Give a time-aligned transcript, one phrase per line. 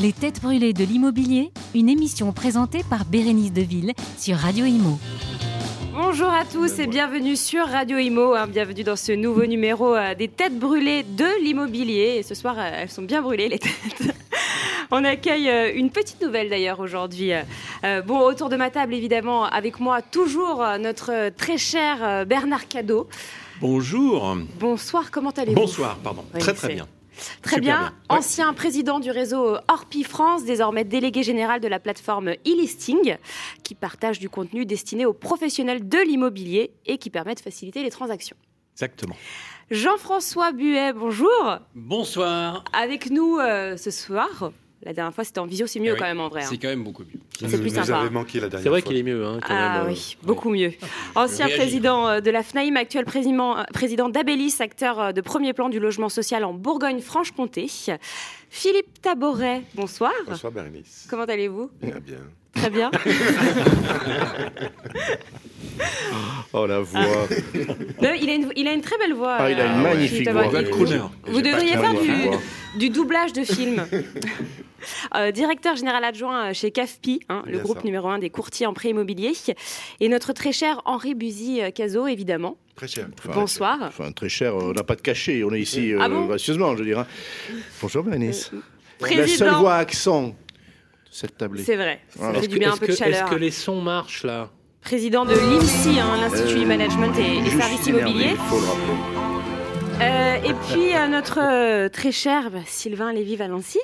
[0.00, 4.98] Les têtes brûlées de l'immobilier, une émission présentée par Bérénice Deville sur Radio Imo.
[5.92, 8.32] Bonjour à tous et bienvenue sur Radio Imo.
[8.32, 12.16] hein, bienvenue dans ce nouveau numéro euh, des têtes brûlées de l'immobilier.
[12.16, 14.14] Et ce soir, euh, elles sont bien brûlées les têtes.
[14.90, 17.32] On accueille euh, une petite nouvelle d'ailleurs aujourd'hui.
[18.06, 23.06] Bon, autour de ma table, évidemment, avec moi toujours notre très cher Bernard Cadeau.
[23.60, 24.34] Bonjour.
[24.58, 25.60] Bonsoir, comment allez-vous?
[25.60, 26.24] Bonsoir, pardon.
[26.32, 26.86] Oui, très très bien.
[27.42, 27.82] Très bien.
[28.10, 28.18] Ouais.
[28.18, 33.16] Ancien président du réseau Orpi France, désormais délégué général de la plateforme e-listing,
[33.62, 37.90] qui partage du contenu destiné aux professionnels de l'immobilier et qui permet de faciliter les
[37.90, 38.36] transactions.
[38.74, 39.16] Exactement.
[39.70, 41.58] Jean-François Buet, bonjour.
[41.74, 42.64] Bonsoir.
[42.72, 44.52] Avec nous euh, ce soir.
[44.82, 46.42] La dernière fois, c'était en visio, c'est mieux Eh oui, quand même en vrai.
[46.42, 46.46] hein.
[46.48, 47.20] C'est quand même beaucoup mieux.
[47.38, 47.98] C'est plus Vous sympa.
[48.00, 49.86] avez manqué la dernière C'est vrai qu'il est mieux, hein, quand Ah même.
[49.86, 50.72] euh, oui, beaucoup mieux.
[51.14, 55.68] Ancien président euh, de la FNAIM, actuel président, euh, président d'Abélis, acteur de premier plan
[55.68, 57.66] du logement social en Bourgogne-Franche-Comté.
[58.48, 60.12] Philippe Taboret, bonsoir.
[60.26, 61.06] Bonsoir Bernice.
[61.10, 61.70] Comment allez-vous?
[61.82, 62.18] Bien, bien.
[62.54, 62.90] Très bien.
[66.52, 67.00] Oh la voix.
[68.02, 69.36] Non, il, a une, il a une très belle voix.
[69.38, 70.48] Ah, il a une euh, magnifique voix.
[71.26, 73.86] Vous devriez de faire du, du doublage de film.
[75.14, 77.84] Euh, directeur général adjoint chez CAFPI, hein, le groupe ça.
[77.84, 79.32] numéro un des courtiers en prêt immobilier.
[80.00, 82.56] Et notre très cher Henri Buzy-Cazot, évidemment.
[82.76, 83.06] Très cher.
[83.34, 83.76] Bonsoir.
[83.82, 86.72] Enfin, très cher, on n'a pas de cachet, on est ici Ah euh, bon gracieusement,
[86.72, 87.00] je veux dire.
[87.00, 87.06] hein.
[87.82, 88.52] Bonjour Bérénice.
[89.02, 90.32] La seule voix accent de
[91.10, 91.62] cette tablée.
[91.62, 92.00] C'est vrai.
[92.08, 92.40] Ça Voilà.
[92.40, 93.24] fait du bien un peu de chaleur.
[93.26, 94.48] Est-ce que les sons marchent là?
[94.82, 98.34] Président de l'IMSI, hein, l'Institut du Euh, Management et, et Services Immobiliers.
[100.00, 103.78] Euh, et puis euh, notre euh, très cher bah, Sylvain Lévy-Valency.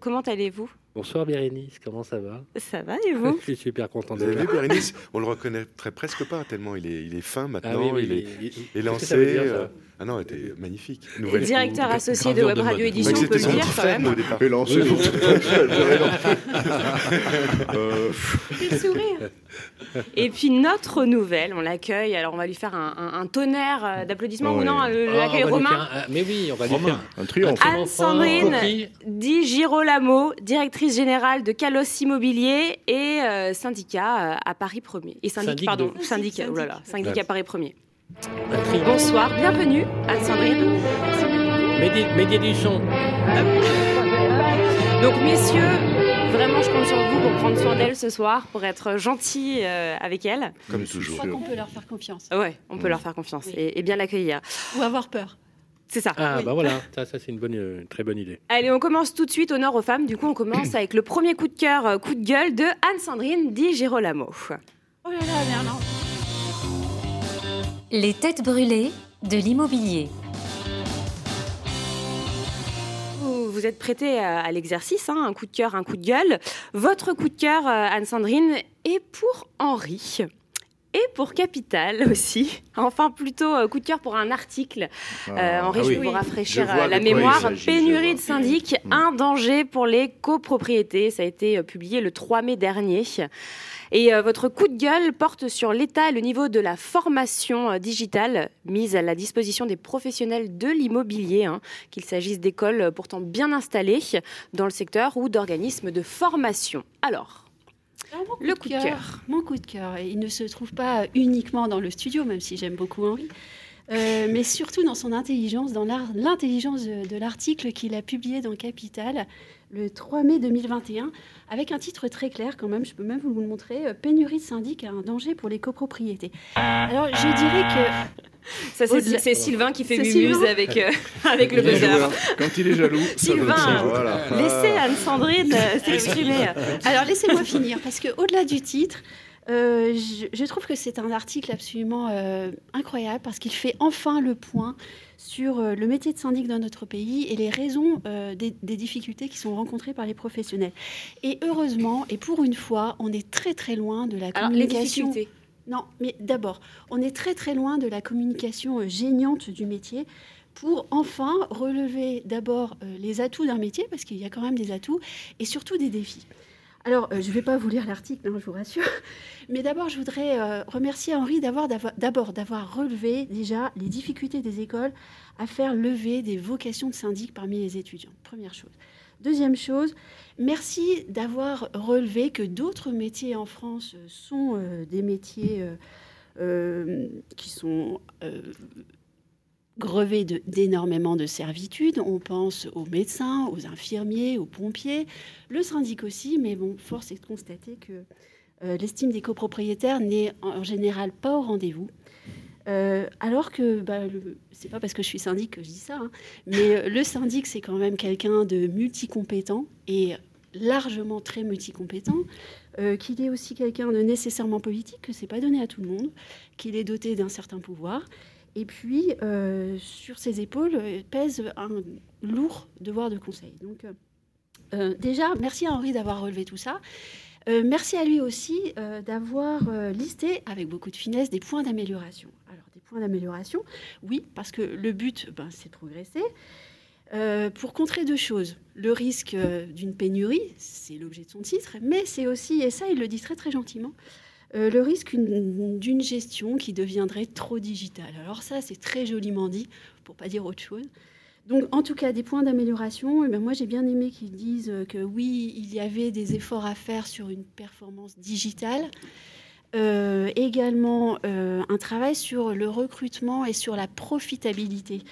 [0.00, 0.70] Comment allez-vous?
[0.94, 2.42] Bonsoir Bérénice, comment ça va?
[2.56, 3.36] Ça va et vous?
[3.40, 6.76] Je suis super content Vous d'être avez vu Bernice On le reconnaîtrait presque pas tellement
[6.76, 7.72] il est, il est fin maintenant.
[7.74, 9.14] Ah oui, oui, il est il- il- élancé.
[9.16, 9.66] qu'est-ce
[10.00, 11.02] euh, Ah non, il était magnifique.
[11.34, 12.86] Et Directeur associé de Web Radio.
[12.86, 14.06] Édition, on peut le dire quand même.
[14.06, 14.38] Et.
[17.74, 18.10] Euh,
[18.58, 19.30] Quel sourire
[20.16, 22.14] Et puis notre nouvelle, on l'accueille.
[22.16, 25.26] Alors on va lui faire un, un- un tonnerre euh, d'applaudissements ou non le- Ah,
[25.26, 25.88] L'accueil romain.
[26.08, 27.60] Mais oui, on va lui faire un triomphe.
[27.64, 28.88] Anne Sandrine Coquille.
[29.06, 35.16] Di Girolamo, directrice générale de Calos Immobilier et euh, syndicat euh, à Paris 1er.
[35.22, 37.74] Et syndic, Syndic pardon, de- syndic, oh là là, syndic à Paris 1er.
[38.86, 40.80] Bonsoir, bienvenue Anne-Sandrine.
[41.78, 42.80] Médier Médier du son.
[45.02, 45.60] Donc messieurs,
[46.32, 49.96] vraiment je compte sur vous pour prendre soin d'elle ce soir, pour être gentil euh,
[50.00, 50.52] avec elle.
[50.70, 51.18] Comme Je toujours.
[51.20, 52.28] suis crois qu'on peut leur faire confiance.
[52.32, 53.52] Ouais, on peut leur faire confiance Oui.
[53.56, 54.40] et, et bien l'accueillir.
[54.78, 55.36] Ou avoir peur.
[55.88, 56.12] C'est ça.
[56.16, 56.44] Ah Oui.
[56.44, 58.40] bah voilà, ça, ça c'est une bonne, euh, très bonne idée.
[58.48, 60.06] Allez, on commence tout de suite, honneur aux femmes.
[60.06, 62.64] Du coup, on commence avec le premier coup de cœur, euh, coup de gueule de
[62.64, 64.30] Anne-Sandrine Di Girolamo.
[64.50, 65.78] Oh là là, Merlin.
[67.90, 68.90] Les têtes brûlées
[69.22, 70.08] de l'immobilier.
[73.20, 76.04] Vous, vous êtes prêté à, à l'exercice, hein, un coup de cœur, un coup de
[76.04, 76.38] gueule.
[76.74, 80.18] Votre coup de cœur, euh, Anne-Sandrine, est pour Henri.
[80.94, 82.62] Et pour Capital aussi.
[82.76, 84.88] Enfin, plutôt euh, coup de cœur pour un article.
[85.28, 85.94] Euh, Ah, Henri, ah je oui.
[85.96, 87.54] vais vous rafraîchir Je la mémoire.
[87.54, 88.92] je Pénurie de syndic, Mm.
[88.92, 91.10] un danger pour les copropriétés.
[91.10, 93.02] Ça a été euh, publié le 3 mai dernier.
[93.92, 97.70] Et euh, votre coup de gueule porte sur l'état et le niveau de la formation
[97.70, 101.60] euh, digitale mise à la disposition des professionnels de l'immobilier, hein,
[101.90, 104.00] qu'il s'agisse d'écoles euh, pourtant bien installées
[104.52, 106.84] dans le secteur ou d'organismes de formation.
[107.02, 107.44] Alors,
[108.12, 109.20] mon Le coup de cœur.
[109.28, 112.40] Mon coup de cœur, et il ne se trouve pas uniquement dans le studio, même
[112.40, 113.28] si j'aime beaucoup Henri,
[113.90, 118.54] euh, mais surtout dans son intelligence, dans l'intelligence de, de l'article qu'il a publié dans
[118.54, 119.26] Capital
[119.70, 121.10] le 3 mai 2021,
[121.50, 124.38] avec un titre très clair quand même, je peux même vous le montrer, euh, Pénurie
[124.38, 126.32] de syndic à un danger pour les copropriétés.
[126.54, 128.24] Alors je dirais que...
[128.86, 128.86] ça
[129.18, 130.90] c'est Sylvain qui fait mumuse avec, euh,
[131.24, 131.86] avec le buzzer.
[131.86, 132.10] joueur.
[132.38, 134.20] Quand il est jaloux, Sylvain, donne ça, voilà.
[134.36, 135.54] Laissez Anne-Sandrine
[135.84, 136.46] s'exprimer.
[136.84, 139.02] Alors laissez-moi finir, parce qu'au-delà du titre,
[139.50, 144.20] euh, je, je trouve que c'est un article absolument euh, incroyable, parce qu'il fait enfin
[144.20, 144.76] le point
[145.16, 149.28] sur euh, le métier de syndic dans notre pays et les raisons des, des difficultés
[149.28, 150.72] qui sont rencontrées par les professionnels.
[151.22, 154.66] Et heureusement, et pour une fois, on est très très loin de la Alors, les
[154.66, 155.08] communication.
[155.08, 155.32] difficultés.
[155.66, 160.06] Non, mais d'abord, on est très très loin de la communication géniante du métier
[160.54, 164.72] pour enfin relever d'abord les atouts d'un métier, parce qu'il y a quand même des
[164.72, 164.98] atouts,
[165.38, 166.26] et surtout des défis.
[166.84, 168.82] Alors, euh, je ne vais pas vous lire l'article, hein, je vous rassure,
[169.48, 174.92] mais d'abord, je voudrais euh, remercier Henri d'abord d'avoir relevé déjà les difficultés des écoles
[175.38, 178.12] à faire lever des vocations de syndic parmi les étudiants.
[178.24, 178.70] Première chose.
[179.20, 179.96] Deuxième chose,
[180.38, 184.58] merci d'avoir relevé que d'autres métiers en France euh, sont
[184.90, 185.64] des métiers
[187.36, 188.00] qui sont
[189.78, 192.00] grevé d'énormément de, servitudes.
[192.04, 195.06] On pense aux médecins, aux infirmiers, aux pompiers,
[195.48, 198.04] le syndic aussi, mais bon, force est de constater que
[198.64, 201.88] euh, l'estime des copropriétaires n'est en général pas au rendez-vous.
[202.66, 204.00] Euh, alors que, bah,
[204.50, 206.10] c'est pas parce que je suis syndic que je dis ça, hein,
[206.46, 210.14] mais euh, le syndic, c'est quand même quelqu'un de multicompétent et
[210.54, 212.16] largement très multicompétent,
[213.00, 216.10] qu'il est aussi quelqu'un de nécessairement politique, que c'est pas donné à tout le monde,
[216.56, 218.02] qu'il est doté d'un certain pouvoir.
[218.58, 219.12] Et puis,
[219.78, 221.68] sur ses épaules pèse un
[222.22, 223.54] lourd devoir de conseil.
[223.60, 223.86] Donc,
[224.98, 226.80] déjà, merci à Henri d'avoir relevé tout ça.
[227.48, 231.62] Euh, merci à lui aussi euh, d'avoir euh, listé avec beaucoup de finesse des points
[231.62, 232.28] d'amélioration.
[232.48, 233.64] Alors, des points d'amélioration,
[234.02, 236.22] oui, parce que le but, ben, c'est de progresser.
[237.54, 238.56] pour contrer deux choses.
[238.74, 239.34] Le risque
[239.74, 243.20] d'une pénurie, c'est l'objet de son titre, mais c'est aussi, et ça il le dit
[243.20, 243.92] très très gentiment,
[244.54, 248.14] le risque d'une gestion qui deviendrait trop digitale.
[248.24, 249.68] Alors ça, c'est très joliment dit,
[250.04, 250.88] pour pas dire autre chose.
[251.46, 253.24] Donc, en tout cas, des points d'amélioration.
[253.24, 256.74] Eh moi, j'ai bien aimé qu'ils disent que oui, il y avait des efforts à
[256.74, 258.90] faire sur une performance digitale.
[259.74, 265.02] Euh, également, euh, un travail sur le recrutement et sur la profitabilité,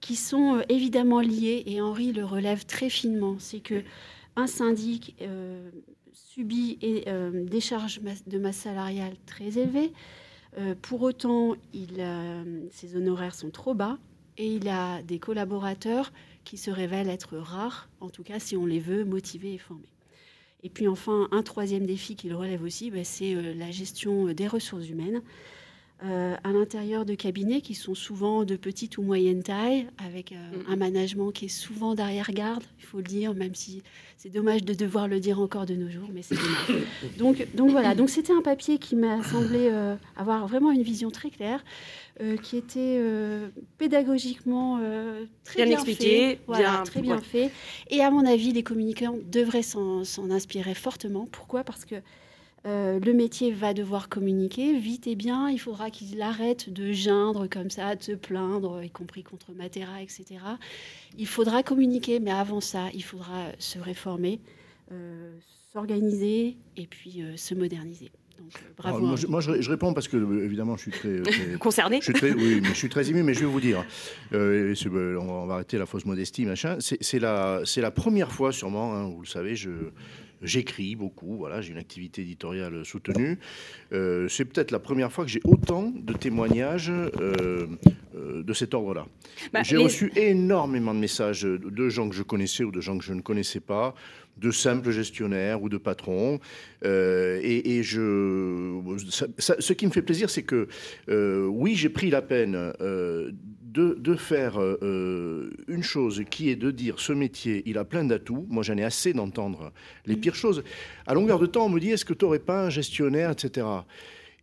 [0.00, 1.62] qui sont euh, évidemment liés.
[1.66, 3.36] Et Henri le relève très finement.
[3.38, 3.82] C'est que
[4.36, 5.16] un syndic
[6.12, 9.92] subit des charges de masse salariale très élevées.
[10.82, 12.04] pour autant, il,
[12.70, 13.98] ses honoraires sont trop bas
[14.36, 16.12] et il a des collaborateurs
[16.44, 19.92] qui se révèlent être rares, en tout cas si on les veut motivés et formés.
[20.62, 24.46] Et puis enfin, un troisième défi qu'il relève aussi, bah, c'est euh, la gestion des
[24.46, 25.22] ressources humaines.
[26.02, 30.36] Euh, à l'intérieur de cabinets qui sont souvent de petite ou moyenne taille, avec euh,
[30.68, 33.82] un management qui est souvent d'arrière-garde, il faut le dire, même si
[34.16, 36.84] c'est dommage de devoir le dire encore de nos jours, mais c'est dommage.
[37.18, 39.70] donc, donc voilà, donc c'était un papier qui m'a semblé
[40.16, 41.62] avoir vraiment une vision très claire.
[42.22, 43.48] Euh, qui était euh,
[43.78, 47.50] pédagogiquement euh, très bien, expliqué, fait, très bien fait.
[47.88, 51.26] Et à mon avis, les communicants devraient s'en inspirer fortement.
[51.32, 51.64] Pourquoi?
[51.64, 51.94] Parce que
[52.64, 55.48] le métier va devoir communiquer vite et bien.
[55.50, 60.02] Il faudra qu'ils arrêtent de geindre comme ça, de se plaindre, y compris contre Matera,
[60.02, 60.40] etc.
[61.18, 64.40] Il faudra communiquer, mais avant ça, il faudra se réformer,
[65.72, 68.10] s'organiser et puis se moderniser.
[68.86, 71.08] Euh, moi, je, réponds parce que, euh, évidemment, je suis très.
[71.08, 73.60] Euh, Concerné je suis très, Oui, mais je suis très ému, mais je vais vous
[73.60, 73.84] dire.
[74.32, 76.78] on va arrêter la fausse modestie, machin.
[76.80, 79.70] C'est la, la première fois, sûrement, hein, vous le savez, je.
[80.42, 83.38] J'écris beaucoup, voilà, j'ai une activité éditoriale soutenue.
[83.90, 89.06] c'est peut-être la première fois que j'ai autant de témoignages de cet ordre-là.
[89.52, 93.04] Bah, j'ai reçu énormément de messages de gens que je connaissais ou de gens que
[93.04, 93.94] je ne connaissais pas,
[94.40, 96.40] de simples gestionnaires ou de patrons.
[96.84, 98.80] Euh, et, je,
[99.38, 100.68] ce qui me fait plaisir, c'est que
[101.08, 102.72] euh, oui, j'ai pris la peine
[103.78, 104.58] euh, de, faire
[105.68, 108.46] une chose qui est de dire ce métier, il a plein d'atouts.
[108.48, 109.72] Moi, j'en ai assez d'entendre
[110.06, 110.62] les pires choses.
[111.06, 113.66] À longueur de temps, on me dit est-ce que tu n'aurais pas un gestionnaire, etc.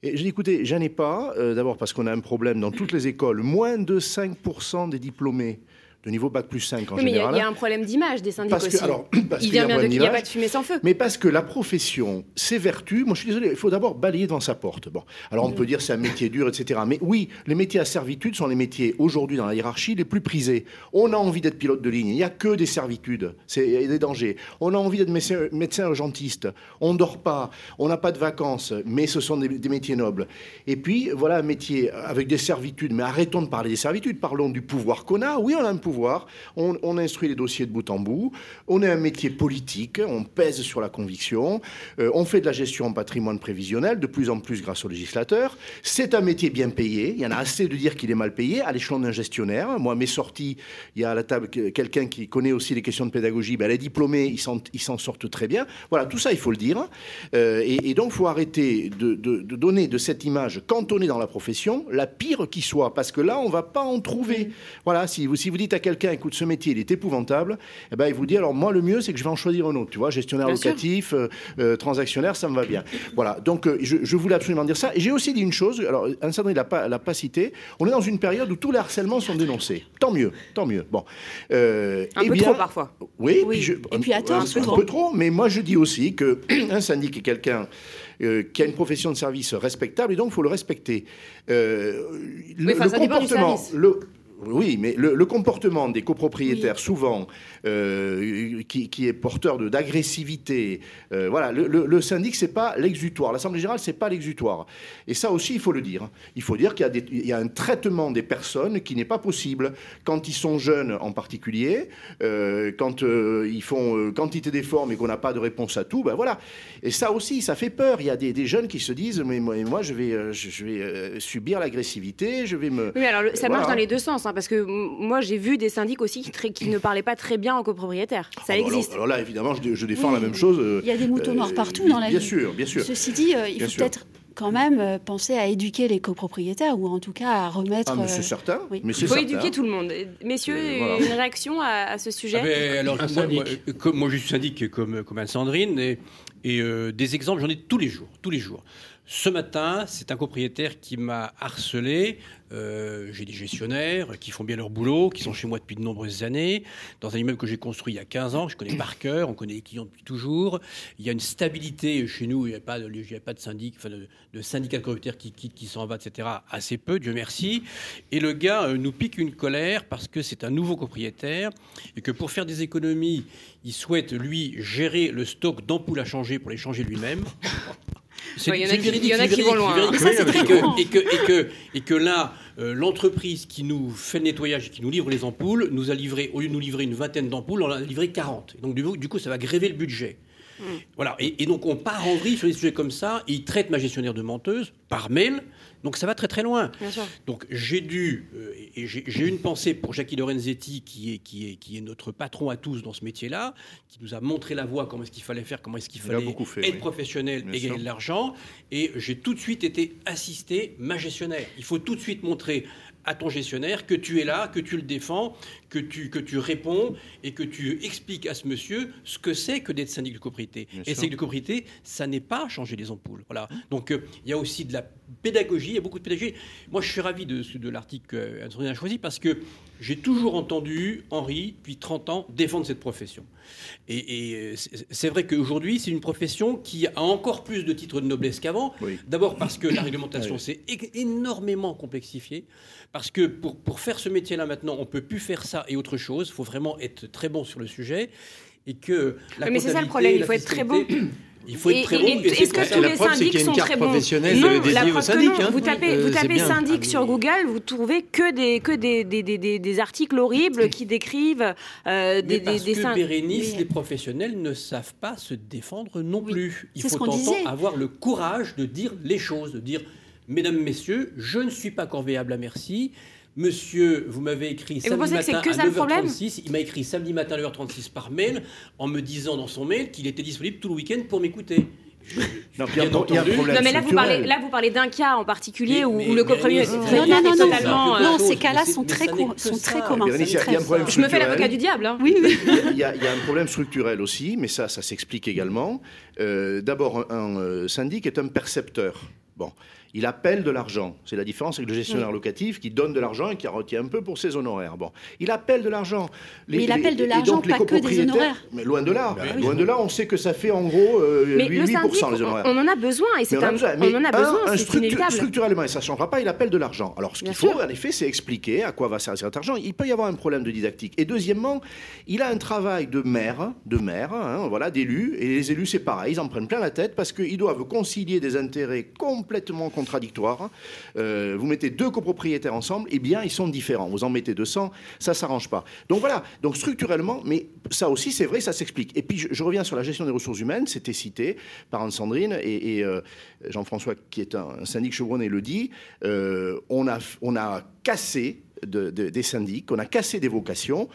[0.03, 1.33] Et j'ai dit, écoutez, j'en ai pas.
[1.37, 3.41] D'abord parce qu'on a un problème dans toutes les écoles.
[3.41, 5.59] Moins de 5% des diplômés
[6.03, 7.03] de niveau bac plus 5 en général.
[7.03, 8.77] Mais il y, a un problème d'image des syndicats aussi.
[8.77, 9.07] alors,
[9.41, 10.79] il vient bien de qu'il n'y a pas de fumée sans feu.
[10.83, 14.25] Mais parce que la profession, ses vertus, moi je suis désolé, il faut d'abord balayer
[14.25, 14.89] devant sa porte.
[14.89, 16.79] Bon, alors on peut dire c'est un métier dur, etc.
[16.87, 20.21] Mais oui, les métiers à servitude sont les métiers aujourd'hui dans la hiérarchie les plus
[20.21, 20.65] prisés.
[20.93, 23.99] On a envie d'être pilote de ligne, il n'y a que des servitudes, c'est des
[23.99, 24.37] dangers.
[24.61, 25.09] On a envie d'être
[25.51, 26.47] médecin, urgentiste,
[26.79, 29.95] on ne dort pas, on n'a pas de vacances, mais ce sont des, des métiers
[29.95, 30.27] nobles.
[30.67, 34.49] Et puis voilà un métier avec des servitudes, mais arrêtons de parler des servitudes, parlons
[34.49, 35.37] du pouvoir qu'on a.
[35.37, 35.86] Oui, on a un pouvoir
[36.55, 38.31] on, instruit les dossiers de bout en bout,
[38.67, 41.61] on est un métier politique, on pèse sur la conviction,
[41.99, 44.89] euh, on fait de la gestion en patrimoine prévisionnel, de plus en plus grâce aux
[44.89, 45.57] législateurs.
[45.83, 48.33] C'est un métier bien payé, il y en a assez de dire qu'il est mal
[48.33, 49.79] payé, à l'échelon d'un gestionnaire.
[49.79, 50.57] Moi, mes sorties,
[50.95, 53.67] il y a à la table quelqu'un qui connaît aussi les questions de pédagogie, ben,
[53.67, 54.25] les diplômés,
[54.73, 55.67] ils s'en sortent très bien.
[55.89, 56.87] Voilà, tout ça, il faut le dire.
[57.33, 61.17] Euh, et, donc, il faut arrêter de, donner de cette image, quand on est dans
[61.17, 64.51] la profession, la pire qui soit, parce que là, on ne va pas en trouver.
[64.85, 67.57] Voilà, si vous, si vous dites à quelqu'un, écoute, ce métier, il est épouvantable,
[67.91, 69.67] eh ben, il vous dit, alors moi, le mieux, c'est que je vais en choisir
[69.67, 69.91] un autre.
[69.91, 71.29] Tu vois, gestionnaire locatif, euh,
[71.59, 72.83] euh, transactionnaire, ça me va bien.
[73.15, 74.91] Voilà, donc euh, je, voulais absolument dire ça.
[74.95, 77.91] Et j'ai aussi dit une chose, alors un il n'a pas, pas cité, on est
[77.91, 79.83] dans une période où tous les harcèlements sont dénoncés.
[79.99, 80.85] Tant mieux, tant mieux.
[80.91, 81.05] Bon.
[81.51, 81.55] un
[82.23, 82.93] eh peu trop parfois.
[83.19, 83.43] Oui,
[83.91, 85.13] et puis à tort, un, peu, trop.
[85.13, 87.67] Mais moi, je dis aussi qu'un syndic est quelqu'un
[88.19, 91.05] qui a une profession de service respectable et donc il faut le respecter.
[91.47, 93.99] le, comportement, le,
[94.39, 97.27] Oui, mais le, le comportement des copropriétaires, souvent,
[97.65, 102.75] euh, qui, qui est porteur de- d'agressivité, euh, voilà, le, le, le syndic, c'est pas
[102.77, 103.31] l'exutoire.
[103.33, 104.67] L'Assemblée générale, c'est pas l'exutoire.
[105.07, 106.09] Et ça aussi, il faut le dire.
[106.35, 109.73] Il faut dire qu'il y, a y un traitement des personnes qui n'est pas possible
[110.03, 111.89] quand ils sont jeunes, en particulier,
[112.21, 116.03] euh, quand ils font quantité d'efforts, mais qu'on n'a pas de réponse à tout.
[116.03, 116.39] Ben voilà.
[116.83, 118.01] Et ça aussi, ça fait peur.
[118.01, 120.49] Il y a des, des jeunes qui se disent, mais moi, moi, je vais, je,
[120.49, 123.55] je vais subir l'agressivité, je vais me Oui, alors ça Voilà.
[123.57, 126.31] marche dans les deux sens, hein, parce que moi j'ai vu des syndics aussi qui,
[126.31, 128.29] très- qui ne parlaient pas très bien aux copropriétaires.
[128.37, 128.93] Ça Ah, alors- existe.
[128.93, 130.57] Alors, là, évidemment, je, je défends Oui, la même chose.
[130.59, 132.25] euh, Il y a des moutons noirs euh, partout dans la Bien vie.
[132.25, 132.83] sûr, bien sûr.
[132.83, 134.05] Ceci dit, euh, il Bien faut peut-être
[134.35, 137.93] quand même euh, penser à éduquer les copropriétaires ou en tout cas à remettre.
[137.95, 138.59] Ah, mais c'est certain.
[138.69, 138.81] oui.
[138.83, 139.23] Mais Il faut certain.
[139.23, 139.91] éduquer tout le monde.
[140.23, 140.97] Messieurs, Euh, voilà.
[141.05, 143.77] une réaction à, à ce sujet Ah ben, alors, Un moi, moi, syndic.
[143.79, 145.97] comme, moi, je suis syndic comme, comme Anne-Sandrine, et,
[146.43, 148.07] et, euh, des exemples, j'en ai tous les jours.
[148.21, 148.63] Tous les jours.
[149.09, 152.19] Ce matin, c'est un propriétaire qui m'a harcelé.
[152.51, 155.81] Euh, j'ai des gestionnaires qui font bien leur boulot, qui sont chez moi depuis de
[155.81, 156.65] nombreuses années,
[156.99, 158.99] dans un immeuble que j'ai construit il y a 15 ans, que je connais par
[158.99, 160.59] cœur, on connaît les clients depuis toujours.
[160.99, 163.21] Il y a une stabilité chez nous, il n'y a pas de, il y a
[163.21, 166.27] pas de syndic, enfin de, de syndicat de qui quitte, qui s'en va, etc.
[166.51, 167.63] Assez peu, Dieu merci.
[168.11, 171.51] Et le gars euh, nous pique une colère parce que c'est un nouveau propriétaire
[171.95, 173.25] et que pour faire des économies,
[173.63, 177.23] il souhaite, lui, gérer le stock d'ampoules à changer pour les changer lui-même.
[178.37, 179.55] C'est- Ouais, il y en a qui- véridique, il y en a c'est qui vont
[179.55, 179.91] loin, hein.
[180.29, 184.25] Et que- et que, et que, et que là, euh, l'entreprise qui nous fait le
[184.25, 186.83] nettoyage et qui nous livre les ampoules nous a livré, au lieu de nous livrer
[186.83, 188.55] une vingtaine d'ampoules, on en a livré 40.
[188.57, 190.17] Et donc, du coup, du coup, ça va gréver le budget.
[190.95, 191.15] Voilà.
[191.19, 193.23] Et, et donc, on part en vrille sur des sujets comme ça.
[193.27, 195.43] Il traite ma gestionnaire de menteuse par mail.
[195.83, 196.71] Donc, ça va très, très loin.
[196.79, 197.03] Bien sûr.
[197.25, 201.55] Donc j'ai dû, euh, et j'ai une pensée pour Jackie Lorenzetti, qui est, qui, est,
[201.55, 203.53] qui est notre patron à tous dans ce métier-là,
[203.87, 206.19] qui nous a montré la voie, comment est-ce qu'il fallait faire, comment est-ce qu'il fallait
[206.45, 206.77] fait, être oui.
[206.79, 207.77] professionnel Bien et gagner sûr.
[207.79, 208.33] de l'argent.
[208.71, 211.45] Et j'ai tout de suite été assisté ma gestionnaire.
[211.57, 212.65] Il faut tout de suite montrer
[213.05, 215.33] à ton gestionnaire que tu es là, que tu le défends,
[215.69, 219.61] que tu, que tu réponds et que tu expliques à ce monsieur ce que c'est
[219.61, 220.67] que d'être syndic de copropriété.
[220.71, 223.23] Bien et syndic de copropriété, ça n'est pas changer les ampoules.
[223.27, 223.49] Voilà.
[223.69, 224.83] Donc euh, il y a aussi de la
[225.23, 226.33] pédagogie, il y a beaucoup de pédagogie.
[226.71, 229.39] Moi, je suis ravi de, de l'article qu'Anne-Sandrine a choisi parce que
[229.79, 233.23] j'ai toujours entendu Henri, depuis 30 ans, défendre cette profession.
[233.87, 234.55] Et, et, euh,
[234.89, 238.73] c'est vrai qu'aujourd'hui, c'est une profession qui a encore plus de titres de noblesse qu'avant.
[238.81, 238.97] Oui.
[239.07, 240.39] D'abord parce que la réglementation Oui.
[240.39, 240.59] s'est
[240.93, 242.45] énormément complexifiée.
[242.91, 245.97] Parce que pour, pour faire ce métier-là maintenant, on peut plus faire ça et autre
[245.97, 246.27] chose.
[246.29, 248.09] Il faut vraiment être très bon sur le sujet.
[248.69, 250.97] Et que la Mais c'est ça le problème, il faut être très fiscalité-
[251.49, 252.19] Il faut être très bon.
[252.19, 253.85] Est-ce que tous les syndics sont très bons
[254.41, 255.31] Non, la preuve que non.
[255.39, 255.49] hein.
[255.53, 257.05] Vous tapez, Euh, vous tapez syndic sur.
[257.05, 261.53] Google, vous trouvez que des que des, des, des, des- des articles horribles qui décrivent
[261.87, 266.67] euh, des, des, parce que Bérénice, les professionnels ne savent pas se défendre non plus.
[266.75, 269.79] Il faut entendre avoir le courage de dire les choses, de dire
[270.27, 272.91] Mesdames, Messieurs, je ne suis pas corvéable à merci.
[273.37, 276.05] Monsieur, vous m'avez écrit vous samedi pensez que c'est matin que à ça le problème
[276.07, 276.41] 9h36.
[276.45, 278.41] Il m'a écrit samedi matin à 9h36 par mail
[278.79, 281.67] en me disant dans son mail qu'il était disponible tout le week-end pour m'écouter.
[282.57, 283.13] Non, bien entendu.
[283.37, 286.07] Non mais là vous parlez là vous parlez d'un cas en particulier Mais- où, mais-
[286.09, 287.95] où le compromis est très Non, clair non, et non, non.
[287.95, 290.05] euh, Non, ces cas-là sont très sont très communs.
[290.05, 291.85] Bérénice, il y a- il y a un problème Je me fais l'avocat du diable.
[291.85, 291.97] hein.
[292.01, 292.37] Oui, oui.
[292.71, 295.81] Il y, a, il y un problème structurel aussi, mais ça, ça s'explique également.
[296.21, 299.01] Euh, D'abord, un, un, euh, syndic est un percepteur.
[299.35, 299.51] Bon,
[299.97, 300.95] il appelle de l'argent.
[301.05, 303.83] C'est la différence avec le gestionnaire locatif qui donne de l'argent et qui en retient
[303.83, 304.77] un peu pour ses honoraires.
[304.77, 306.07] Bon, il appelle de l'argent.
[306.47, 308.35] Mais il appelle de l'argent, pas que des honoraires.
[308.53, 309.15] Mais loin de là.
[309.19, 309.41] oui.
[309.41, 311.93] Loin de là, on sait que ça fait en gros euh, Mais 8, le syndic,
[311.93, 312.43] 8% les on, honoraires.
[312.45, 313.69] on en a besoin et Mais c'est on, a un, besoin.
[313.79, 314.97] on en a besoin, un structu-.
[315.09, 316.93] Structurellement, et ça ne changera pas, il appelle de l'argent.
[316.95, 317.57] Alors, ce qu'il faut, sûr.
[317.59, 319.55] en effet, c'est expliquer à quoi va servir cet argent.
[319.55, 320.93] Il peut y avoir un problème de didactique.
[320.97, 321.59] Et deuxièmement,
[322.05, 325.15] il a un travail de maire, de maire, hein, voilà, d'élu.
[325.17, 328.19] Et les élus, c'est pareil, ils en prennent plein la tête parce qu'ils doivent concilier
[328.19, 330.49] des intérêts complètement contradictoires.
[330.97, 333.87] Euh, vous mettez deux copropriétaires ensemble, eh bien, ils sont différents.
[333.87, 335.63] Vous en mettez 200, ça s'arrange pas.
[335.87, 336.23] Donc voilà.
[336.41, 338.95] Donc structurellement, mais ça aussi, c'est vrai, ça s'explique.
[338.97, 340.67] Et puis, je, reviens sur la gestion des ressources humaines.
[340.67, 341.37] C'était cité
[341.71, 343.01] par Anne-Sandrine et, euh,
[343.47, 345.71] Jean-François, qui est un, un syndic chevronné, le dit.
[346.03, 350.89] euh, on, a, on a cassé de- de- des syndics, on a cassé des vocations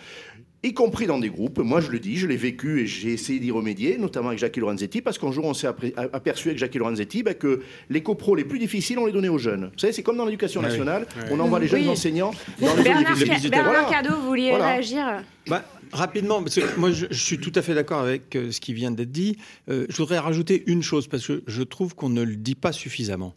[0.64, 1.58] y compris dans des groupes.
[1.58, 4.60] Moi, je le dis, je l'ai vécu et j'ai essayé d'y remédier, notamment avec Jackie
[4.60, 5.66] Lorenzetti, parce qu'un jour, on s'est
[6.12, 9.38] aperçu avec Jackie Lorenzetti bah, que les copros les plus difficiles, on les donnait aux
[9.38, 9.70] jeunes.
[9.72, 10.70] Vous savez, c'est comme dans l'éducation Ah oui.
[10.70, 11.28] nationale, Ouais.
[11.32, 11.88] on envoie les jeunes Oui.
[11.88, 13.50] enseignants dans les Bernard, zones.
[13.50, 13.88] Bernard Voilà.
[14.02, 14.66] Cadeau, vous vouliez Voilà.
[14.74, 18.52] réagir Bah, rapidement, parce que moi je, je suis tout à fait d'accord avec euh,
[18.52, 19.38] ce qui vient d'être dit.
[19.68, 22.70] Euh, je voudrais rajouter une chose, parce que je trouve qu'on ne le dit pas
[22.72, 23.34] suffisamment.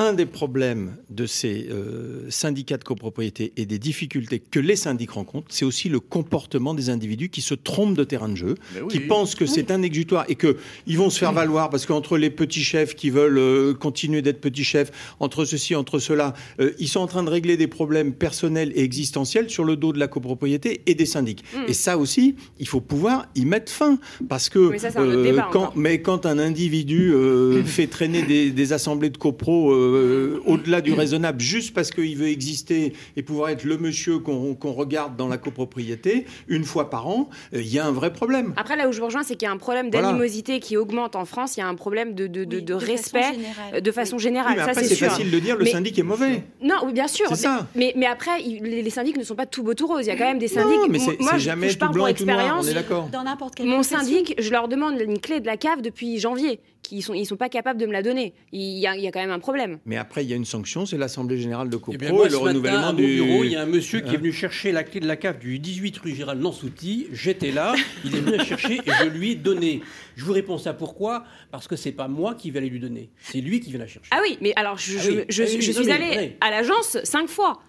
[0.00, 5.10] Un des problèmes de ces euh, syndicats de copropriété et des difficultés que les syndics
[5.10, 8.88] rencontrent, c'est aussi le comportement des individus qui se trompent de terrain de jeu, oui.
[8.88, 12.16] qui pensent que c'est un exutoire et que ils vont se faire valoir parce qu'entre
[12.16, 14.90] les petits chefs qui veulent euh, continuer d'être petits chefs,
[15.20, 18.82] entre ceci, entre cela, euh, ils sont en train de régler des problèmes personnels et
[18.82, 21.44] existentiels sur le dos de la copropriété et des syndics.
[21.54, 21.58] Mm.
[21.68, 23.98] Et ça aussi, il faut pouvoir y mettre fin
[24.30, 25.72] parce que euh, Mais ça, quand, encore.
[25.76, 30.92] mais quand un individu euh, fait traîner des, des assemblées de copro euh, au-delà du
[30.92, 35.38] raisonnable juste parce qu'il veut exister et pouvoir être le monsieur qu'on regarde dans la
[35.38, 38.52] copropriété une fois par an, euh, il y a un vrai problème.
[38.56, 40.08] Après, là où je vous rejoins, c'est qu'il y a un problème Voilà.
[40.08, 41.56] d'animosité qui augmente en France.
[41.56, 44.52] Il y a un problème de, de, de- Oui, de façon respect de façon générale.
[44.52, 46.42] Oui, mais ça, après, c'est facile de dire le Mais- syndic est mauvais.
[46.62, 47.34] Non, oui, bien sûr.
[47.36, 47.66] Ça.
[47.74, 50.04] Mais, mais après, il- les, les syndics ne sont pas tout beau tout rose.
[50.06, 50.78] Il y a quand même des syndics.
[50.78, 52.66] Non, mais Moi, je- jamais je tout parle blanc pour et tout noir, expérience.
[52.66, 53.08] on est d'accord.
[53.12, 56.60] Dans n'importe quelle Mon syndic, je leur demande une clé de la cave depuis janvier.
[56.90, 58.34] Qui sont, ils sont pas capables de me la donner.
[58.50, 59.78] Il y a, il y a quand même un problème.
[59.86, 62.26] Mais après, il y a une sanction, c'est l'Assemblée Générale de Eh Copro bien, moi,
[62.26, 63.06] et le ce matin, renouvellement à mon du...
[63.06, 65.14] bureau, il y a un monsieur qui Hein est venu chercher la clé de la
[65.14, 67.06] cave du 18 rue Gérald Nansouty.
[67.12, 69.82] J'étais là, il est venu la chercher et je lui ai donné.
[70.16, 71.22] Je vous réponds ça pourquoi?
[71.52, 73.86] Parce que c'est pas moi qui vais aller lui donner, c'est lui qui vient la
[73.86, 74.08] chercher.
[74.10, 76.36] Ah oui, mais alors je, Ah je- oui, je- ah oui, je non, suis ouais.
[76.40, 77.60] à l'agence cinq fois.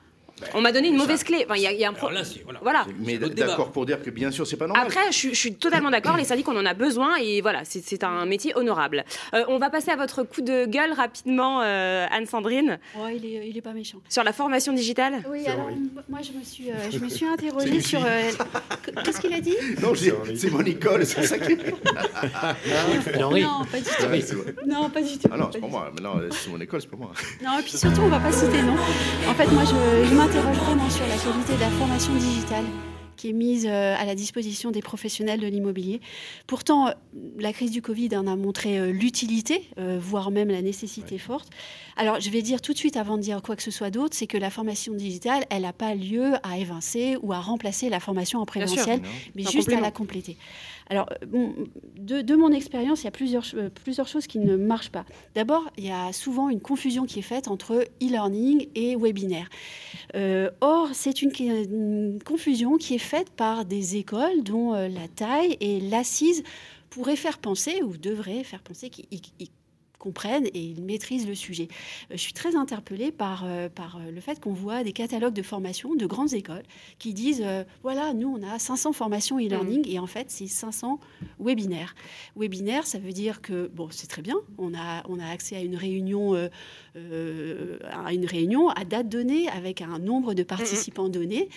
[0.53, 1.45] On m'a donné une mauvaise clé.
[1.45, 2.59] Enfin, il y, a- il y a un pro- là, voilà.
[2.61, 2.85] Voilà.
[2.99, 4.85] Mais d'accord pour dire que bien sûr, c'est pas normal.
[4.85, 6.17] Après, je, suis- je suis totalement d'accord.
[6.17, 9.03] Les syndics, on en a besoin et voilà, c'est un métier honorable.
[9.33, 13.47] Euh, on va passer à votre coup de gueule rapidement, euh, Anne-Sandrine, Oh, il est,
[13.49, 13.99] il est pas méchant.
[14.09, 15.23] sur la formation digitale.
[15.29, 15.69] Oui, alors
[16.09, 18.03] moi je me suis, euh, je me suis interrogée sur.
[18.03, 18.29] euh,
[18.83, 19.55] qu- Qu'est-ce qu'il a dit?
[19.81, 21.57] Non, c'est mon école, c'est ça qui.
[23.19, 23.31] Non,
[23.71, 24.37] pas du tout.
[24.37, 24.55] Ouais.
[24.65, 25.29] Non, pas du tout.
[25.31, 25.91] Ah non, c'est pour moi.
[25.95, 27.11] Mais non, c'est mon école, c'est pour moi.
[27.43, 28.73] Non, et puis surtout, on va pas citer non.
[29.29, 32.63] En fait, moi, je, je m'interroge vraiment sur la qualité de la formation digitale
[33.17, 36.01] qui est mise euh, à la disposition des professionnels de l'immobilier.
[36.47, 36.91] Pourtant, euh,
[37.37, 41.49] la crise du Covid en a montré euh, l'utilité, voire même la nécessité forte.
[41.97, 44.15] Alors, je vais dire tout de suite, avant de dire quoi que ce soit d'autre,
[44.15, 47.99] c'est que la formation digitale, elle n'a pas lieu à évincer ou à remplacer la
[47.99, 49.01] formation en présentiel,
[49.35, 50.37] mais juste à la compléter.
[50.91, 51.47] Alors, euh,
[51.95, 55.05] de, mon expérience, il y a euh, plusieurs choses qui ne marchent pas.
[55.35, 59.47] D'abord, il y a souvent une confusion qui est faite entre e-learning et webinaire.
[60.15, 65.55] Euh, or, c'est une, une confusion qui est faite par des écoles dont la taille
[65.61, 66.43] et l'assise
[66.89, 69.05] pourraient faire penser, ou devraient faire penser qu'ils
[69.39, 69.47] ils
[70.01, 71.67] comprennent et ils maîtrisent le sujet.
[72.09, 75.33] Euh, Je suis très interpellée par, euh, par euh, le fait qu'on voit des catalogues
[75.35, 76.63] de formation de grandes écoles
[76.97, 80.99] qui disent, euh, voilà, nous, on a 500 formations e-learning, et en fait, c'est 500
[81.39, 81.93] webinaires.
[82.35, 85.61] Webinaire, ça veut dire que, bon, c'est très bien, on a, on a accès à
[85.61, 86.49] une réunion, euh,
[86.95, 91.47] euh, à une réunion à date donnée, avec un nombre de participants donné,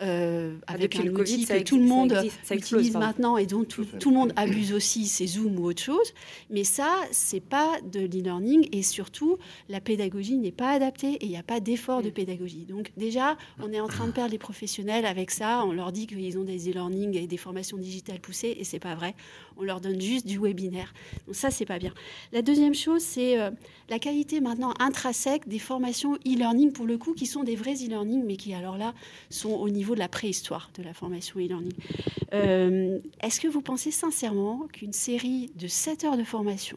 [0.00, 2.54] euh, avec depuis un le Covid, outil que existe- tout le ça monde existe- ça
[2.54, 3.06] explose, utilise pardon.
[3.06, 6.12] maintenant et dont tout, le monde abuse aussi, c'est Zoom ou autre chose.
[6.50, 11.28] Mais ça, c'est pas de l'e-learning et surtout, la pédagogie n'est pas adaptée et il
[11.30, 12.04] n'y a pas d'effort Mm.
[12.04, 12.64] de pédagogie.
[12.64, 15.64] Donc déjà, on est en train de perdre les professionnels avec ça.
[15.66, 18.94] On leur dit qu'ils ont des e-learning et des formations digitales poussées et c'est pas
[18.94, 19.14] vrai.
[19.56, 20.94] On leur donne juste du webinaire.
[21.26, 21.92] Donc ça, c'est pas bien.
[22.32, 23.50] La deuxième chose, c'est euh,
[23.88, 28.22] la qualité maintenant intrinsèque des formations e-learning pour le coup, qui sont des vrais e-learning,
[28.24, 28.94] mais qui alors là
[29.30, 31.72] sont au niveau de la préhistoire de la formation e-learning.
[32.34, 36.76] Euh, Est-ce que vous pensez sincèrement qu'une série de 7 heures de formation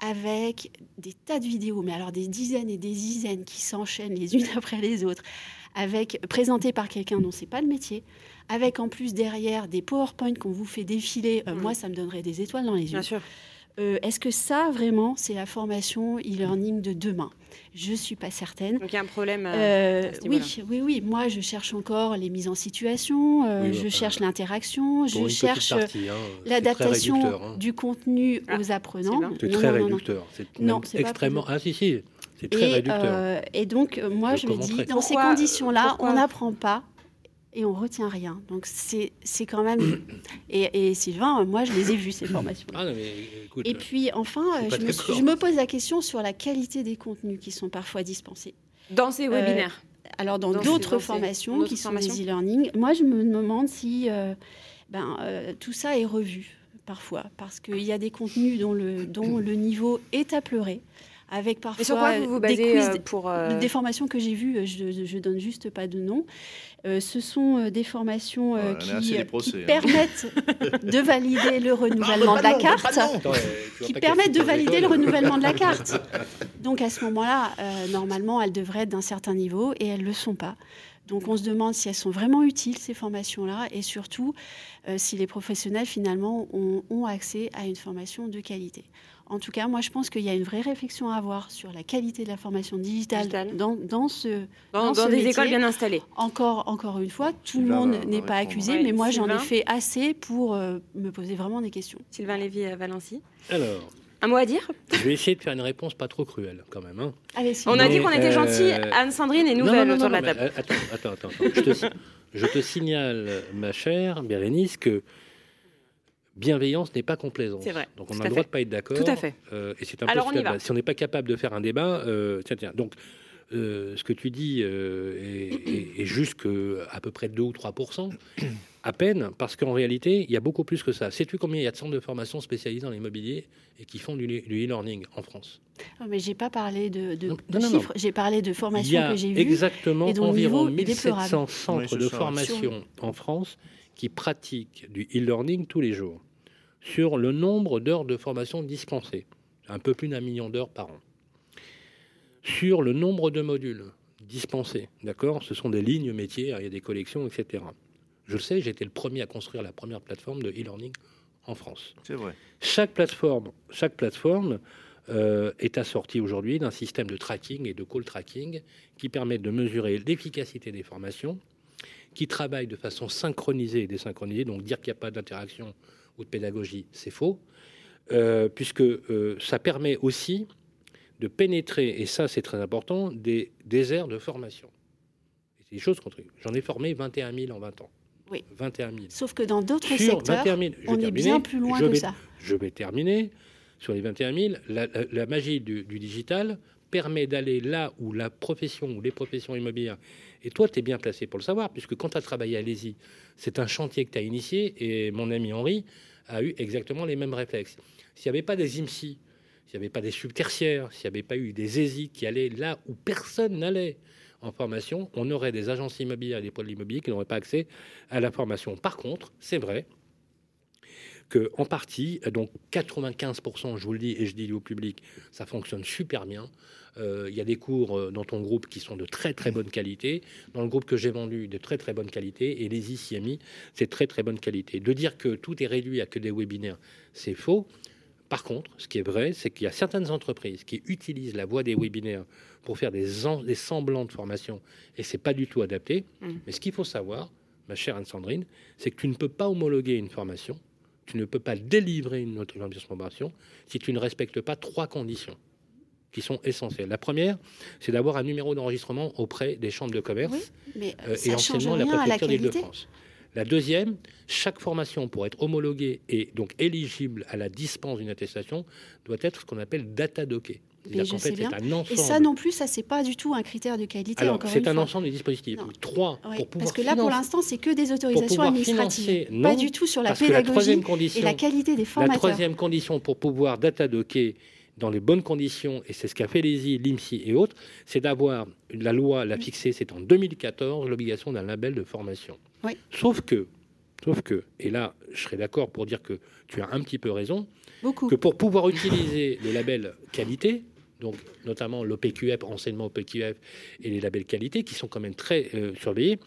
[0.00, 4.34] avec des tas de vidéos, mais alors des dizaines et des dizaines qui s'enchaînent les
[4.34, 5.22] unes après les autres,
[5.74, 8.02] avec présentées par quelqu'un dont c'est pas le métier,
[8.48, 12.22] avec en plus derrière des PowerPoint qu'on vous fait défiler, euh, moi ça me donnerait
[12.22, 12.98] des étoiles dans les yeux.
[12.98, 13.20] Bien sûr.
[13.80, 17.30] Euh, Est-ce que ça vraiment c'est la formation e-learning de demain?
[17.74, 18.78] Je suis pas certaine.
[18.78, 19.46] Donc il y a un problème.
[19.46, 20.44] euh, Euh, à ce niveau-là.
[20.58, 21.00] oui, oui, oui.
[21.04, 25.08] Moi, je cherche encore les mises en situation, euh, Oui, je enfin, cherche l'interaction, Pour
[25.08, 25.86] je cherche hein,
[26.46, 27.56] l'adaptation hein.
[27.58, 29.20] du contenu Ah, aux apprenants.
[29.40, 29.84] C'est très non, non, non.
[29.86, 30.26] réducteur.
[30.32, 31.44] C'est Non, c'est pas extrêmement.
[31.48, 31.98] Ah si si,
[32.40, 33.00] c'est très Et, réducteur.
[33.04, 36.82] euh, et donc, moi, Je je me dis, dans ces conditions-là, on n'apprend pas
[37.52, 38.40] et on retient rien.
[38.48, 40.02] Donc, c'est c'est quand même.
[40.50, 42.66] et, et Sylvain, euh, moi, je les ai vues, ces formations.
[42.74, 43.12] Ah non mais
[43.46, 43.66] écoute.
[43.66, 45.04] Et puis, enfin, je euh, pas je me, d'accord.
[45.04, 48.54] suis- je me pose la question sur la qualité des contenus qui sont parfois dispensés.
[48.90, 49.82] Dans ces webinaires.
[50.18, 54.34] Alors, dans d'autres formations qui sont des e-learning, moi, je me demande si euh,
[54.90, 59.06] ben, euh, tout ça est revu parfois, parce qu'il y a des contenus dont le,
[59.06, 60.80] dont le niveau est à pleurer,
[61.30, 63.28] avec parfois Et sur quoi vous vous des quiz, euh, pour.
[63.28, 66.26] euh, des formations que j'ai vues, euh, je ne donne juste pas de nom.
[66.86, 69.66] Euh, ce sont euh, des formations euh, qui, des euh, procès, qui hein.
[69.66, 70.26] permettent
[70.82, 75.36] de valider le renouvellement de la carte Attends, euh, qui permettent de valider le renouvellement
[75.36, 76.00] de la carte.
[76.62, 80.06] Donc à ce moment-là, euh, normalement, elles devraient être d'un certain niveau et elles ne
[80.06, 80.56] le sont pas.
[81.06, 84.32] Donc on se demande si elles sont vraiment utiles, ces formations-là, et surtout
[84.88, 88.84] euh, si les professionnels, finalement, ont, ont, accès à une formation de qualité.
[89.30, 91.72] En tout cas, moi, je pense qu'il y a une vraie réflexion à avoir sur
[91.72, 96.02] la qualité de la formation digitale, Dans, dans, ce dans, dans, des écoles bien installées.
[96.16, 99.62] Encore, encore une fois, tout le monde n'est pas accusé, mais moi, j'en ai fait
[99.66, 102.00] assez pour euh, me poser vraiment des questions.
[102.10, 103.20] Sylvain Lévy à Valency.
[103.50, 103.88] Alors,
[104.20, 104.68] un mot à dire?
[104.90, 106.98] Je vais essayer de faire une réponse pas trop cruelle, quand même.
[106.98, 107.12] Hein.
[107.36, 108.72] Allez, on a dit qu'on était gentils.
[108.72, 110.40] Anne-Sandrine est nouvelle non, non, autour de la table.
[110.40, 111.28] Euh, attends, attends, attends.
[111.40, 111.90] Je, te,
[112.34, 115.02] je, te, signale, ma chère Bérénice, que
[116.36, 117.62] bienveillance n'est pas complaisance.
[117.62, 117.88] C'est vrai.
[117.96, 118.96] Donc on a le droit de pas être d'accord.
[118.96, 119.34] Tout à fait.
[119.52, 120.58] Euh, et c'est un Alors peu on y va.
[120.58, 122.72] Si on n'est pas capable de faire un débat, euh, tiens, tiens.
[122.74, 122.94] Donc
[123.52, 127.42] euh, ce que tu dis euh, est, est, est, juste que à peu près 2
[127.42, 127.74] ou 3
[128.82, 131.10] à peine, parce qu'en réalité, il y a beaucoup plus que ça.
[131.10, 133.46] Sais-tu combien il y a de centres de formation spécialisés dans l'immobilier
[133.78, 135.60] et qui font du, du e-learning en France?
[136.00, 139.10] Oh, Mais j'ai pas parlé de, de, non, de non, chiffres, j'ai parlé de formation
[139.10, 139.40] que j'ai vue.
[139.40, 142.16] Exactement et environ niveau 1700 centres Oui, de ça.
[142.18, 143.58] formation en France
[144.00, 146.22] qui pratiquent du e-learning tous les jours
[146.80, 149.26] sur le nombre d'heures de formation dispensées,
[149.68, 151.00] un peu plus d'un million d'heures par an.
[152.42, 153.84] Sur le nombre de modules
[154.22, 157.62] dispensés, d'accord Ce sont des lignes métiers, il y a des collections, etc.
[158.24, 160.94] Je le sais, j'ai été le premier à construire la première plateforme de e-learning
[161.44, 161.94] en France.
[162.02, 162.34] C'est vrai.
[162.62, 164.60] Chaque plateforme, chaque plateforme
[165.10, 168.62] euh, est assortie aujourd'hui d'un système de tracking et de call tracking
[168.96, 171.38] qui permet de mesurer l'efficacité des formations,
[172.14, 174.44] qui travaille de façon synchronisée et désynchronisée.
[174.44, 175.74] Donc dire qu'il n'y a pas d'interaction
[176.18, 177.38] ou de pédagogie, c'est faux,
[178.12, 180.46] euh, puisque euh, ça permet aussi
[181.20, 184.70] de pénétrer, et ça c'est très important, des déserts de formation.
[185.58, 187.90] C'est des choses qu'on J'en ai formé 21 000 en 20 ans.
[188.30, 188.44] Oui.
[188.56, 189.04] 21 000.
[189.08, 191.86] Sauf que dans d'autres secteurs, 21 000, je vais on est bien plus loin que
[191.86, 192.14] vais, ça.
[192.38, 193.30] Je vais terminer.
[193.78, 196.58] Sur les 21 000, la, la, la magie du, du, digital
[196.90, 199.96] permet d'aller là où la profession ou les professions immobilières,
[200.42, 202.62] et toi, tu es bien placé pour le savoir, puisque quand tu as travaillé à
[202.62, 202.96] Lézy,
[203.36, 205.84] c'est un chantier que tu as initié, et mon ami Henri
[206.28, 207.76] a eu exactement les mêmes réflexes.
[208.14, 209.18] S'il n'y avait pas des IMSI,
[209.66, 212.48] s'il n'y avait pas des subtertiaires, s'il n'y avait pas eu des ESI qui allaient
[212.48, 213.96] là où personne n'allait
[214.42, 217.66] en formation, on aurait des agences immobilières et des pôles immobiliers qui n'auraient pas accès
[218.08, 218.76] à la formation.
[218.76, 219.86] Par contre, c'est vrai
[221.30, 225.46] que en partie, donc 95%, je vous le dis et je dis au public, ça
[225.46, 226.50] fonctionne super bien.
[226.98, 229.52] Euh, il y a des cours euh, dans ton groupe qui sont de très très
[229.52, 230.22] bonne qualité.
[230.54, 232.64] Dans le groupe que j'ai vendu, de très très bonne qualité.
[232.64, 233.38] Et les ICMI,
[233.74, 234.80] c'est très très bonne qualité.
[234.80, 236.78] De dire que tout est réduit à que des webinaires,
[237.14, 237.66] c'est faux.
[238.28, 241.46] Par contre, ce qui est vrai, c'est qu'il y a certaines entreprises qui utilisent la
[241.46, 242.24] voie des webinaires
[242.62, 243.06] pour faire des,
[243.54, 244.60] semblants de formation,
[244.96, 246.04] et c'est pas du tout adapté.
[246.20, 246.28] Mmh.
[246.46, 247.32] Mais ce qu'il faut savoir,
[247.68, 248.44] ma chère Anne-Sandrine,
[248.76, 250.56] c'est que tu ne peux pas homologuer une formation,
[251.10, 252.54] tu ne peux pas délivrer une autre
[252.86, 253.32] formation
[253.66, 255.36] si tu ne respectes pas trois conditions
[256.12, 256.88] qui sont essentielles.
[256.88, 257.38] La première,
[257.78, 261.76] c'est d'avoir un numéro d'enregistrement auprès des chambres de commerce oui, mais euh, et anciennement
[261.76, 262.88] la préfecture d'Île-de-France.
[263.36, 263.96] La deuxième,
[264.26, 268.64] chaque formation pour être homologuée et donc éligible à la dispense d'une attestation
[269.04, 270.60] doit être ce qu'on appelle data docké.
[270.88, 271.50] Mais je sais bien.
[271.52, 271.92] Un ensemble...
[271.92, 274.22] Et ça non plus, ça c'est pas du tout un critère de qualité.
[274.22, 274.82] Alors c'est un fois.
[274.82, 275.58] ensemble des dispositifs.
[275.58, 275.68] Non.
[275.80, 279.56] Trois pour pouvoir parce que là pour l'instant c'est que des autorisations administratives, financer, pas
[279.56, 282.14] du tout sur la pédagogie la et la qualité des formateurs.
[282.14, 284.34] La troisième condition pour pouvoir data docker
[284.80, 287.54] dans les bonnes conditions, et c'est ce qu'a fait l'ESI, l'IMSI et autres,
[287.86, 292.38] c'est d'avoir, la loi l'a fixé, c'est en 2014, l'obligation d'un label de formation.
[292.64, 292.76] Oui.
[292.90, 293.46] Sauf que,
[294.04, 297.12] sauf que, et là, je serais d'accord pour dire que tu as un petit peu
[297.12, 297.46] raison,
[297.82, 298.08] Beaucoup.
[298.08, 300.64] que pour pouvoir utiliser le label qualité,
[301.00, 303.36] donc notamment l'OPQF, enseignement OPQF
[303.82, 306.18] et les labels qualité, qui sont quand même très euh, surveillés,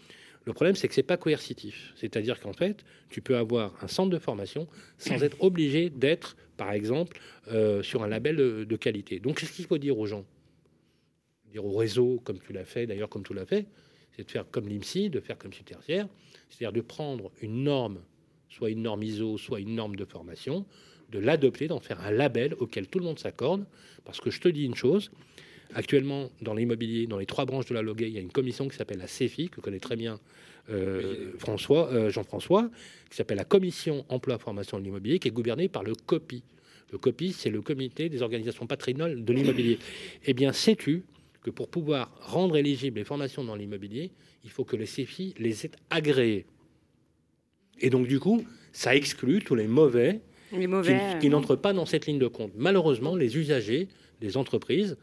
[0.45, 1.93] le problème, c'est que c'est pas coercitif.
[1.95, 6.71] C'est-à-dire qu'en fait, tu peux avoir un centre de formation sans être obligé d'être, par
[6.73, 9.19] exemple, euh, sur un label de, qualité.
[9.19, 10.25] Donc, qu'est-ce qu'il faut dire aux gens?
[11.51, 13.67] Dire au réseau, comme tu l'as fait, d'ailleurs, comme tu l'as fait,
[14.11, 16.07] c'est de faire comme l'IMSI, de faire comme tertiaire,
[16.49, 18.01] c'est-à-dire de prendre une norme,
[18.49, 20.65] soit une norme ISO, soit une norme de formation,
[21.11, 23.65] de l'adopter, d'en faire un label auquel tout le monde s'accorde.
[24.05, 25.11] Parce que je te dis une chose,
[25.75, 28.67] Actuellement, dans l'immobilier, dans les trois branches de la Loguet, il y a une commission
[28.67, 30.19] qui s'appelle la CEFI, que connaît très bien
[30.69, 32.69] euh, François, euh, Jean-François,
[33.09, 36.43] qui s'appelle la Commission Emploi Formation de l'immobilier, qui est gouvernée par le COPI.
[36.91, 39.79] Le COPI, c'est le comité des organisations patronales de l'immobilier.
[40.25, 41.03] Eh bien, sais-tu
[41.41, 44.11] que pour pouvoir rendre éligibles les formations dans l'immobilier,
[44.43, 46.45] il faut que les CEFI les aient agréées?
[47.79, 50.21] Et donc, du coup, ça exclut tous les mauvais,
[50.67, 52.51] mauvais qui, qui n'entrent pas dans cette ligne de compte.
[52.55, 53.87] Malheureusement, les usagers,
[54.21, 54.97] les entreprises,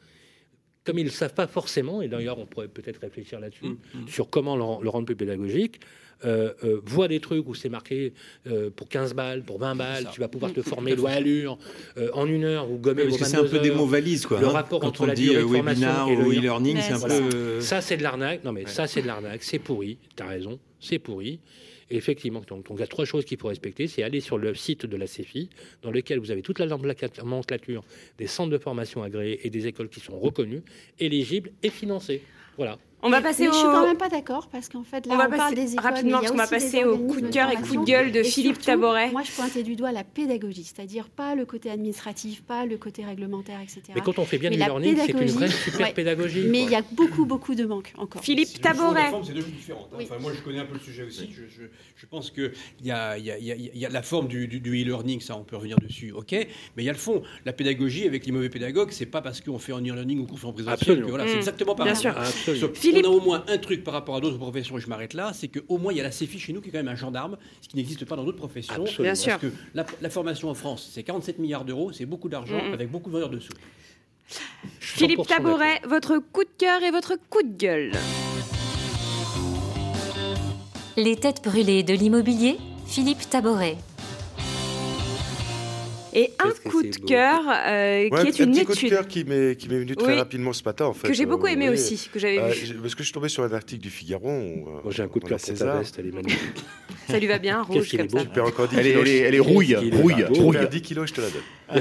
[0.84, 4.08] comme ils ne savent pas forcément, et d'ailleurs on pourrait peut-être réfléchir là-dessus, Mm, mm.
[4.08, 5.80] sur comment le, ren- le rendre plus pédagogique,
[6.24, 8.12] euh, euh, voient des trucs où c'est marqué
[8.46, 11.58] euh, pour 15 balles, pour 20 balles, tu vas pouvoir te former loi allure
[11.96, 13.86] euh, en une heure ou gommer Parce vos que c'est un 22 peu des mots
[13.86, 14.38] valises, quoi.
[14.40, 14.50] Le hein.
[14.50, 16.98] rapport Quand entre on la dit durée euh, de formation et le e-learning, c'est un
[16.98, 17.18] voilà.
[17.20, 17.36] peu.
[17.36, 18.44] euh, Ça, c'est de l'arnaque.
[18.44, 19.42] Non, mais ça, c'est de l'arnaque.
[19.42, 19.96] C'est pourri.
[20.16, 20.58] Tu as raison.
[20.78, 21.40] C'est pourri.
[21.90, 23.88] Effectivement, donc, donc, il y a trois choses qu'il faut respecter.
[23.88, 25.50] C'est aller sur le site de la CEFI,
[25.82, 27.84] dans lequel vous avez toute la nomenclature
[28.16, 30.62] des centres de formation agréés et des écoles qui sont reconnues,
[31.00, 32.22] éligibles et financées.
[32.56, 32.78] Voilà.
[33.02, 33.52] On va passer Mais au.
[33.52, 35.54] je suis quand même pas d'accord parce qu'en fait là On on, va parle passer
[35.66, 38.12] des écoles, rapidement, parce qu'on va passer au coup de cœur et coup de gueule
[38.12, 39.10] de Philippe surtout, Taboret.
[39.10, 43.04] Moi je pointais du doigt la pédagogie, c'est-à-dire pas le côté administratif, pas le côté
[43.04, 43.80] réglementaire, etc.
[43.94, 45.92] Mais quand on fait bien Mais du la learning, c'est une vraie pédagogie, super ouais.
[45.94, 46.44] pédagogie.
[46.48, 48.22] Mais il y a beaucoup beaucoup de manques encore.
[48.22, 49.08] Philippe Taboret.
[49.10, 49.88] forme, c'est deux choses différentes.
[49.92, 49.96] hein.
[49.98, 50.04] Oui.
[50.10, 51.30] Enfin, moi, je connais un peu le sujet aussi.
[51.32, 53.84] Je, je- je pense qu'il y a, il y, a, il y, a, il y
[53.86, 56.32] a la forme du, du, du e-learning, ça, on peut revenir dessus, ok.
[56.32, 56.46] Mais
[56.78, 57.22] il y a le fond.
[57.44, 60.36] La pédagogie avec les mauvais pédagogues, c'est pas parce qu'on fait en e-learning ou qu'on
[60.36, 61.92] fait en présentiel voilà, c'est exactement pareil.
[61.92, 62.14] Bien sûr.
[62.90, 65.14] Philippe- On a au moins un truc par rapport à d'autres professions, et je m'arrête
[65.14, 66.88] là, c'est qu'au moins il y a la CEFI chez nous qui est quand même
[66.88, 68.74] un gendarme, ce qui n'existe pas dans d'autres professions.
[68.74, 69.02] Absolument.
[69.02, 69.38] Bien Parce sûr.
[69.40, 73.08] que la, la formation en France, c'est 47 milliards d'euros, c'est beaucoup d'argent, avec beaucoup
[73.10, 73.52] de valeur dessous.
[74.78, 77.92] Philippe 100% Taboret, votre coup de cœur et votre coup de gueule.
[80.96, 83.76] Les têtes brûlées de l'immobilier, Philippe Taboret.
[86.12, 88.90] Et un coup de cœur euh, Ouais, qui est un une petit coup de étude
[88.90, 90.18] cœur qui m'est qui m'est venu très Oui.
[90.18, 91.06] rapidement ce matin en fait.
[91.08, 91.74] que j'ai beaucoup Euh, aimé oui.
[91.74, 92.74] aussi, que j'avais Euh, vu.
[92.74, 94.28] parce que je suis tombé sur un article du Figaro.
[94.28, 95.78] Moi, j'ai un coup de cœur pour ta César.
[95.78, 96.64] veste, elle est magnifique.
[97.08, 98.18] Ça lui va bien, rouge comme beau.
[98.18, 98.24] ça.
[98.24, 99.02] Tu perds encore 10 Elle est, kilos.
[99.08, 100.52] elle est, elle est rouille, rouille, rouille.
[100.56, 101.80] perds 10 kilos, je te la donne.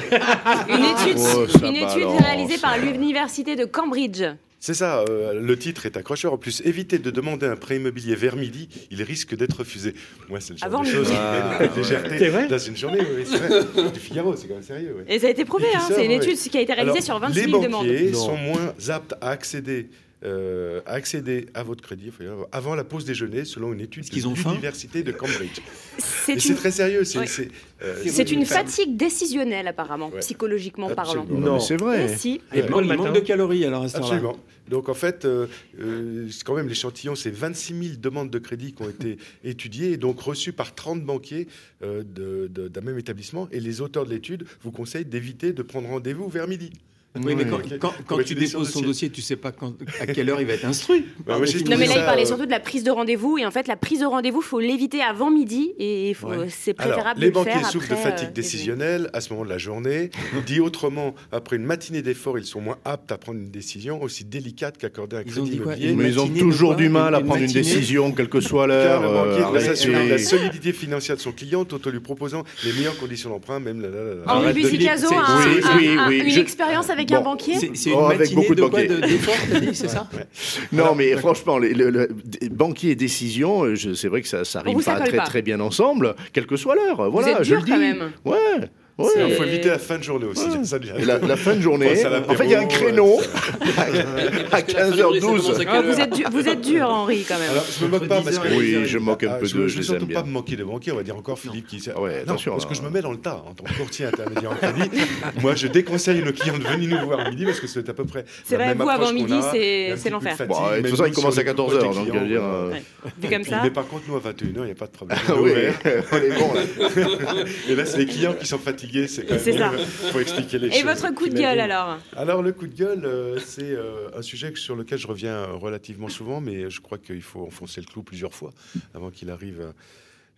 [0.69, 4.23] Une étude, Oh, une étude réalisée par l'université de Cambridge.
[4.61, 6.33] C'est ça, euh, le titre est accrocheur.
[6.33, 9.93] En plus, évitez de demander un prêt immobilier vers midi, il risque d'être refusé.
[10.27, 10.95] Moi, c'est le genre Avant de midi.
[10.97, 12.17] choses qui Ah, légèreté.
[12.19, 13.89] C'est vrai Dans une journée, oui, c'est vrai.
[13.93, 14.95] Du Figaro, c'est quand même sérieux.
[14.97, 15.03] oui.
[15.07, 16.17] Et ça a été prouvé, hein, c'est une ouais.
[16.17, 17.85] étude qui a été réalisée Alors, sur 26 les 000 demandes.
[17.87, 18.19] banquiers Non.
[18.25, 19.89] sont moins aptes à accéder,
[20.25, 22.11] euh, à accéder à votre crédit
[22.51, 25.59] avant la pause déjeuner, selon une étude de l'université de Cambridge.
[25.59, 26.01] Et
[26.39, 27.03] C'est une, très sérieux.
[27.05, 27.19] C'est
[27.81, 28.65] euh, une femme.
[28.67, 30.19] fatigue décisionnelle, apparemment, Ouais.
[30.19, 31.21] psychologiquement parlant.
[31.21, 31.39] Absolument.
[31.39, 32.17] Non, c'est Et vrai.
[32.17, 32.41] si.
[32.53, 33.97] Et le manque de calories alors à ce.
[33.97, 34.37] Absolument.
[34.69, 35.47] Donc en fait, euh,
[35.79, 39.93] euh, c'est quand même l'échantillon, c'est 26 000 demandes de crédit qui ont été étudiées
[39.93, 41.47] et donc reçues par 30 banquiers
[41.81, 43.47] euh, de- de- d'un même établissement.
[43.51, 46.69] Et les auteurs de l'étude vous conseillent d'éviter de prendre rendez-vous vers midi.
[47.15, 47.45] Oui, mais
[47.79, 47.91] quand,
[48.23, 48.81] tu déposes son dossier.
[48.85, 51.05] dossier, tu sais pas quand- à quelle heure il va être instruit.
[51.25, 53.37] Bah, moi, Non, mais là, ça, il parlait euh, surtout de la prise de rendez-vous.
[53.39, 55.71] Et en fait, la prise de rendez-vous, faut l'éviter avant midi.
[55.79, 56.47] Et il faut- Ouais.
[56.49, 59.31] c'est Alors, préférable les de le faire banquiers souffrent de fatigue euh, décisionnelle à ce
[59.33, 60.11] moment de la journée.
[60.45, 64.23] Dit autrement, après une matinée d'efforts, ils sont moins aptes à prendre une décision aussi
[64.23, 65.93] délicate qu'accorder un crédit immobilier.
[65.93, 69.01] Mais ils ont toujours du mal à prendre une décision, quelle que soit Car l'heure.
[69.01, 72.43] le banquier doit s'assurer de la solidité financière de son client tout en lui proposant
[72.63, 73.89] les meilleures conditions d'emprunt, même la,
[76.07, 77.55] oui, une expérience avec Bon, un banquier.
[77.59, 78.87] C'est c'est une Oh, avec beaucoup de de quoi banquiers.
[79.67, 80.07] de- c'est ça
[80.71, 82.09] Non, mais franchement, le- le-
[82.51, 85.23] banquier et décision, euh, c'est vrai que ça, ça rime pas très, pas.
[85.23, 87.09] très bien ensemble, quelle que soit l'heure.
[87.09, 87.71] Voilà, Vous êtes je dur le dis.
[87.71, 88.11] quand même.
[88.25, 88.69] Ouais,
[89.15, 89.31] Il ouais.
[89.31, 90.45] faut éviter la fin de journée aussi.
[90.47, 90.63] Ouais.
[90.65, 91.87] ça devient- La, la fin de journée.
[92.27, 93.19] En fait, il y a un créneau
[93.77, 93.85] à
[94.49, 95.55] Parce que la fin de journée, ça commence 15h12.
[95.61, 97.51] à quelle Ah, vous, êtes dur, vous êtes dur, Henri, quand même.
[97.51, 98.47] Alors, je me moque pas parce que.
[98.47, 100.23] Entre 10 Oui, je moque un Ah, peu je ne je veux les surtout pas
[100.23, 101.81] me manquer de banquier, on va dire encore Philippe qui.
[101.95, 103.73] Ah ouais, non, attention, parce que je me mets dans le tas en tant que
[103.77, 104.89] courtier intermédiaire en crédit.
[105.41, 107.93] Moi, je déconseille nos clients de venir nous voir à midi parce que c'est à
[107.93, 108.25] peu près.
[108.43, 110.35] C'est vrai, même vous, avant midi, c'est- l'enfer.
[110.39, 111.99] de Bon, de toute façon, il commence à on est 14h, proche des donc je
[111.99, 112.43] veux clients, dire.
[112.43, 112.81] euh, Ouais.
[113.21, 113.59] Vu comme ça.
[113.63, 115.17] Mais par contre, nous, à 21h, il n'y a pas de problème.
[115.27, 116.61] Ah On est on bon là.
[117.69, 118.88] Et là, c'est les clients qui sont fatigués.
[119.07, 119.43] C'est quand même.
[119.43, 119.71] C'est ça.
[120.11, 120.83] faut expliquer les Et choses.
[120.83, 124.51] votre coup de gueule, alors Alors le coup de gueule, euh, c'est euh, un sujet
[124.55, 128.03] sur lequel je reviens euh, relativement souvent, mais je crois qu'il faut enfoncer le clou
[128.03, 128.51] plusieurs fois
[128.93, 129.71] avant qu'il arrive euh,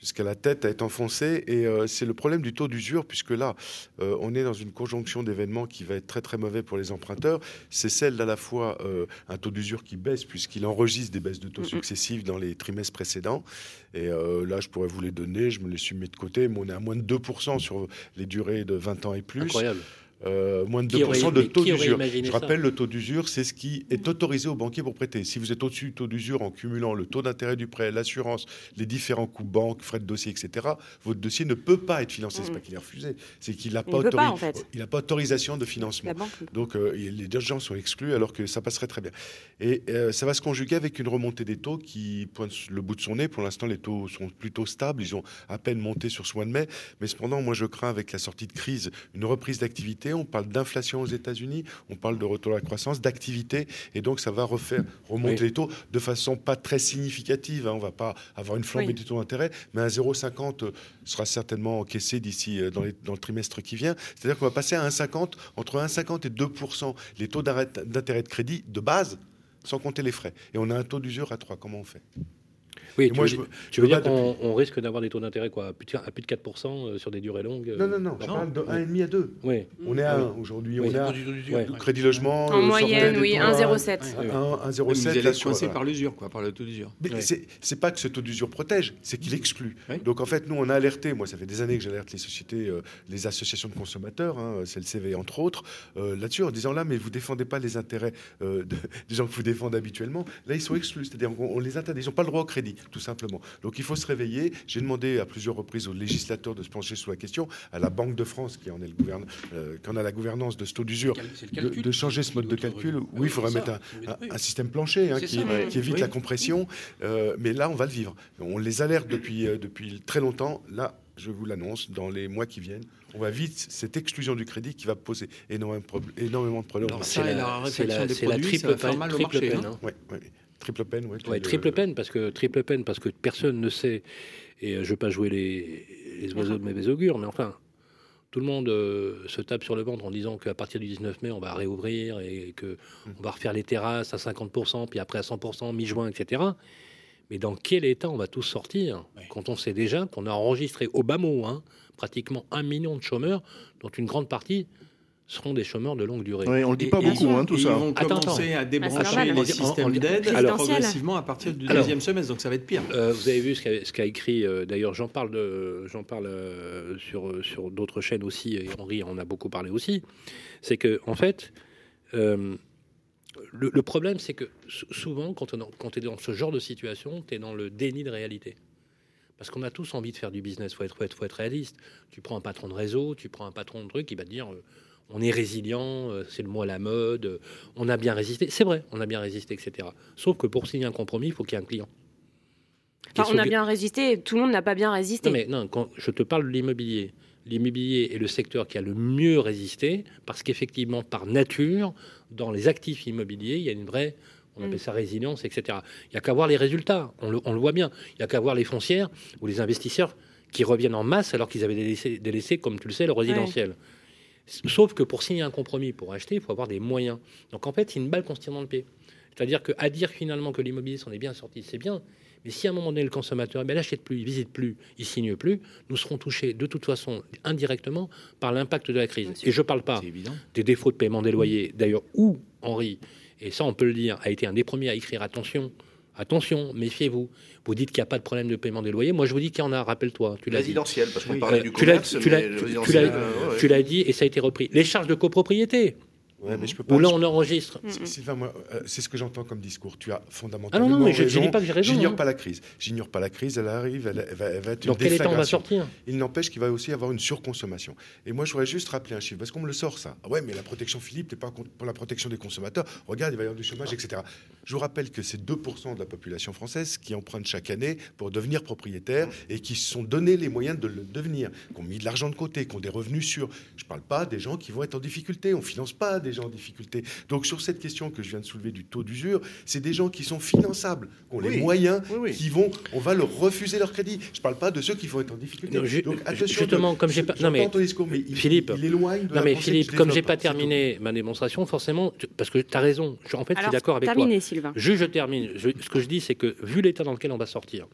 [0.02, 1.44] jusqu'à la tête à être enfoncé.
[1.48, 3.56] Et euh, c'est le problème du taux d'usure, puisque là,
[4.02, 6.92] euh, on est dans une conjonction d'événements qui va être très très mauvais pour les
[6.92, 7.40] emprunteurs.
[7.70, 11.40] C'est celle d'à la fois euh, un taux d'usure qui baisse, puisqu'il enregistre des baisses
[11.40, 13.44] de taux successives dans les trimestres précédents.
[13.94, 16.48] Et euh, là, je pourrais vous les donner, je me les suis mis de côté,
[16.48, 17.88] mais on est à moins de 2% sur
[18.18, 19.42] les durées de 20 ans et plus.
[19.42, 19.80] Incroyable.
[20.26, 21.98] Euh, moins de Qui 2% aurait- de taux d'usure.
[22.24, 25.24] Je rappelle, le taux d'usure, c'est ce qui est autorisé aux banquiers pour prêter.
[25.24, 28.46] Si vous êtes au-dessus du taux d'usure en cumulant le taux d'intérêt du prêt, l'assurance,
[28.78, 30.68] les différents coûts banques, frais de dossier, etc.,
[31.04, 32.42] votre dossier ne peut pas être financé.
[32.44, 32.54] C'est Mhm.
[32.56, 34.66] pas qu'il est refusé, c'est qu'il n'a pas, ne peut pas, autori- en fait.
[34.74, 36.14] il n'a pas autorisation de financement.
[36.54, 39.12] Donc euh, les deux gens sont exclus alors que ça passerait très bien.
[39.60, 42.96] Et euh, ça va se conjuguer avec une remontée des taux qui pointe le bout
[42.96, 43.28] de son nez.
[43.28, 45.02] Pour l'instant, les taux sont plutôt stables.
[45.02, 46.68] Ils ont à peine monté sur ce mois de mai.
[47.00, 50.48] Mais cependant, moi, je crains avec la sortie de crise une reprise d'activité on parle
[50.48, 54.44] d'inflation aux États-Unis, on parle de retour à la croissance, d'activité, et donc ça va
[54.44, 55.48] refaire remonter Oui.
[55.48, 57.68] les taux de façon pas très significative.
[57.68, 57.74] hein.
[57.74, 58.94] On va pas avoir une flambée Oui.
[58.94, 60.72] des taux d'intérêt, mais un 0,50 euh,
[61.06, 63.96] sera certainement encaissé d'ici euh, dans, le trimestre qui vient.
[64.16, 68.64] C'est-à-dire qu'on va passer à 1,50 entre 1,50 et 2% les taux d'intérêt de crédit
[68.68, 69.18] de base,
[69.64, 70.34] sans compter les frais.
[70.54, 71.58] Et on a un taux d'usure à 3.
[71.58, 72.02] Comment on fait?
[72.98, 73.38] Oui, tu moi, veux, je
[73.72, 76.12] tu veux dire qu'on on risque d'avoir des taux d'intérêt quoi, à plus de, à
[76.12, 78.62] plus de 4% euh, sur des durées longues euh, Non, non, non, je parle de
[78.62, 79.34] 1,5 à 2.
[79.44, 79.66] Oui.
[79.86, 80.24] On est à Ah oui.
[80.38, 80.80] 1 aujourd'hui.
[80.80, 80.88] Oui.
[80.92, 81.66] On est à Ouais.
[81.68, 82.48] le crédit logement.
[82.48, 84.00] En euh, moyenne, oui, des taux 1,07.
[84.18, 84.30] à Ouais.
[84.32, 85.50] 1, Vous 1,07 allez là être sur.
[85.50, 86.92] coincé euh, par l'usure, quoi, par le taux d'usure.
[87.20, 89.76] C'est c'est pas que ce taux d'usure protège, c'est qu'il exclut.
[89.90, 89.98] Oui.
[90.04, 92.18] Donc en fait, nous, on a alerté, moi ça fait des années que j'alerte les
[92.20, 95.64] sociétés, euh, les associations de consommateurs, hein, CLCV entre autres,
[95.98, 98.76] euh, là-dessus en disant là, mais vous défendez pas les intérêts euh, de-
[99.10, 100.26] des gens que vous défendez habituellement.
[100.48, 102.46] Là, ils sont exclus, c'est-à-dire qu'on on les interdit, ils n'ont pas le droit au
[102.46, 103.42] crédit, tout simplement.
[103.62, 104.54] Donc il faut se réveiller.
[104.68, 107.90] J'ai demandé à plusieurs reprises aux législateurs de se pencher sur la question, à la
[107.90, 110.66] Banque de France qui en, est le gouverne, euh, qui en a la gouvernance de
[110.66, 111.16] ce taux d'usure,
[111.54, 112.98] de, changer ce mode de calcul.
[113.14, 113.80] Oui, il faudrait mettre un,
[114.12, 114.28] un- Oui.
[114.32, 115.66] un système plancher hein, qui, ça.
[115.70, 116.00] qui évite Oui.
[116.02, 116.68] la compression.
[117.04, 118.16] Euh, mais là, on va le vivre.
[118.40, 120.64] On les alerte depuis, euh, depuis très longtemps.
[120.72, 124.46] Là, je vous l'annonce, dans les mois qui viennent, on va vite cette exclusion du
[124.46, 126.90] crédit qui va poser énormément de, prob- énormément de problèmes.
[127.04, 129.66] C'est la la, la triple, va faire peine, mal au triple marché, peine.
[129.66, 129.72] hein.
[129.74, 129.80] hein.
[129.86, 130.20] Ouais, ouais.
[130.62, 131.18] Triple peine, ouais.
[131.28, 134.04] Le- triple peine parce que triple peine parce que personne ne sait
[134.62, 135.86] et euh, je veux pas jouer les,
[136.22, 137.56] les oiseaux de mauvais augure mais enfin
[138.30, 141.22] tout le monde euh, se tape sur le ventre en disant qu'à partir du 19
[141.24, 142.78] mai on va réouvrir et que
[143.20, 146.42] on va refaire les terrasses à 50% puis après à 100% mi-juin etc.
[147.30, 150.88] Mais dans quel état on va tous sortir quand on sait déjà qu'on a enregistré
[150.94, 151.64] au bas mot hein,
[151.98, 153.42] pratiquement un million de chômeurs
[153.80, 154.68] dont une grande partie
[155.32, 156.46] seront des chômeurs de longue durée.
[156.48, 157.70] Oui, on le dit Et- pas et- beaucoup, hein, tout et ça.
[157.70, 159.34] Ils vont Attends, commencer à débrancher normal.
[159.36, 162.66] les systèmes d'aide alors- progressivement à partir du Alors- deuxième semestre, donc ça va être
[162.66, 162.82] pire.
[162.94, 166.98] Euh, vous avez vu ce qu'a écrit, euh, d'ailleurs j'en parle, de- j'en parle euh,
[166.98, 170.02] sur, sur d'autres chaînes aussi, et Henri en a beaucoup parlé aussi,
[170.62, 171.54] c'est que en fait,
[172.14, 172.56] euh,
[173.54, 177.24] le, le problème c'est que sou- souvent quand tu es dans ce genre de situation,
[177.26, 178.56] tu es dans le déni de réalité.
[179.38, 181.26] Parce qu'on a tous envie de faire du business, il faut être, faut, être, faut
[181.26, 181.76] être réaliste.
[182.12, 184.30] Tu prends un patron de réseau, tu prends un patron de truc, il va te
[184.30, 184.62] dire euh,
[185.10, 187.40] on est résilient, euh, c'est le mot à la mode, euh,
[187.76, 188.50] on a bien résisté.
[188.50, 189.90] C'est vrai, on a bien résisté, etc.
[190.16, 191.88] Sauf que pour signer un compromis, il faut qu'il y ait un client.
[193.18, 195.30] Enfin, on a bien résisté, tout le monde n'a pas bien résisté.
[195.30, 197.14] non, mais non, quand je te parle de l'immobilier,
[197.46, 201.94] l'immobilier est le secteur qui a le mieux résisté parce qu'effectivement, par nature,
[202.30, 204.16] dans les actifs immobiliers, il y a une vraie,
[204.56, 204.66] on Mm.
[204.66, 205.80] appelle ça résilience, etc.
[206.06, 207.92] Il n'y a qu'à voir les résultats, on le, on le voit bien.
[208.14, 209.10] Il n'y a qu'à voir les foncières
[209.42, 210.16] ou les investisseurs
[210.54, 213.76] qui reviennent en masse alors qu'ils avaient délaissé, délaissé, comme tu le sais, le résidentiel.
[214.68, 217.20] Sauf que pour signer un compromis, pour acheter, il faut avoir des moyens.
[217.52, 218.86] Donc en fait, c'est une balle qu'on se tire dans le pied.
[219.36, 222.02] C'est-à-dire qu'à dire finalement que l'immobilier s'en est bien sorti, c'est bien.
[222.44, 224.76] Mais si à un moment donné, le consommateur, ben, il n'achète plus, il visite plus,
[224.98, 228.10] il signe plus, nous serons touchés de toute façon indirectement
[228.40, 229.30] par l'impact de la crise.
[229.44, 230.02] Et je ne parle pas
[230.54, 233.00] des défauts de paiement des loyers, d'ailleurs, où Henri,
[233.40, 235.72] et ça on peut le dire, a été un des premiers à écrire attention,
[236.22, 237.30] attention, méfiez-vous.
[237.66, 239.12] Vous dites qu'il n'y a pas de problème de paiement des loyers.
[239.12, 240.38] Moi, je vous dis qu'il y en a, rappelle-toi.
[240.42, 240.64] Tu l'as dit.
[240.64, 241.40] Résidentiel, parce qu'on Oui.
[241.40, 244.28] parlait Euh, du tu commerce, tu l'as- euh, ouais, Tu l'as dit et ça a
[244.28, 244.70] été repris.
[244.72, 245.96] Les charges de copropriété,
[246.42, 246.96] Ouais, mais je peux pas.
[246.96, 247.80] où là je- on enregistre.
[247.84, 248.06] Mm, mm.
[248.06, 249.98] Sylvain, moi, euh, c'est ce que j'entends comme discours.
[249.98, 251.42] Tu as Ah fondamentalement non, non, mais je ne raison.
[251.42, 251.94] dis pas que j'ai raison.
[251.94, 252.16] J'ignore hein.
[252.16, 252.62] pas la crise.
[252.80, 253.58] J'ignore pas la crise.
[253.58, 254.08] Elle arrive.
[254.08, 256.50] Elle, elle va, elle va être Dans une quel état on va sortir Il n'empêche
[256.50, 257.96] qu'il va aussi y avoir une surconsommation.
[258.26, 260.18] Et moi, je voudrais juste rappeler un chiffre, parce qu'on me le sort, ça.
[260.24, 262.86] Ah ouais, mais la protection Philippe n'est pas pour la protection des consommateurs.
[263.08, 264.22] Regarde, il va y avoir du chômage, etc.
[264.66, 268.32] Je vous rappelle que c'est 2% de la population française qui empruntent chaque année pour
[268.32, 271.98] devenir propriétaire et qui se sont donné les moyens de le devenir, qui ont mis
[272.00, 273.50] de l'argent de côté, qui ont des revenus sûrs.
[273.78, 275.54] Je ne parle pas des gens qui vont être en difficulté.
[275.54, 277.04] On ne finance pas des gens en difficulté.
[277.30, 280.10] Donc, sur cette question que je viens de soulever du taux d'usure, c'est des gens
[280.10, 282.32] qui sont finançables, qui ont les moyens, Oui, oui.
[282.34, 284.20] qui vont, on va leur refuser leur crédit.
[284.34, 285.78] Je ne parle pas de ceux qui vont être en difficulté.
[285.78, 288.36] Non, Donc, attention justement, de- comme j'ai pas- non, mais- j'entends ton discours, mais il,
[288.36, 288.72] Philippe.
[288.78, 292.28] il éloigne de Non mais Philippe, je comme j'ai pas terminé ma démonstration, forcément, tu-
[292.28, 294.16] parce que tu as raison, je- en fait je suis d'accord avec toi.
[294.16, 294.74] terminé, Sylvain.
[294.76, 295.50] Juste, je termine.
[295.56, 297.88] Je- ce que je dis, c'est que vu l'état dans lequel on va sortir,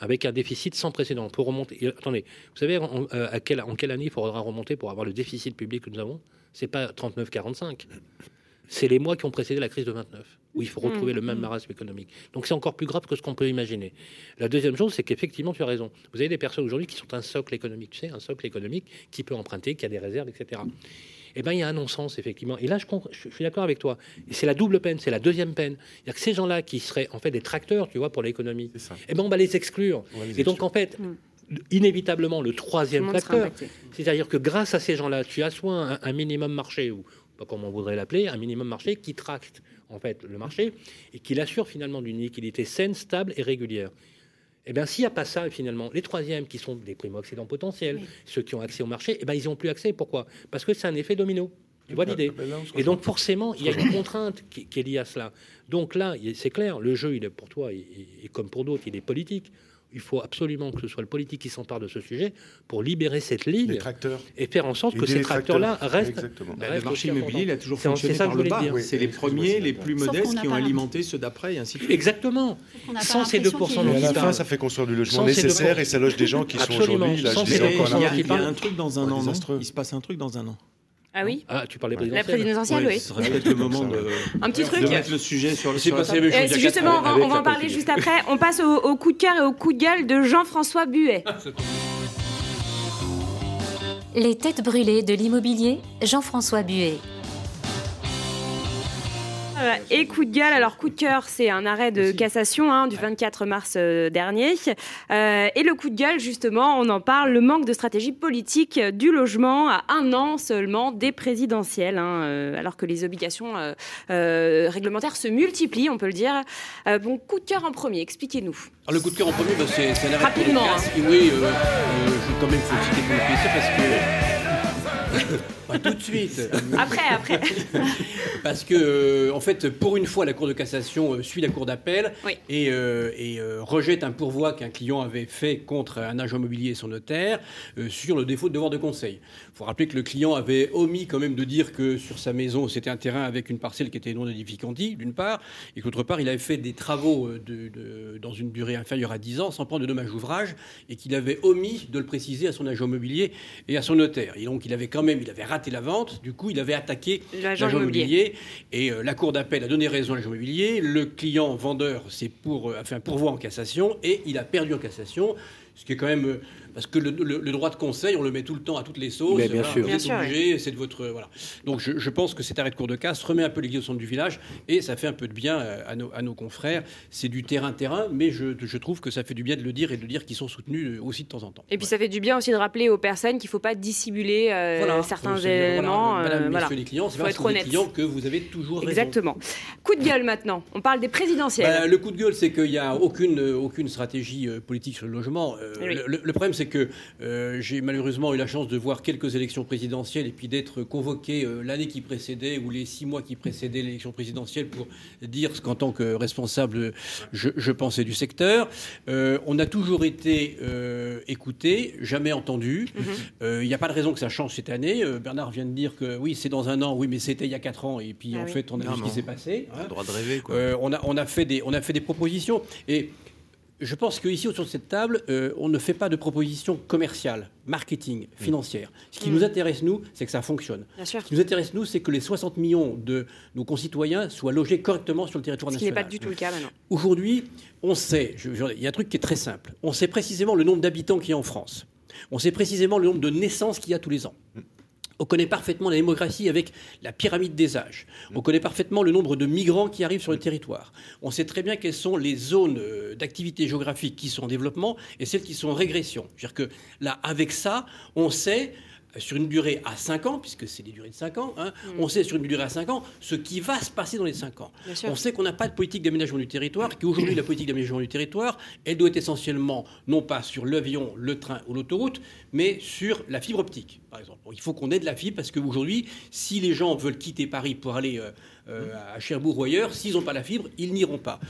[0.00, 1.76] avec un déficit sans précédent, pour remonter.
[1.84, 4.90] et attendez, vous savez en, euh, à quelle, en quelle année il faudra remonter pour
[4.90, 6.20] avoir le déficit public que nous avons?
[6.54, 7.86] C'est pas 39-45.
[8.68, 11.16] C'est les mois qui ont précédé la crise de 29, où il faut retrouver Mmh,
[11.16, 11.40] le même mmh.
[11.42, 12.08] marasme économique.
[12.32, 13.92] Donc c'est encore plus grave que ce qu'on peut imaginer.
[14.38, 15.90] La deuxième chose, c'est qu'effectivement, tu as raison.
[16.12, 18.86] Vous avez des personnes aujourd'hui qui sont un socle économique, tu sais, un socle économique
[19.10, 20.62] qui peut emprunter, qui a des réserves, etc.
[21.36, 22.56] Eh bien, il y a un non-sens, effectivement.
[22.58, 23.98] Et là, je, suis d'accord avec toi.
[24.30, 25.76] Et c'est la double peine, c'est la deuxième peine.
[26.04, 28.22] Il y a que ces gens-là qui seraient en fait des tracteurs, tu vois, pour
[28.22, 28.70] l'économie.
[29.08, 30.04] Eh ben, on va les exclure.
[30.14, 31.14] On va les Et donc, en fait, Mm.
[31.70, 33.50] Inévitablement, le troisième facteur,
[33.92, 37.04] c'est-à-dire que grâce à ces gens-là, tu as soit un, un minimum marché, ou
[37.36, 40.72] pas comme on voudrait l'appeler, un minimum marché qui tracte en fait le marché
[41.12, 43.90] et qui l'assure finalement d'une liquidité saine, stable et régulière.
[44.66, 47.96] Eh bien, s'il n'y a pas ça, finalement, les troisièmes qui sont des primo-accédants potentiels,
[48.00, 48.06] Oui.
[48.24, 49.92] ceux qui ont accès au marché, eh ben, ils n'ont plus accès.
[49.92, 50.26] Pourquoi?
[50.50, 51.50] Parce que c'est un effet domino.
[51.86, 54.64] Tu vois l'idée là, on se Et donc forcément, il y a une contrainte qui,
[54.64, 55.34] qui est liée à cela.
[55.68, 57.84] Donc là, il- c'est clair, le jeu, il est pour toi, et,
[58.24, 59.52] et comme pour d'autres, il est politique.
[59.94, 62.32] Il faut absolument que ce soit le politique qui s'empare de ce sujet
[62.66, 63.78] pour libérer cette ligne
[64.36, 65.90] et faire en sorte que ces tracteurs-là tracteurs.
[65.90, 66.10] restent.
[66.10, 66.54] Exactement.
[66.58, 68.42] Bah, reste le marché immobilier, il a toujours C'est- fonctionné c'est ça que par je
[68.42, 68.60] le bas.
[68.60, 68.74] dire.
[68.74, 71.84] Oui, C'est les premiers, les plus modestes qui ont alimenté ceux d'après, et ainsi de
[71.84, 71.92] suite.
[71.92, 72.58] Exactement.
[73.00, 74.88] Sans ces l'impression 2% qu'il y ait Et à dont la fin, ça fait construire
[74.88, 77.32] du logement nécessaire et ça loge des gens qui sont aujourd'hui là.
[77.46, 79.22] Il y a, un truc dans un an.
[79.60, 80.56] Il se passe un truc dans un an.
[81.16, 82.34] Ah oui Ah, tu parlais La présidentielle.
[82.40, 82.98] présidentielle, Ouais, oui.
[82.98, 84.08] Ce serait peut-être le moment de,
[84.42, 84.88] Un petit de truc.
[84.88, 87.36] mettre le sujet sur le C'est la passé la Euh, justement, on va, on la
[87.36, 88.10] en parler juste après.
[88.28, 91.22] On passe au, au coup de cœur et au coup de gueule de Jean-François Buet.
[94.16, 96.94] Les têtes brûlées de l'immobilier, Jean-François Buet.
[99.60, 102.88] Euh, Et coup de gueule, alors coup de cœur, c'est un arrêt de cassation hein,
[102.88, 104.54] du 24 mars euh, dernier.
[105.10, 108.80] Euh, et le coup de gueule, justement, on en parle, le manque de stratégie politique
[108.80, 113.54] du logement à un an seulement des présidentielles, hein, euh, alors que les obligations
[114.08, 116.42] réglementaires se multiplient, on peut le dire.
[117.02, 118.56] Bon, coup de cœur en premier, expliquez-nous.
[118.86, 120.66] Alors, le coup de cœur en premier, bah, c'est un arrêt Rapidement.
[120.96, 123.68] Et oui, je quand même faut citer pour le plaisir parce
[125.28, 125.54] que.
[125.66, 126.40] Pas tout de suite.
[126.76, 127.40] Après, après.
[128.42, 131.48] Parce que, euh, en fait, pour une fois, la Cour de cassation euh, suit la
[131.48, 132.32] Cour d'appel Oui.
[132.48, 136.70] et, euh, et, euh, rejette un pourvoi qu'un client avait fait contre un agent immobilier
[136.70, 137.40] et son notaire
[137.78, 139.20] euh, sur le défaut de devoir de conseil.
[139.22, 142.32] Il faut rappeler que le client avait omis quand même de dire que sur sa
[142.32, 145.40] maison, c'était un terrain avec une parcelle qui était non édificandi, d'une part,
[145.76, 149.12] et que d'autre part, il avait fait des travaux de, de- dans une durée inférieure
[149.12, 150.54] à 10 ans sans prendre de dommages ouvrages
[150.88, 153.32] et qu'il avait omis de le préciser à son agent immobilier
[153.68, 154.34] et à son notaire.
[154.36, 156.74] Et donc, il avait quand même, il avait raté la vente, du coup, il avait
[156.74, 158.34] attaqué L'agent immobilier.
[158.72, 160.80] Et euh, la Cour d'appel a donné raison à l'agent immobilier.
[160.80, 164.44] Le client vendeur c'est pour, euh, a fait un pourvoi en cassation et il a
[164.44, 165.36] perdu en cassation.
[165.76, 166.38] Ce qui est quand même.
[166.74, 168.76] Euh, parce que le, le- le droit de conseil, on le met tout le temps
[168.76, 169.36] à toutes les sauces.
[169.38, 169.82] Mais bien sûr.
[169.82, 171.06] Vous Bien êtes obligé, c'est de votre.
[171.06, 171.28] Voilà.
[171.64, 173.80] Donc je, je pense que cet arrêt de cour de casse remet un peu l'église
[173.80, 176.22] au centre du village et ça fait un peu de bien euh, à nos, à
[176.22, 176.82] nos confrères.
[177.10, 179.92] C'est du terrain-terrain, mais je, je trouve que ça fait du bien de le dire
[179.92, 181.64] et de dire qu'ils sont soutenus euh, aussi de temps en temps.
[181.70, 183.74] Et puis ça fait du bien aussi de rappeler aux personnes qu'il ne faut pas
[183.74, 185.02] dissimuler euh, Voilà.
[185.02, 186.14] certains voilà, éléments.
[186.14, 186.60] Madame, euh, voilà.
[186.66, 187.68] messieurs les clients, c'est Faut pas être parce que vous êtes honnête.
[187.68, 188.88] client que vous avez toujours raison.
[188.90, 189.36] Exactement.
[189.82, 190.62] Coup de gueule maintenant.
[190.74, 191.66] On parle des présidentielles.
[191.66, 194.96] Bah, le coup de gueule, c'est qu'il n'y a aucune, euh, aucune stratégie euh, politique
[194.96, 195.56] sur le logement.
[195.60, 195.94] Euh, Oui.
[196.06, 196.88] le, le problème, c'est que
[197.20, 201.44] euh, j'ai malheureusement eu la chance de voir quelques élections présidentielles et puis d'être convoqué
[201.44, 204.86] euh, l'année qui précédait ou les six mois qui précédaient l'élection présidentielle pour
[205.22, 206.92] dire ce qu'en tant que responsable,
[207.32, 208.68] je, je pensais du secteur.
[209.08, 212.88] Euh, on a toujours été euh, écouté, jamais entendu.
[212.96, 213.60] Mhm.
[213.62, 215.02] Il n'y a pas de raison que ça change cette année.
[215.04, 217.50] Euh, Bernard vient de dire que oui, c'est dans un an, oui, mais c'était il
[217.50, 218.00] y a quatre ans.
[218.00, 218.50] Et puis Ah en oui.
[218.50, 219.68] fait, on a Non, vu ce qui s'est passé.
[219.74, 220.54] On a le droit de rêver, quoi.
[220.54, 222.62] Euh, on, a, on, a fait des, on a fait des propositions.
[222.88, 223.10] Et
[223.80, 227.50] je pense qu'ici, autour de cette table, euh, on ne fait pas de propositions commerciales,
[227.66, 228.92] marketing, financières.
[229.10, 229.34] Ce qui Mm.
[229.34, 230.84] nous intéresse, nous, c'est que ça fonctionne.
[230.96, 231.20] Bien sûr.
[231.22, 234.80] Ce qui nous intéresse, nous, c'est que les 60 millions de nos concitoyens soient logés
[234.80, 236.04] correctement sur le territoire Ce qui n'est national.
[236.04, 236.70] pas du tout le cas maintenant.
[236.90, 237.44] Aujourd'hui,
[237.82, 240.64] on sait, il y a un truc qui est très simple, on sait précisément le
[240.64, 241.86] nombre d'habitants qu'il y a en France.
[242.30, 244.34] On sait précisément le nombre de naissances qu'il y a tous les ans.
[245.18, 248.06] On connaît parfaitement la démographie avec la pyramide des âges.
[248.34, 250.92] On connaît parfaitement le nombre de migrants qui arrivent sur le territoire.
[251.22, 254.96] On sait très bien quelles sont les zones euh, d'activité géographique qui sont en développement
[255.20, 256.26] et celles qui sont en régression.
[256.36, 256.68] C'est-à-dire que
[257.00, 257.86] là, avec ça,
[258.16, 258.74] on sait
[259.18, 262.08] sur une durée à 5 ans, puisque c'est des durées de 5 ans, hein, on
[262.08, 264.60] sait sur une durée à 5 ans ce qui va se passer dans les 5
[264.60, 264.72] ans.
[265.04, 268.08] On sait qu'on n'a pas de politique d'aménagement du territoire, qu'aujourd'hui, la politique d'aménagement du
[268.08, 272.20] territoire, elle doit être essentiellement, non pas sur l'avion, le train ou l'autoroute,
[272.52, 274.38] mais sur la fibre optique, par exemple.
[274.44, 277.46] Bon, il faut qu'on ait de la fibre, parce qu'aujourd'hui, si les gens veulent quitter
[277.46, 278.30] Paris pour aller euh,
[278.68, 281.40] euh, à Cherbourg ou ailleurs, s'ils n'ont pas la fibre, ils n'iront pas.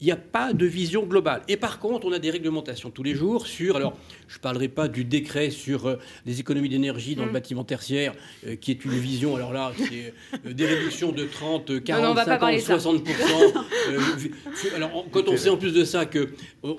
[0.00, 1.42] Il n'y a pas de vision globale.
[1.48, 3.74] Et par contre, on a des réglementations tous les jours sur.
[3.74, 3.96] Alors,
[4.28, 8.14] je ne parlerai pas du décret sur euh, les économies d'énergie dans le bâtiment tertiaire,
[8.46, 10.14] euh, qui est une vision, alors là, c'est
[10.46, 12.76] euh, des réductions de 30, euh, 40, non, on va pas 50, parler de ça.
[12.76, 13.00] 60%.
[13.90, 16.28] euh, vi- fi- alors, on- quand on sait en plus de ça que euh,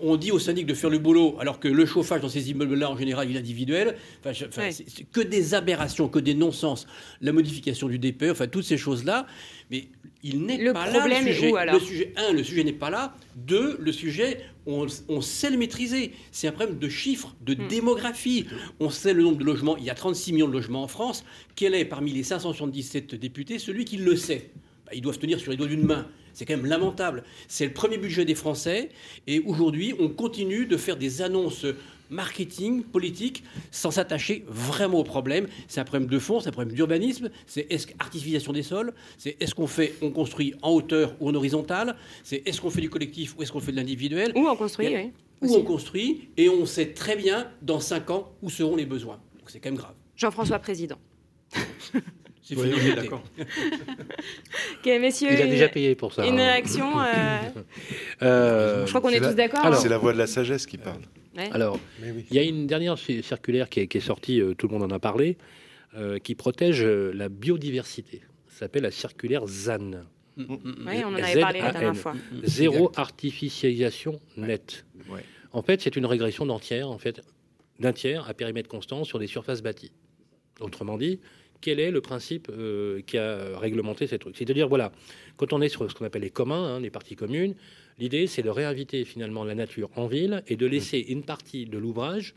[0.01, 2.89] on dit aux syndics de faire le boulot, alors que le chauffage dans ces immeubles-là,
[2.89, 4.71] en général, il est individuel, enfin, je- enfin, Ouais.
[4.71, 6.87] c'est c'est que des aberrations, que des non-sens.
[7.19, 9.27] La modification du DPE, enfin, toutes ces choses-là.
[9.71, 9.89] Mais
[10.23, 11.51] il n'est Le pas problème là est le sujet.
[11.51, 13.15] où, alors le sujet, un, le sujet n'est pas là.
[13.35, 16.11] Deux, le sujet, on, on sait le maîtriser.
[16.31, 17.67] C'est un problème de chiffres, de Hmm.
[17.67, 18.45] démographie.
[18.79, 19.77] On sait le nombre de logements.
[19.77, 21.23] Il y a 36 millions de logements en France.
[21.55, 24.51] Quel est, parmi les 577 députés, celui qui le sait?
[24.85, 26.07] Bah, Ils doivent tenir sur les doigts d'une main.
[26.33, 27.23] C'est quand même lamentable.
[27.47, 28.89] C'est le premier budget des Français.
[29.27, 31.65] Et aujourd'hui, on continue de faire des annonces
[32.09, 35.47] marketing, politique, sans s'attacher vraiment au problème.
[35.67, 39.37] C'est un problème de fond, c'est un problème d'urbanisme, c'est est-ce artificialisation des sols, c'est
[39.39, 42.89] est-ce qu'on fait, on construit en hauteur ou en horizontale, c'est est-ce qu'on fait du
[42.89, 45.11] collectif ou est-ce qu'on fait de l'individuel, Ou on construit, oui.
[45.41, 45.55] Aussi.
[45.55, 49.19] on construit, et on sait très bien dans 5 ans où seront les besoins.
[49.37, 49.95] Donc c'est quand même grave.
[50.15, 50.97] Jean-François Président.
[52.49, 53.21] C'est Oui, fini, oui, d'accord.
[53.37, 56.25] Ok, messieurs, Il a une- déjà payé pour ça.
[56.25, 56.51] Une hein.
[56.53, 57.05] réaction euh,
[58.23, 59.59] Euh, Je crois qu'on est la- tous d'accord.
[59.65, 59.81] Alors- hein.
[59.81, 61.01] C'est la voix de la sagesse qui parle.
[61.37, 61.47] Ouais.
[61.53, 62.25] alors, oui.
[62.31, 64.73] il y a une dernière ci- circulaire qui est, qui est sortie, euh, tout le
[64.77, 65.37] monde en a parlé,
[65.95, 68.21] euh, qui protège euh, la biodiversité.
[68.47, 69.91] Ça s'appelle la circulaire ZAN.
[70.37, 70.45] Oui,
[71.05, 72.01] on en avait parlé la dernière ZAN.
[72.01, 72.15] fois.
[72.43, 74.85] Zéro artificialisation nette.
[75.09, 75.23] Ouais.
[75.53, 77.21] En fait, c'est une régression d'un tiers, en fait,
[77.79, 79.91] d'un tiers à périmètre constant sur des surfaces bâties.
[80.59, 81.19] Autrement dit,
[81.61, 84.91] quel est le principe euh, qui a réglementé ces trucs C'est-à-dire, voilà,
[85.37, 87.55] quand on est sur ce qu'on appelle les communs, hein, les parties communes,
[87.97, 91.77] l'idée, c'est de réinviter finalement la nature en ville et de laisser une partie de
[91.77, 92.33] l'ouvrage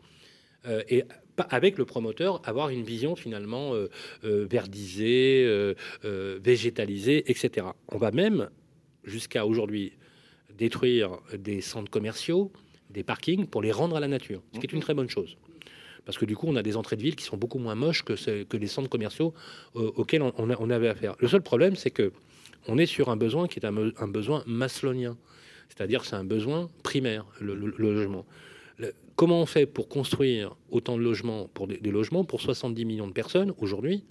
[0.66, 1.05] euh, et
[1.51, 3.89] avec le promoteur avoir une vision finalement euh,
[4.25, 5.75] euh, verdisée, euh,
[6.43, 7.66] végétalisée, etc.
[7.89, 8.51] On va même
[9.05, 9.93] jusqu'à aujourd'hui
[10.57, 12.53] détruire des centres commerciaux,
[12.91, 15.37] des parkings pour les rendre à la nature, ce qui est une très bonne chose.
[16.05, 18.03] Parce que du coup, on a des entrées de ville qui sont beaucoup moins moches
[18.03, 19.34] que, les centres commerciaux
[19.76, 21.14] euh, auxquels on, avait affaire.
[21.18, 22.12] Le seul problème, c'est que
[22.68, 25.16] on est sur un besoin qui est un, besoin maslonien,
[25.68, 28.24] c'est-à-dire c'est un besoin primaire, le, logement.
[29.16, 33.12] Comment on fait pour construire autant de logements pour des logements pour 70 millions de
[33.12, 34.05] personnes aujourd'hui,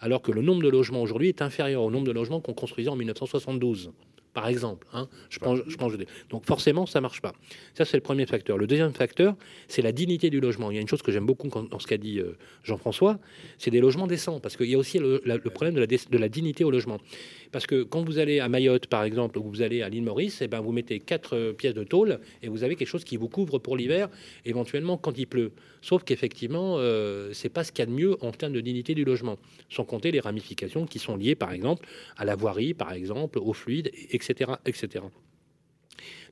[0.00, 2.90] alors que le nombre de logements aujourd'hui est inférieur au nombre de logements qu'on construisait
[2.90, 3.92] en 1972
[4.36, 4.86] par exemple.
[4.92, 5.08] hein.
[5.30, 5.94] Je pense, je pense,
[6.28, 7.32] donc forcément, ça marche pas.
[7.74, 8.58] Ça, c'est le premier facteur.
[8.58, 9.34] Le deuxième facteur,
[9.66, 10.70] c'est la dignité du logement.
[10.70, 13.18] Il y a une chose que j'aime beaucoup quand- dans ce qu'a dit euh, Jean-François,
[13.56, 15.86] c'est des logements décents, parce qu'il y a aussi le, la- le problème de la,
[15.86, 16.98] dé- de la dignité au logement.
[17.52, 20.42] Parce que quand vous allez à Mayotte, par exemple, ou vous allez à l'île Maurice,
[20.42, 23.16] eh ben, vous mettez quatre euh, pièces de tôle et vous avez quelque chose qui
[23.16, 24.08] vous couvre pour l'hiver,
[24.44, 25.52] éventuellement quand il pleut.
[25.82, 28.94] Sauf qu'effectivement, euh, c'est pas ce qu'il y a de mieux en termes de dignité
[28.94, 29.38] du logement,
[29.70, 31.86] sans compter les ramifications qui sont liées, par exemple,
[32.16, 35.04] à la voirie, par exemple, aux fluides, etc., etc.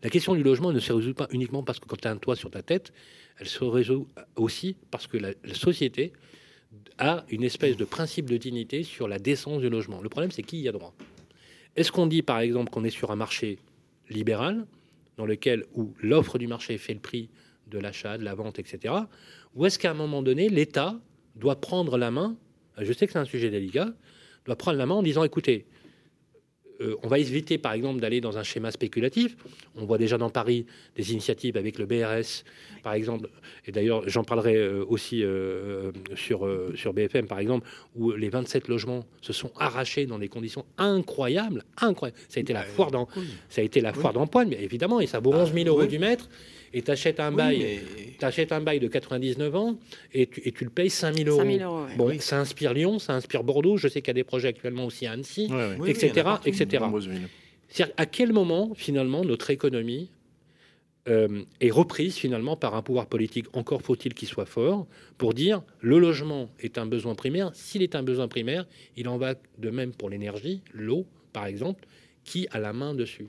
[0.02, 2.16] La question du logement ne se résout pas uniquement parce que quand tu as un
[2.18, 2.92] toit sur ta tête,
[3.40, 4.06] elle se résout
[4.36, 6.12] aussi parce que la société
[6.98, 10.00] a une espèce de principe de dignité sur la décence du logement.
[10.00, 10.94] Le problème, c'est qui y a droit.
[11.76, 13.58] Est-ce qu'on dit, par exemple, qu'on est sur un marché
[14.08, 14.66] libéral,
[15.16, 17.28] dans lequel où l'offre du marché fait le prix
[17.68, 18.94] de l'achat, de la vente, etc.
[19.54, 20.98] Ou est-ce qu'à un moment donné, l'État
[21.36, 22.36] doit prendre la main,
[22.78, 23.92] je sais que c'est un sujet délicat,
[24.44, 25.66] doit prendre la main en disant, écoutez,
[26.80, 29.36] euh, on va éviter, par exemple, d'aller dans un schéma spéculatif.
[29.76, 30.66] On voit déjà dans Paris
[30.96, 32.42] des initiatives avec le BRS,
[32.82, 33.28] par exemple.
[33.66, 38.68] Et d'ailleurs, j'en parlerai euh, aussi euh, sur, sur BFM, par exemple, où les 27
[38.68, 41.64] logements se sont arrachés dans des conditions incroyables.
[41.80, 42.18] incroyables.
[42.28, 43.08] Ça a été la foire d'en-
[43.48, 45.98] ça a été la foire d'empoigne, bien évidemment, et ça vaut 11 000 euros du
[45.98, 46.28] mètre.
[46.76, 47.58] Et tu achètes un Oui, bail.
[47.58, 47.80] mais-
[48.18, 49.78] T'achètes un bail de 99 ans
[50.12, 51.38] et tu, et tu le payes 5 000 euros.
[51.40, 51.96] 5 000 euros, ouais.
[51.96, 53.76] Bon, ça inspire Lyon, ça inspire Bordeaux.
[53.76, 55.68] Je sais qu'il y a des projets actuellement aussi à Annecy, Ouais, ouais.
[55.74, 56.48] Oui, oui, etc., partout.
[56.48, 56.82] etc.
[57.96, 60.10] À quel moment, finalement, notre économie
[61.06, 64.86] euh, est reprise, finalement, par un pouvoir politique, encore faut-il qu'il soit fort,
[65.18, 67.50] pour dire le logement est un besoin primaire.
[67.52, 68.66] S'il est un besoin primaire,
[68.96, 71.04] il en va de même pour l'énergie, l'eau,
[71.34, 71.84] par exemple,
[72.24, 73.26] qui a la main dessus.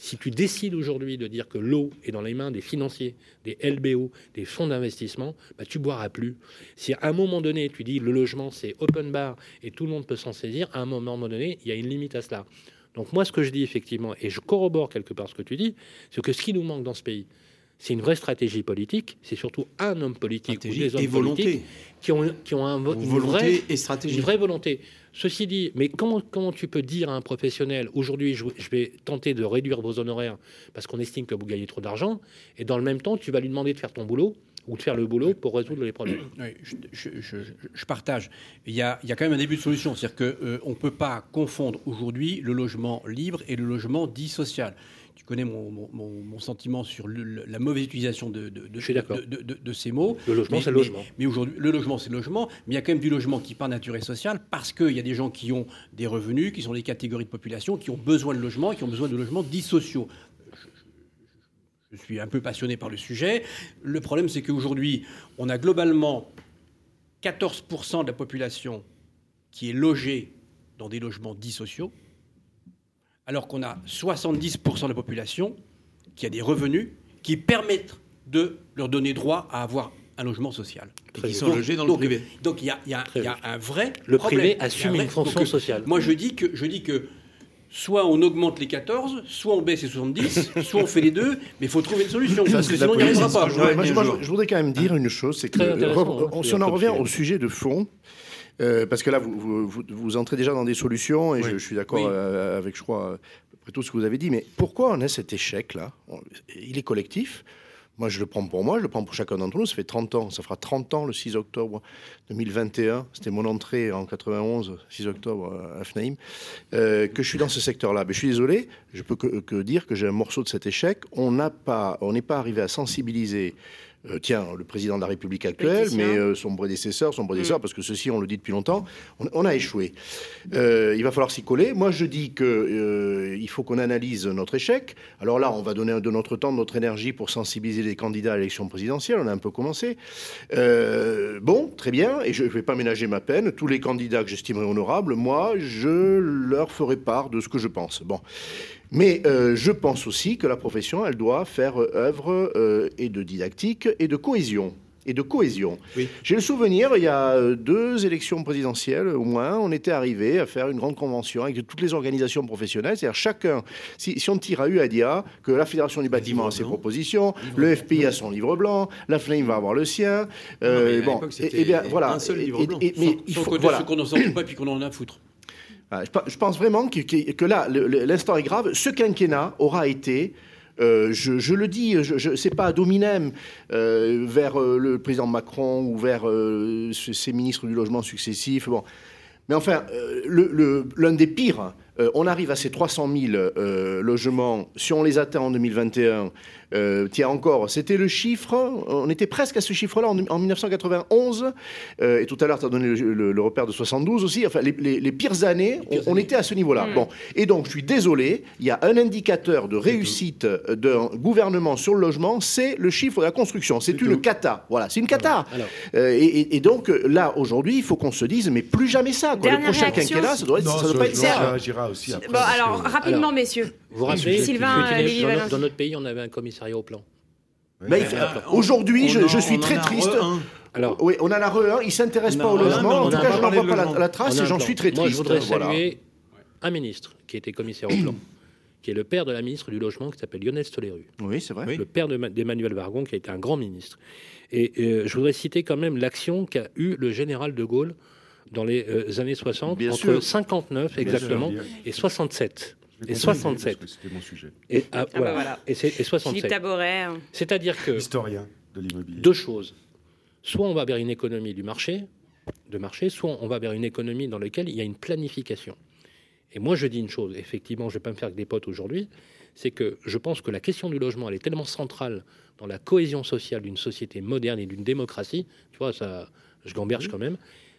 [0.00, 3.58] Si tu décides aujourd'hui de dire que l'eau est dans les mains des financiers, des
[3.62, 6.36] LBO, des fonds d'investissement, bah, tu boiras plus.
[6.76, 9.90] Si à un moment donné, tu dis le logement, c'est open bar et tout le
[9.90, 12.46] monde peut s'en saisir, à un moment donné, il y a une limite à cela.
[12.94, 15.56] Donc moi, ce que je dis effectivement, et je corrobore quelque part ce que tu
[15.56, 15.74] dis,
[16.10, 17.26] c'est que ce qui nous manque dans ce pays,
[17.80, 21.42] c'est une vraie stratégie politique, c'est surtout un homme politique ou des hommes et volonté.
[21.44, 21.64] politiques
[22.00, 24.16] qui ont, qui ont un une Volonté vraie- et stratégie.
[24.16, 24.80] une vraie volonté.
[25.18, 29.34] Ceci dit, mais comment, comment tu peux dire à un professionnel, aujourd'hui, je, vais tenter
[29.34, 30.38] de réduire vos honoraires
[30.74, 32.20] parce qu'on estime que vous gagnez trop d'argent,
[32.56, 34.36] et dans le même temps, tu vas lui demander de faire ton boulot
[34.68, 36.20] ou de faire le boulot pour résoudre les problèmes?
[36.38, 36.54] Oui,
[36.92, 38.30] je, partage.
[38.64, 39.96] Il y, a, il y a quand même un début de solution.
[39.96, 44.76] C'est-à-dire qu'on ne peut pas confondre aujourd'hui le logement libre et le logement dit social.
[45.18, 48.78] Tu connais mon, mon- mon- mon sentiment sur le- la mauvaise utilisation de, de- de-
[48.78, 49.16] Je suis d'accord.
[49.16, 50.16] de- de- de- de ces mots.
[50.28, 51.04] Le logement, c'est le logement.
[51.18, 52.46] Mais aujourd'hui, le logement, c'est le logement.
[52.68, 54.92] Mais il y a quand même du logement qui, par nature, est social parce qu'il
[54.92, 57.90] y a des gens qui ont des revenus, qui sont des catégories de population, qui
[57.90, 60.06] ont besoin de logement qui ont besoin de logements dits sociaux.
[61.90, 63.42] Je suis un peu passionné par le sujet.
[63.82, 65.04] Le problème, c'est qu'aujourd'hui,
[65.36, 66.30] on a globalement
[67.22, 68.84] 14% de la population
[69.50, 70.32] qui est logée
[70.78, 71.90] dans des logements dits sociaux,
[73.28, 75.54] alors qu'on a 70% de la population
[76.16, 76.88] qui a des revenus
[77.22, 77.94] qui permettent
[78.26, 80.88] de leur donner droit à avoir un logement social.
[81.16, 82.22] Et qui sont Donc- logés dans le donc- privé.
[82.42, 84.40] Donc il y a, il y a- Très il y a un vrai Le problème.
[84.40, 85.82] privé a un assume vrai- une fonction donc, euh, sociale.
[85.86, 87.06] Moi, je dis que je dis que
[87.70, 91.32] soit on augmente les 14, soit on baisse les 70, soit on fait les deux,
[91.60, 92.46] mais il faut trouver une solution.
[92.46, 93.52] Ça, parce que sinon, il n'y arrivera pas.
[93.54, 96.40] Ouais, moi, je- moi, voudrais quand même dire une chose, c'est que euh, re- hein,
[96.42, 97.86] si c'est on en revient au sujet de fond,
[98.60, 101.50] euh, parce que là, vous, vous, entrez déjà dans des solutions, et Oui.
[101.50, 102.06] je, je suis d'accord Oui.
[102.08, 103.16] euh, avec, je crois, euh,
[103.60, 105.92] après tout ce que vous avez dit, mais pourquoi on a cet échec-là?
[106.56, 107.44] Il est collectif,
[107.98, 109.66] Moi, je le prends pour moi, je le prends pour chacun d'entre nous.
[109.66, 111.82] Ça fait 30 ans, ça fera 30 ans le 6 octobre
[112.30, 113.06] 2021.
[113.12, 116.14] C'était mon entrée en 91, 6 octobre à FNAIM,
[116.74, 118.04] euh, que je suis dans ce secteur-là.
[118.06, 120.66] Mais je suis désolé, je peux que, que dire que j'ai un morceau de cet
[120.66, 121.00] échec.
[121.10, 123.56] On n'a pas, on n'est pas arrivé à sensibiliser
[124.10, 127.62] euh, tiens, le président de la République actuelle, mais euh, son prédécesseur, son prédécesseur, Mm.
[127.62, 128.84] parce que ceci, on le dit depuis longtemps,
[129.18, 129.92] on, on a échoué.
[130.54, 131.72] Euh, il va falloir s'y coller.
[131.74, 134.94] Moi, je dis que euh, il faut qu'on analyse notre échec.
[135.20, 138.34] Alors là, on va donner de notre temps, de notre énergie pour sensibiliser les candidats
[138.34, 139.18] à l'élection présidentielle.
[139.20, 139.96] On a un peu commencé.
[141.42, 143.52] Bon, très bien, et je ne vais pas ménager ma peine.
[143.52, 147.68] Tous les candidats que j'estimerai honorables, moi, je leur ferai part de ce que je
[147.68, 148.02] pense.
[148.02, 148.20] Bon.
[148.90, 153.08] Mais euh, je pense aussi que la profession, elle doit faire euh, œuvre euh, et
[153.08, 154.74] de didactique et de cohésion.
[155.06, 155.78] Et de cohésion.
[155.96, 156.06] Oui.
[156.22, 160.44] J'ai le souvenir, il y a deux élections présidentielles au moins, on était arrivé à
[160.44, 162.94] faire une grande convention avec toutes les organisations professionnelles.
[162.98, 163.62] C'est-à-dire chacun,
[163.96, 166.70] si, si on tire à UADIA, que la Fédération du bâtiment a ses blanc.
[166.72, 170.28] propositions, le FPI a son livre blanc, la FNAIM va avoir le sien.
[170.62, 172.12] euh, mais à bon, et, bien voilà.
[172.12, 172.78] un seul livre et- blanc.
[172.82, 173.78] et- mais il Sans faut, connaître voilà.
[173.78, 175.20] ce qu'on n'en sort pas puis qu'on en a à foutre.
[175.90, 178.72] Ah, je, pe- je pense vraiment que, là, l'instant est grave.
[178.74, 180.34] Ce quinquennat aura été,
[180.80, 183.32] euh, je, le dis, je, je, c'est pas ad hominem
[183.72, 188.68] euh, vers euh, le président Macron ou vers euh, ses ministres du logement successifs.
[188.68, 188.84] Bon.
[189.48, 194.68] Mais enfin, euh, l'un des pires, euh, on arrive à ces 300 000 euh, logements.
[194.76, 196.30] Si on les atteint en 2021,
[196.74, 198.54] euh, tiens encore, c'était le chiffre,
[198.88, 201.52] on était presque à ce chiffre-là en, en 1991.
[202.02, 204.46] euh, et tout à l'heure, tu as donné le, le- le repère de 72 aussi.
[204.46, 206.22] Enfin, les, les- les pires années, pires on, années.
[206.22, 206.86] était à ce niveau-là.
[206.86, 206.94] Mm.
[206.94, 207.08] Bon.
[207.36, 211.94] Et donc, je suis désolé, il y a un indicateur de réussite d'un gouvernement sur
[211.94, 213.80] le logement, c'est le chiffre de la construction.
[213.80, 214.20] C'est une tout.
[214.20, 214.66] cata.
[214.70, 215.46] Voilà, c'est une cata.
[215.52, 218.88] Alors, Euh, et, et- et donc, là, aujourd'hui, il faut qu'on se dise, mais plus
[218.88, 219.36] jamais ça.
[219.40, 219.50] Quoi.
[219.52, 220.16] Le prochain réaction.
[220.16, 221.38] quinquennat, ça doit, être, ça doit pas être non, ça.
[221.50, 222.28] réagira aussi après.
[222.28, 223.72] Bon, alors, que- rapidement, Alors, messieurs.
[223.90, 227.02] Vous vous rappelez, Sylvain, dans, notre, dans notre pays, on avait un commissariat au plan.
[227.80, 228.02] Mais
[228.50, 230.10] Aujourd'hui, je, suis très a triste.
[230.74, 232.88] Alors, Oui, on en a re un, il s'intéresse pas au logement.
[232.90, 234.74] on En tout cas, pas je n'en vois pas la, trace a et j'en suis
[234.74, 235.12] très Moi, triste.
[235.12, 235.66] je voudrais Voilà.
[235.66, 235.98] saluer
[236.62, 238.14] un ministre qui était commissaire au plan,
[238.82, 241.06] qui est le père de la ministre du Logement, qui s'appelle Lionel Stoléru.
[241.22, 241.76] Oui, c'est vrai.
[241.76, 243.98] Le père de Ma- d'Emmanuel Vargon, qui a été un grand ministre.
[244.50, 247.94] Et euh, je voudrais citer quand même l'action qu'a eu le général de Gaulle
[248.52, 250.22] dans les euh, années 60, Bien entre sûr.
[250.22, 251.62] 59 Bien exactement sûr.
[251.84, 252.76] et 67.
[253.02, 253.78] Et compris, 67.
[253.78, 254.52] parce que C'était mon sujet.
[254.70, 255.32] Et, ah, bah voilà.
[255.32, 255.60] voilà.
[255.66, 256.50] Et, c'est- et Philippe 67.
[256.50, 257.02] Taboret.
[257.02, 257.20] hein.
[257.32, 259.20] C'est-à-dire que Historien de l'immobilier.
[259.20, 259.74] deux choses.
[260.42, 262.04] Soit on va vers une économie du marché,
[262.70, 265.76] de marché, soit on va vers une économie dans laquelle il y a une planification.
[266.52, 268.46] Et moi, je dis une chose, effectivement, je ne vais pas me faire que des
[268.46, 269.08] potes aujourd'hui,
[269.54, 272.24] c'est que je pense que la question du logement, elle est tellement centrale
[272.56, 276.30] dans la cohésion sociale d'une société moderne et d'une démocratie, tu vois, ça,
[276.64, 277.36] je gamberge quand même,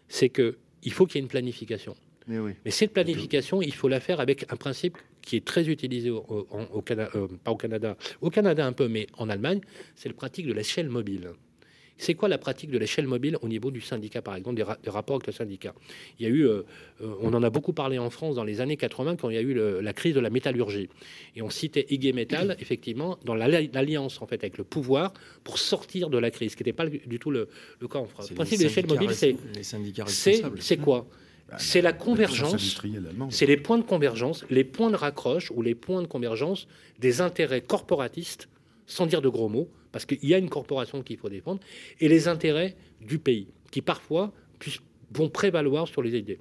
[0.08, 1.96] c'est que il faut qu'il y ait une planification.
[2.30, 2.52] Mais oui.
[2.64, 6.24] Mais cette planification, il faut la faire avec un principe qui est très utilisé au,
[6.30, 9.60] au- en- au Cana- euh, pas au Canada, au Canada un peu, mais en Allemagne,
[9.96, 11.32] c'est le pratique de l'échelle mobile.
[12.02, 14.78] C'est quoi la pratique de l'échelle mobile au niveau du syndicat, par exemple, des, ra-
[14.82, 15.74] des rapports avec le syndicat?
[16.18, 16.62] Il y a eu, euh,
[17.02, 19.38] euh, on en a beaucoup parlé en France dans les années 80 quand il y
[19.38, 20.88] a eu le- la crise de la métallurgie.
[21.36, 25.12] Et on citait IG Metal, effectivement, dans la- l'alliance en fait avec le pouvoir
[25.44, 27.50] pour sortir de la crise, ce qui n'était pas du tout le,
[27.82, 28.28] le cas en France.
[28.30, 29.10] Le principe de l'échelle mobile,
[30.62, 31.06] c'est quoi?
[31.58, 32.82] C'est la convergence
[33.30, 36.68] c'est les points de convergence, les points de raccroche ou les points de convergence
[37.00, 38.50] des intérêts corporatistes,
[38.86, 41.60] sans dire de gros mots, parce qu'il y a une corporation qu'il faut défendre,
[42.00, 44.32] et les intérêts du pays, qui parfois
[45.12, 46.40] vont prévaloir sur les idées.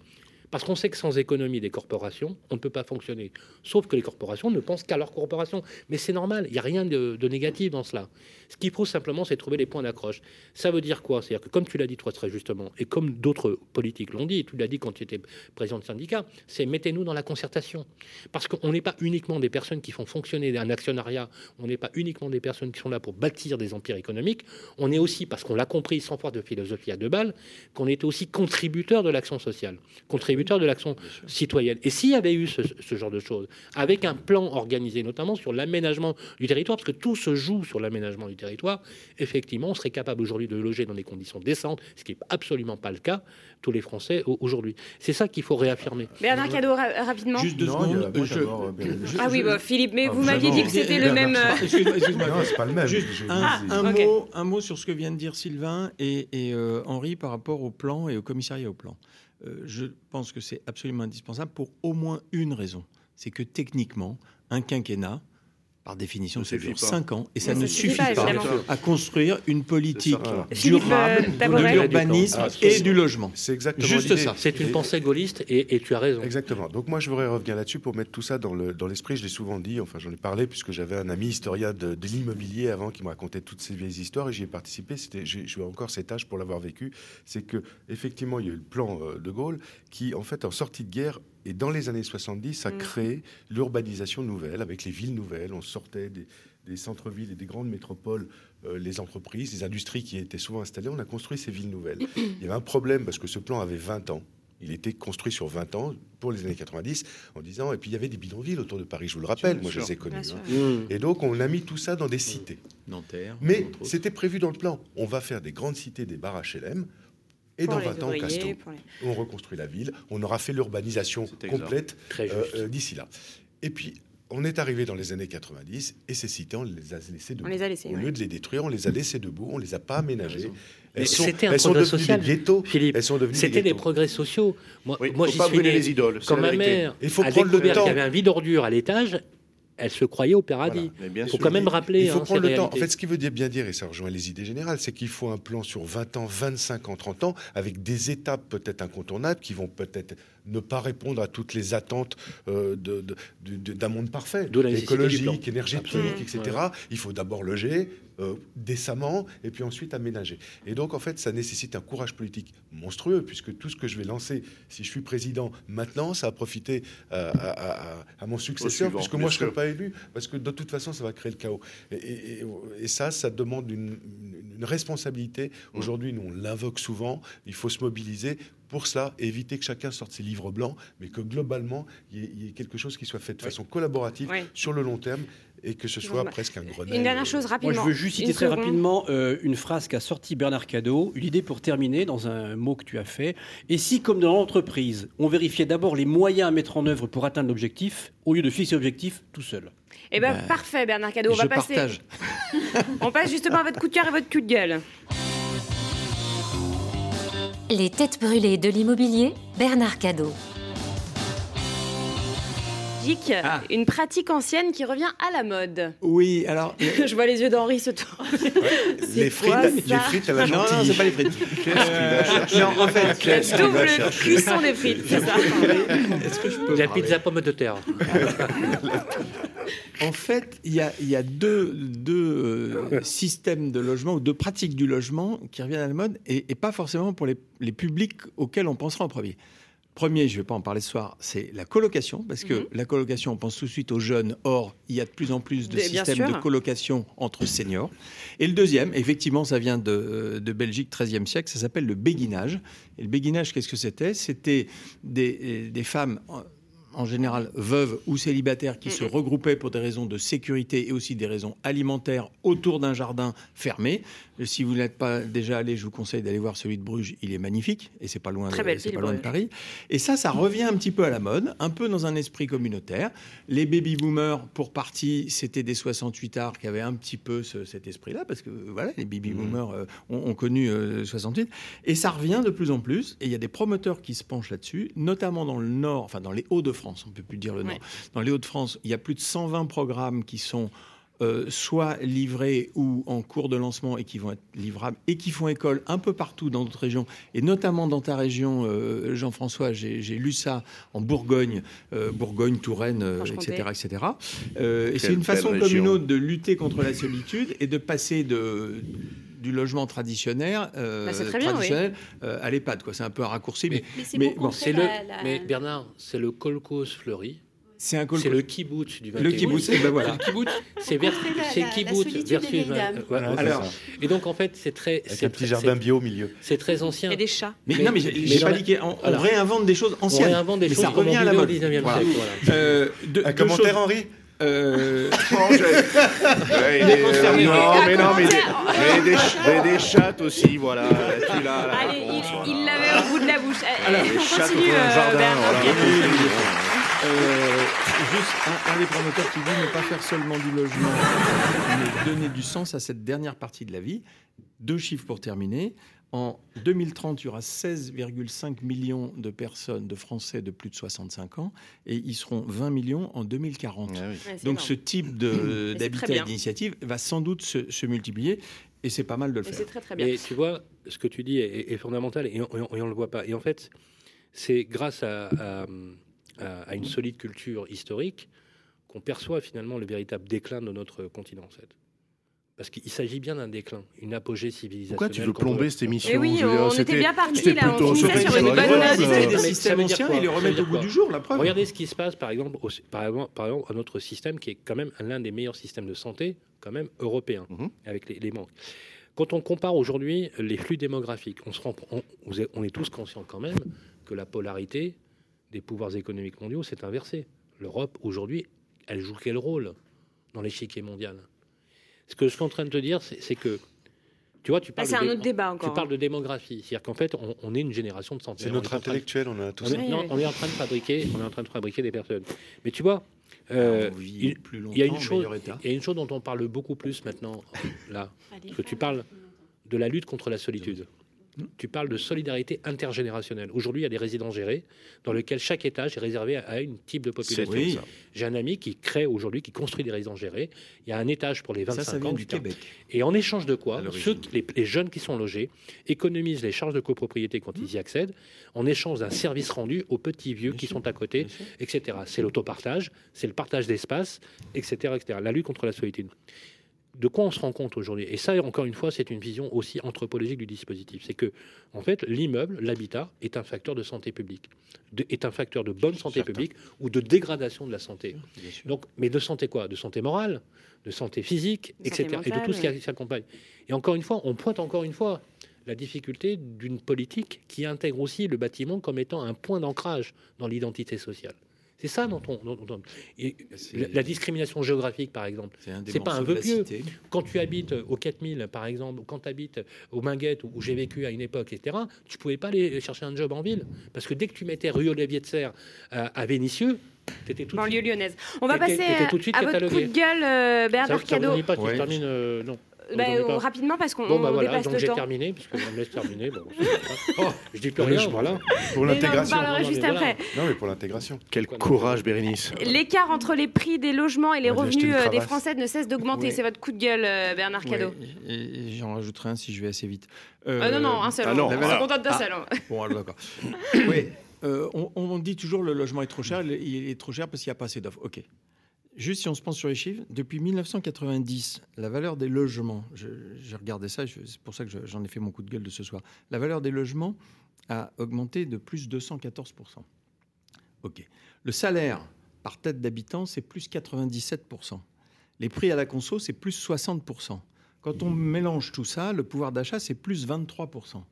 [0.51, 3.33] Parce qu'on sait que sans économie des corporations, on ne peut pas fonctionner.
[3.63, 5.63] Sauf que les corporations ne pensent qu'à leur corporation.
[5.89, 8.09] Mais c'est normal, il n'y a rien de, négatif dans cela.
[8.49, 10.23] Ce qu'il faut simplement, c'est trouver les points d'accroche.
[10.55, 11.21] Ça veut dire quoi?
[11.21, 14.41] C'est-à-dire que, comme tu l'as dit toi très justement, et comme d'autres politiques l'ont dit,
[14.41, 15.21] et tu l'as dit quand tu étais
[15.55, 17.85] président de syndicat, c'est mettez-nous dans la concertation.
[18.33, 21.29] Parce qu'on n'est pas uniquement des personnes qui font fonctionner un actionnariat,
[21.59, 24.45] on n'est pas uniquement des personnes qui sont là pour bâtir des empires économiques,
[24.79, 27.35] on est aussi, parce qu'on l'a compris sans faire de philosophie à deux balles,
[27.75, 29.77] qu'on est aussi contributeur de l'action sociale,
[30.45, 31.79] de l'action citoyenne.
[31.83, 35.35] Et s'il y avait eu ce, ce genre de choses, avec un plan organisé notamment
[35.35, 38.81] sur l'aménagement du territoire, parce que tout se joue sur l'aménagement du territoire,
[39.19, 42.77] effectivement, on serait capable aujourd'hui de loger dans des conditions décentes, ce qui n'est absolument
[42.77, 43.23] pas le cas,
[43.63, 44.75] tous les Français au- aujourd'hui.
[45.01, 46.09] C'est ça qu'il faut réaffirmer.
[46.21, 47.39] Bernard Cadeau, ra- rapidement.
[47.41, 48.13] Juste deux Non, secondes.
[48.25, 49.11] je- euh, Bérénice.
[49.13, 51.35] je- Ah oui, bah, Philippe, mais Ah, vous m'aviez dit que c'était le même.
[51.37, 52.27] euh, Excuse-moi.
[52.29, 52.87] Non, c'est pas le même.
[52.87, 56.53] Juste un, Ah, mot, un mot sur ce que vient de dire Sylvain et, et,
[56.55, 58.97] euh, Henri par rapport au plan et au commissariat au plan.
[59.45, 62.85] Euh, je pense que c'est absolument indispensable pour au moins une raison.
[63.15, 64.19] C'est que techniquement,
[64.51, 65.23] un quinquennat,
[65.89, 66.75] par définition, Ça pas.
[66.77, 68.13] 5 ans et ça ne suffit pas,
[68.69, 70.19] à construire une politique.
[70.53, 73.33] Philippe, durable euh, de l'urbanisme Ah, et du logement.
[73.35, 74.35] C'est exactement Juste ça.
[74.37, 76.21] C'est une pensée gaulliste et, tu as raison.
[76.23, 76.69] Exactement.
[76.69, 79.17] Donc moi, je voudrais revenir là-dessus pour mettre tout ça dans le- dans l'esprit.
[79.17, 82.69] je l'ai souvent dit, enfin j'en ai parlé puisque j'avais un ami historien de, l'immobilier
[82.69, 84.99] avant qui me racontait toutes ces vieilles histoires et j'y ai participé.
[84.99, 86.93] C'était, j'ai encore cet âge pour l'avoir vécu.
[87.25, 89.59] C'est que effectivement, il y a eu le plan euh, de Gaulle
[89.91, 91.19] qui, en fait, en sortie de guerre
[91.49, 92.79] et dans les années 70, a Mm.
[92.79, 95.53] créé l'urbanisation nouvelle avec les villes nouvelles.
[95.55, 96.27] On sortait des,
[96.67, 98.29] des centres-villes et des grandes métropoles,
[98.67, 100.89] euh, les entreprises, les industries qui étaient souvent installées.
[100.89, 101.99] On a construit ces villes nouvelles.
[102.17, 104.23] Il y avait un problème parce que ce plan avait 20 ans.
[104.61, 107.05] Il était construit sur 20 ans pour les années 90
[107.37, 109.29] en disant, et puis il y avait des bidonvilles autour de Paris, je vous le
[109.29, 110.33] rappelle, Bien moi je les ai connus.
[110.35, 110.81] Hein.
[110.91, 112.59] Et donc on a mis tout ça dans des cités.
[112.89, 113.37] Nanterre.
[113.41, 114.81] Mais c'était prévu dans le plan.
[114.97, 116.87] On va faire des grandes cités, des bars HLM,
[117.59, 118.57] et dans les 20 ans, ouvriers, les-
[119.05, 123.09] On reconstruit la ville, on aura fait l'urbanisation complète euh, euh, d'ici là.
[123.63, 123.95] Et puis,
[124.31, 127.47] on est arrivé dans les années 90 et ces cités, on les a laissées debout.
[127.47, 127.89] On les a laissés.
[127.89, 128.03] Au ouais.
[128.03, 130.51] lieu de les détruire, on les a laissées debout, on les a pas aménagées.
[130.95, 132.63] Mais Elles sont, c'était un elles sont progrès devenues social, des ghettos.
[132.65, 132.97] Philippe.
[132.97, 134.57] Elles sont devenues des C'était des progrès sociaux.
[134.85, 135.79] Moi, Oui, moi faut j'y pas suis brûler né.
[135.79, 136.21] les idoles.
[136.27, 137.83] Quand ma mère Il faut prendre le temps.
[137.83, 139.19] qu'il y avait un vide d'ordures à l'étage,
[139.79, 140.91] elle se croyait au paradis.
[140.91, 141.45] Voilà, mais bien Il faut sûr.
[141.45, 142.71] quand même rappeler Il faut hein, prendre le temps.
[142.73, 144.93] En fait, ce qui veut dire bien dire, et ça rejoint les idées générales, c'est
[144.93, 148.83] qu'il faut un plan sur 20 ans, 25 ans, 30 ans, avec des étapes peut-être
[148.83, 150.17] incontournables qui vont peut-être
[150.49, 152.17] ne pas répondre à toutes les attentes
[152.49, 154.49] euh, de- de- de- de- d'un monde parfait,
[154.83, 156.17] écologique, énergétique, Absolument.
[156.21, 156.57] etc.
[156.91, 157.89] Il faut d'abord loger
[158.21, 160.41] euh, décemment et puis ensuite aménager.
[160.67, 163.97] Et donc, en fait, ça nécessite un courage politique monstrueux, puisque tout ce que je
[163.97, 166.83] vais lancer, si je suis président maintenant, ça va profiter
[167.13, 169.93] euh, à, à- à- à mon successeur, suivant, puisque moi, je ne serai pas élu,
[170.15, 171.61] parce que de toute façon, ça va créer le chaos.
[171.93, 172.41] Et,
[172.81, 173.99] et- ça, ça demande une,
[174.57, 175.53] une responsabilité.
[175.73, 177.23] Aujourd'hui, nous, on l'invoque souvent.
[177.47, 178.37] Il faut se mobiliser
[178.69, 182.31] pour cela, éviter que chacun sorte ses livres blancs, mais que globalement, il y ait,
[182.37, 184.41] il y ait quelque chose qui soit fait de façon collaborative Oui.
[184.55, 185.23] sur le long terme
[185.65, 186.95] et que ce soit presque un Grenelle.
[186.95, 187.83] Une dernière chose Moi, rapidement.
[187.83, 188.59] je veux juste citer Une très seconde.
[188.61, 192.77] rapidement euh, une phrase qu'a sorti Bernard Cadeau, une idée pour terminer dans un mot
[192.77, 193.35] que tu as fait.
[193.69, 197.25] Et si, comme dans l'entreprise, on vérifiait d'abord les moyens à mettre en œuvre pour
[197.25, 199.73] atteindre l'objectif, au lieu de fixer l'objectif tout seul?
[200.13, 201.33] Eh ben, Bah, parfait, Bernard Cadeau.
[201.33, 201.75] On je va passer.
[201.75, 202.01] partage.
[203.01, 204.81] On passe justement à votre coup de cœur et votre coup de gueule.
[207.71, 210.33] Les têtes brûlées de l'immobilier, Bernard Cadeau.
[213.09, 213.63] Gic, Ah.
[213.71, 215.95] une pratique ancienne qui revient à la mode.
[216.03, 216.77] Oui, alors.
[217.07, 218.29] Je vois les yeux d'Henri se tourner.
[219.17, 221.33] Les frites, quoi, les ça frites à la Non, non, c'est pas les frites.
[221.69, 222.23] Euh,
[222.59, 225.35] non, en fait, Qu'est-ce qu'il va Double chercher cuisson des frites, c'est ça.
[226.25, 227.77] est-ce que je peux La parler pizza pomme de terre.
[230.01, 232.15] En fait, il y a, y a deux, deux
[232.93, 236.47] euh, systèmes de logement ou deux pratiques du logement qui reviennent à la mode et,
[236.49, 239.37] et pas forcément pour les, les publics auxquels on pensera en premier.
[239.99, 242.67] Premier, je ne vais pas en parler ce soir, c'est la colocation, parce que Mhm.
[242.71, 244.37] la colocation, on pense tout de suite aux jeunes.
[244.45, 246.29] Or, il y a de plus en plus de Bien systèmes sûr.
[246.37, 247.91] de colocation entre seniors.
[248.39, 252.61] Et le deuxième, effectivement, ça vient de, de Belgique, 13e siècle, ça s'appelle le béguinage.
[252.97, 254.15] Et le béguinage, qu'est-ce que c'était?
[254.15, 254.69] C'était
[255.03, 256.43] des, des femmes en-
[256.95, 259.11] en général veuves ou célibataires qui se Mhm.
[259.11, 264.03] regroupaient pour des raisons de sécurité et aussi des raisons alimentaires autour d'un jardin fermé.
[264.41, 267.17] Euh, Si vous n'êtes pas déjà allé, je vous conseille d'aller voir celui de Bruges.
[267.23, 269.17] Il est magnifique et c'est pas loin, Très de, belle c'est ville, pas loin de
[269.17, 269.23] Bruges.
[269.23, 269.49] Paris.
[269.91, 272.47] Et ça, ça revient un petit peu à la mode, un peu dans un esprit
[272.47, 273.11] communautaire.
[273.49, 277.65] Les baby boomers, pour partie, c'était des 68 arts qui avaient un petit peu ce-
[277.65, 281.49] cet esprit-là, parce que euh, voilà, les baby boomers euh, ont, ont connu euh, 68.
[281.85, 283.17] Et ça revient de plus en plus.
[283.21, 286.21] Et il y a des promoteurs qui se penchent là-dessus, notamment dans le Nord, enfin
[286.21, 287.75] dans les Hauts-de-France, on ne peut plus dire le Nord.
[287.75, 287.81] Ouais.
[288.15, 290.71] Dans les Hauts-de-France, il y a plus de 120 programmes qui sont
[291.21, 295.31] euh, soit livrés ou en cours de lancement et qui vont être livrables et qui
[295.31, 299.73] font école un peu partout dans d'autres régions et notamment dans ta région, euh, Jean-François,
[299.73, 300.63] j'ai j'ai lu ça
[300.95, 301.63] en Bourgogne,
[301.93, 303.65] euh, Bourgogne, Touraine, euh, etc.
[303.71, 304.05] etc.
[304.59, 307.79] Euh, et c'est une façon comme une autre de lutter contre la solitude et de
[307.79, 308.77] passer de
[309.41, 311.41] du logement traditionnel, euh, Bah, bien, oui.
[311.41, 311.95] traditionnel
[312.25, 312.83] euh, à l'EHPAD.
[312.83, 312.93] quoi.
[312.93, 315.05] C'est un peu un raccourci, mais, Mais c'est Mais pour bon, contrer C'est le, la-
[315.05, 317.41] la- mais Bernard, c'est le kolkhoz fleuri.
[317.79, 319.69] C'est un C'est le kibbutz du 21e le kibbutz.
[319.69, 320.13] Et ben voilà.
[320.13, 320.51] Le kibbutz,
[320.81, 321.13] c'est vers,
[321.75, 322.67] kibbutz versus.
[322.71, 323.33] euh, voilà.
[323.39, 323.63] Alors.
[324.03, 326.31] Et donc en fait, c'est très, c'est un petit jardin c'est- bio au milieu.
[326.41, 327.11] C'est très ancien.
[327.11, 327.55] Et des chats.
[327.67, 329.75] Mais, Mais- non, mais j'ai mais j'ai dans pas dit qu'on on Alors, réinvente des
[329.77, 330.27] choses On anciennes.
[330.27, 331.49] réinvente des mais choses ça revient on à la vivait au mode.
[331.51, 331.99] 19e Voilà.
[332.01, 332.13] siècle.
[332.45, 332.59] voilà.
[332.61, 333.77] Euh, deux- Un commentaire, choses.
[333.77, 334.07] Henri
[334.41, 337.45] Euh, Non, j'ai- Ouais, Il est concerné.
[337.45, 337.53] Non,
[337.85, 340.85] mais non, mais des, mais des, ch- des- des chattes aussi, voilà.
[340.89, 342.65] Tu l'as, la Allez, il- voilà.
[342.65, 343.57] l'avait au bout de la bouche.
[343.85, 345.59] Allez, Alors, on continue, euh, jardin, voilà.
[347.05, 347.58] euh,
[348.11, 350.91] juste un, un des promoteurs qui dit ne pas faire seulement du logement,
[351.79, 354.03] mais donner du sens à cette dernière partie de la vie.
[354.61, 355.75] Deux chiffres pour terminer.
[356.11, 361.39] En 2030, il y aura 16,5 millions de personnes, de Français de plus de 65
[361.39, 361.53] ans,
[361.85, 363.91] et ils seront 20 millions en 2040.
[363.95, 364.17] Ah oui.
[364.37, 364.59] Donc énorme.
[364.59, 368.41] ce type d'habitat et d'initiative va sans doute se, se multiplier,
[368.83, 369.59] et c'est pas mal de le Et faire.
[369.59, 370.07] c'est très très bien.
[370.07, 373.11] Mais tu vois, ce que tu dis est, est fondamental et on ne le voit
[373.11, 373.27] pas.
[373.27, 373.69] Et en fait,
[374.33, 375.67] c'est grâce à, à-
[376.41, 378.29] à- à une solide culture historique
[378.87, 381.45] qu'on perçoit finalement le véritable déclin de notre continent.
[381.45, 381.69] En fait.
[382.57, 384.97] Parce qu'il s'agit bien d'un déclin, une apogée civilisationnelle.
[384.99, 387.63] Pourquoi tu veux plomber cette émission Et Eh oui, on c'était- était bien parti là,
[387.67, 389.29] on plutôt- finissait sur une bonne note.
[389.31, 391.39] Des systèmes anciens, quoi ils les remettent au bout quoi du jour, la preuve.
[391.39, 394.41] Regardez ce qui se passe, par exemple, au- par exemple, par exemple, à notre système
[394.41, 397.71] qui est quand même l'un des meilleurs systèmes de santé, quand même européen, Mhm.
[397.87, 398.51] avec les, les manques.
[399.15, 401.77] Quand on compare aujourd'hui les flux démographiques, on, se rend,
[402.55, 403.57] on est tous conscients quand même
[404.05, 404.95] que la polarité
[405.53, 407.27] des pouvoirs économiques mondiaux s'est inversée.
[407.61, 408.47] L'Europe, aujourd'hui,
[408.87, 409.75] elle joue quel rôle
[410.35, 411.17] dans l'échiquier mondial?
[412.07, 413.59] Ce que je suis en train de te dire, c'est c'est que,
[414.43, 415.75] tu vois, tu Ah, parles, C'est de, un autre débat tu encore.
[415.75, 415.91] parles hein.
[415.93, 416.61] de démographie.
[416.63, 418.45] C'est-à-dire qu'en fait, on, on est une génération de santé.
[418.45, 419.79] C'est notre train de- intellectuel, on a tous on est, ça.
[419.83, 420.07] Oui, non, oui.
[420.11, 422.23] on est en train de fabriquer, on est en train de fabriquer des personnes.
[422.65, 423.05] Mais tu vois,
[423.51, 425.27] euh, On vit il, plus il y a une chose,
[425.65, 427.43] il y a une chose dont on parle beaucoup plus maintenant,
[427.91, 429.05] là, parce que tu parles
[429.67, 430.87] de la lutte contre la solitude.
[431.57, 433.51] Tu parles de solidarité intergénérationnelle.
[433.53, 434.65] Aujourd'hui, il y a des résidences gérées
[435.05, 437.53] dans lesquelles chaque étage est réservé à- une type de population.
[437.53, 437.79] Oui.
[438.15, 440.51] J'ai un ami qui crée aujourd'hui, qui construit des résidences gérées.
[440.87, 442.13] Il y a un étage pour les 25 Ça, ça ans.
[442.13, 442.27] du.
[442.27, 442.57] Québec.
[442.91, 445.51] Et en échange de quoi ceux, les, les jeunes qui sont logés
[445.87, 448.13] économisent les charges de copropriété quand ils y accèdent,
[448.55, 451.47] en échange d'un service rendu aux petits vieux Bien qui sûr, sont à côté, bien
[451.61, 451.99] etc.
[452.07, 454.21] C'est l'autopartage, c'est le partage d'espace,
[454.55, 455.19] etc., etc.
[455.23, 456.09] La lutte contre la solitude.
[456.99, 459.55] De quoi on se rend compte aujourd'hui Et ça, encore une fois, c'est une vision
[459.55, 461.05] aussi anthropologique du dispositif.
[461.07, 461.33] C'est que,
[461.73, 464.51] en fait, l'immeuble, l'habitat, est un facteur de santé publique,
[464.93, 468.17] de- est un facteur de bonne santé publique ou de dégradation de la santé.
[468.67, 469.69] Donc, mais de santé quoi?
[469.69, 470.41] De santé morale,
[470.85, 472.09] de santé physique, De etc.
[472.15, 473.23] santé et de tout ce qui s'accompagne.
[473.69, 475.21] Et encore une fois, on pointe encore une fois
[475.67, 480.49] la difficulté d'une politique qui intègre aussi le bâtiment comme étant un point d'ancrage dans
[480.49, 481.35] l'identité sociale.
[481.81, 482.37] C'est ça dont on.
[482.45, 482.83] dont- dont-
[483.19, 483.37] et
[483.73, 485.57] la, la discrimination géographique, par exemple.
[485.61, 486.65] C'est un des c'est pas un vœu pieux.
[486.65, 486.85] cité.
[487.09, 489.61] Quand tu habites au 4000, par exemple, ou quand tu habites
[489.93, 493.15] au Minguette, où j'ai vécu à une époque, etc., tu pouvais pas aller chercher un
[493.15, 493.65] job en ville.
[493.93, 495.53] Parce que dès que tu mettais rue Olivier de Serre
[495.93, 496.79] à, à Vénissieux,
[497.25, 497.85] tu étais tout de suite.
[497.85, 498.17] lyonnaise.
[498.43, 501.05] On va T'étais- passer t'étais tout de suite à votre coup de gueule, euh, Bernard
[501.05, 501.43] Cadeau.
[501.45, 501.79] pas Ouais.
[502.03, 502.59] euh, Non.
[502.97, 504.95] Bah, euh, pas rapidement parce qu'on Bon, bah voilà, dépasse donc le j'ai temps.
[504.95, 506.31] terminé, puisqu'on me laisse terminer.
[506.31, 506.41] Bon,
[507.19, 507.23] oh,
[507.53, 508.39] je dis plus rien, voilà.
[508.75, 509.37] Pour l'intégration.
[509.65, 509.95] juste voilà.
[509.99, 510.17] après.
[510.37, 511.19] Non, mais pour l'intégration.
[511.31, 512.53] Quel Quoi, courage, Bérénice.
[512.65, 515.21] L'écart entre les prix des logements et les On revenus euh, des.
[515.21, 516.31] Français ne cesse d'augmenter.
[516.31, 519.69] C'est votre coup de gueule, euh, Bernard et, et j'en rajouterai un si je vais
[519.69, 520.07] assez vite.
[520.47, 521.27] Ah non, non, un seul.
[521.29, 522.19] ah on- non, on se contente d'un Ah.
[522.19, 522.33] seul.
[522.33, 522.45] hein.
[522.71, 523.17] Bon, alors d'accord.
[523.75, 524.07] oui,
[524.45, 526.41] euh, on, on dit toujours le logement est trop cher.
[526.43, 527.99] Il est- il est trop cher parce qu'il n'y a pas assez d'offres.
[528.03, 528.21] Ok.
[528.99, 533.57] Juste si on se pense sur les chiffres, depuis 1990, la valeur des logements, j'ai
[533.57, 535.71] regardé ça, c'est pour ça que je- j'en ai fait mon coup de gueule de
[535.71, 536.03] ce soir.
[536.33, 537.15] La valeur des logements
[537.69, 539.85] a augmenté de plus 214%.
[540.83, 541.09] Ok.
[541.45, 542.01] Le salaire
[542.43, 544.81] par tête d'habitant, c'est plus 97%.
[545.39, 547.41] Les prix à la conso, c'est plus 60%.
[547.83, 551.05] Quand on mélange tout ça, le pouvoir d'achat, c'est plus 23%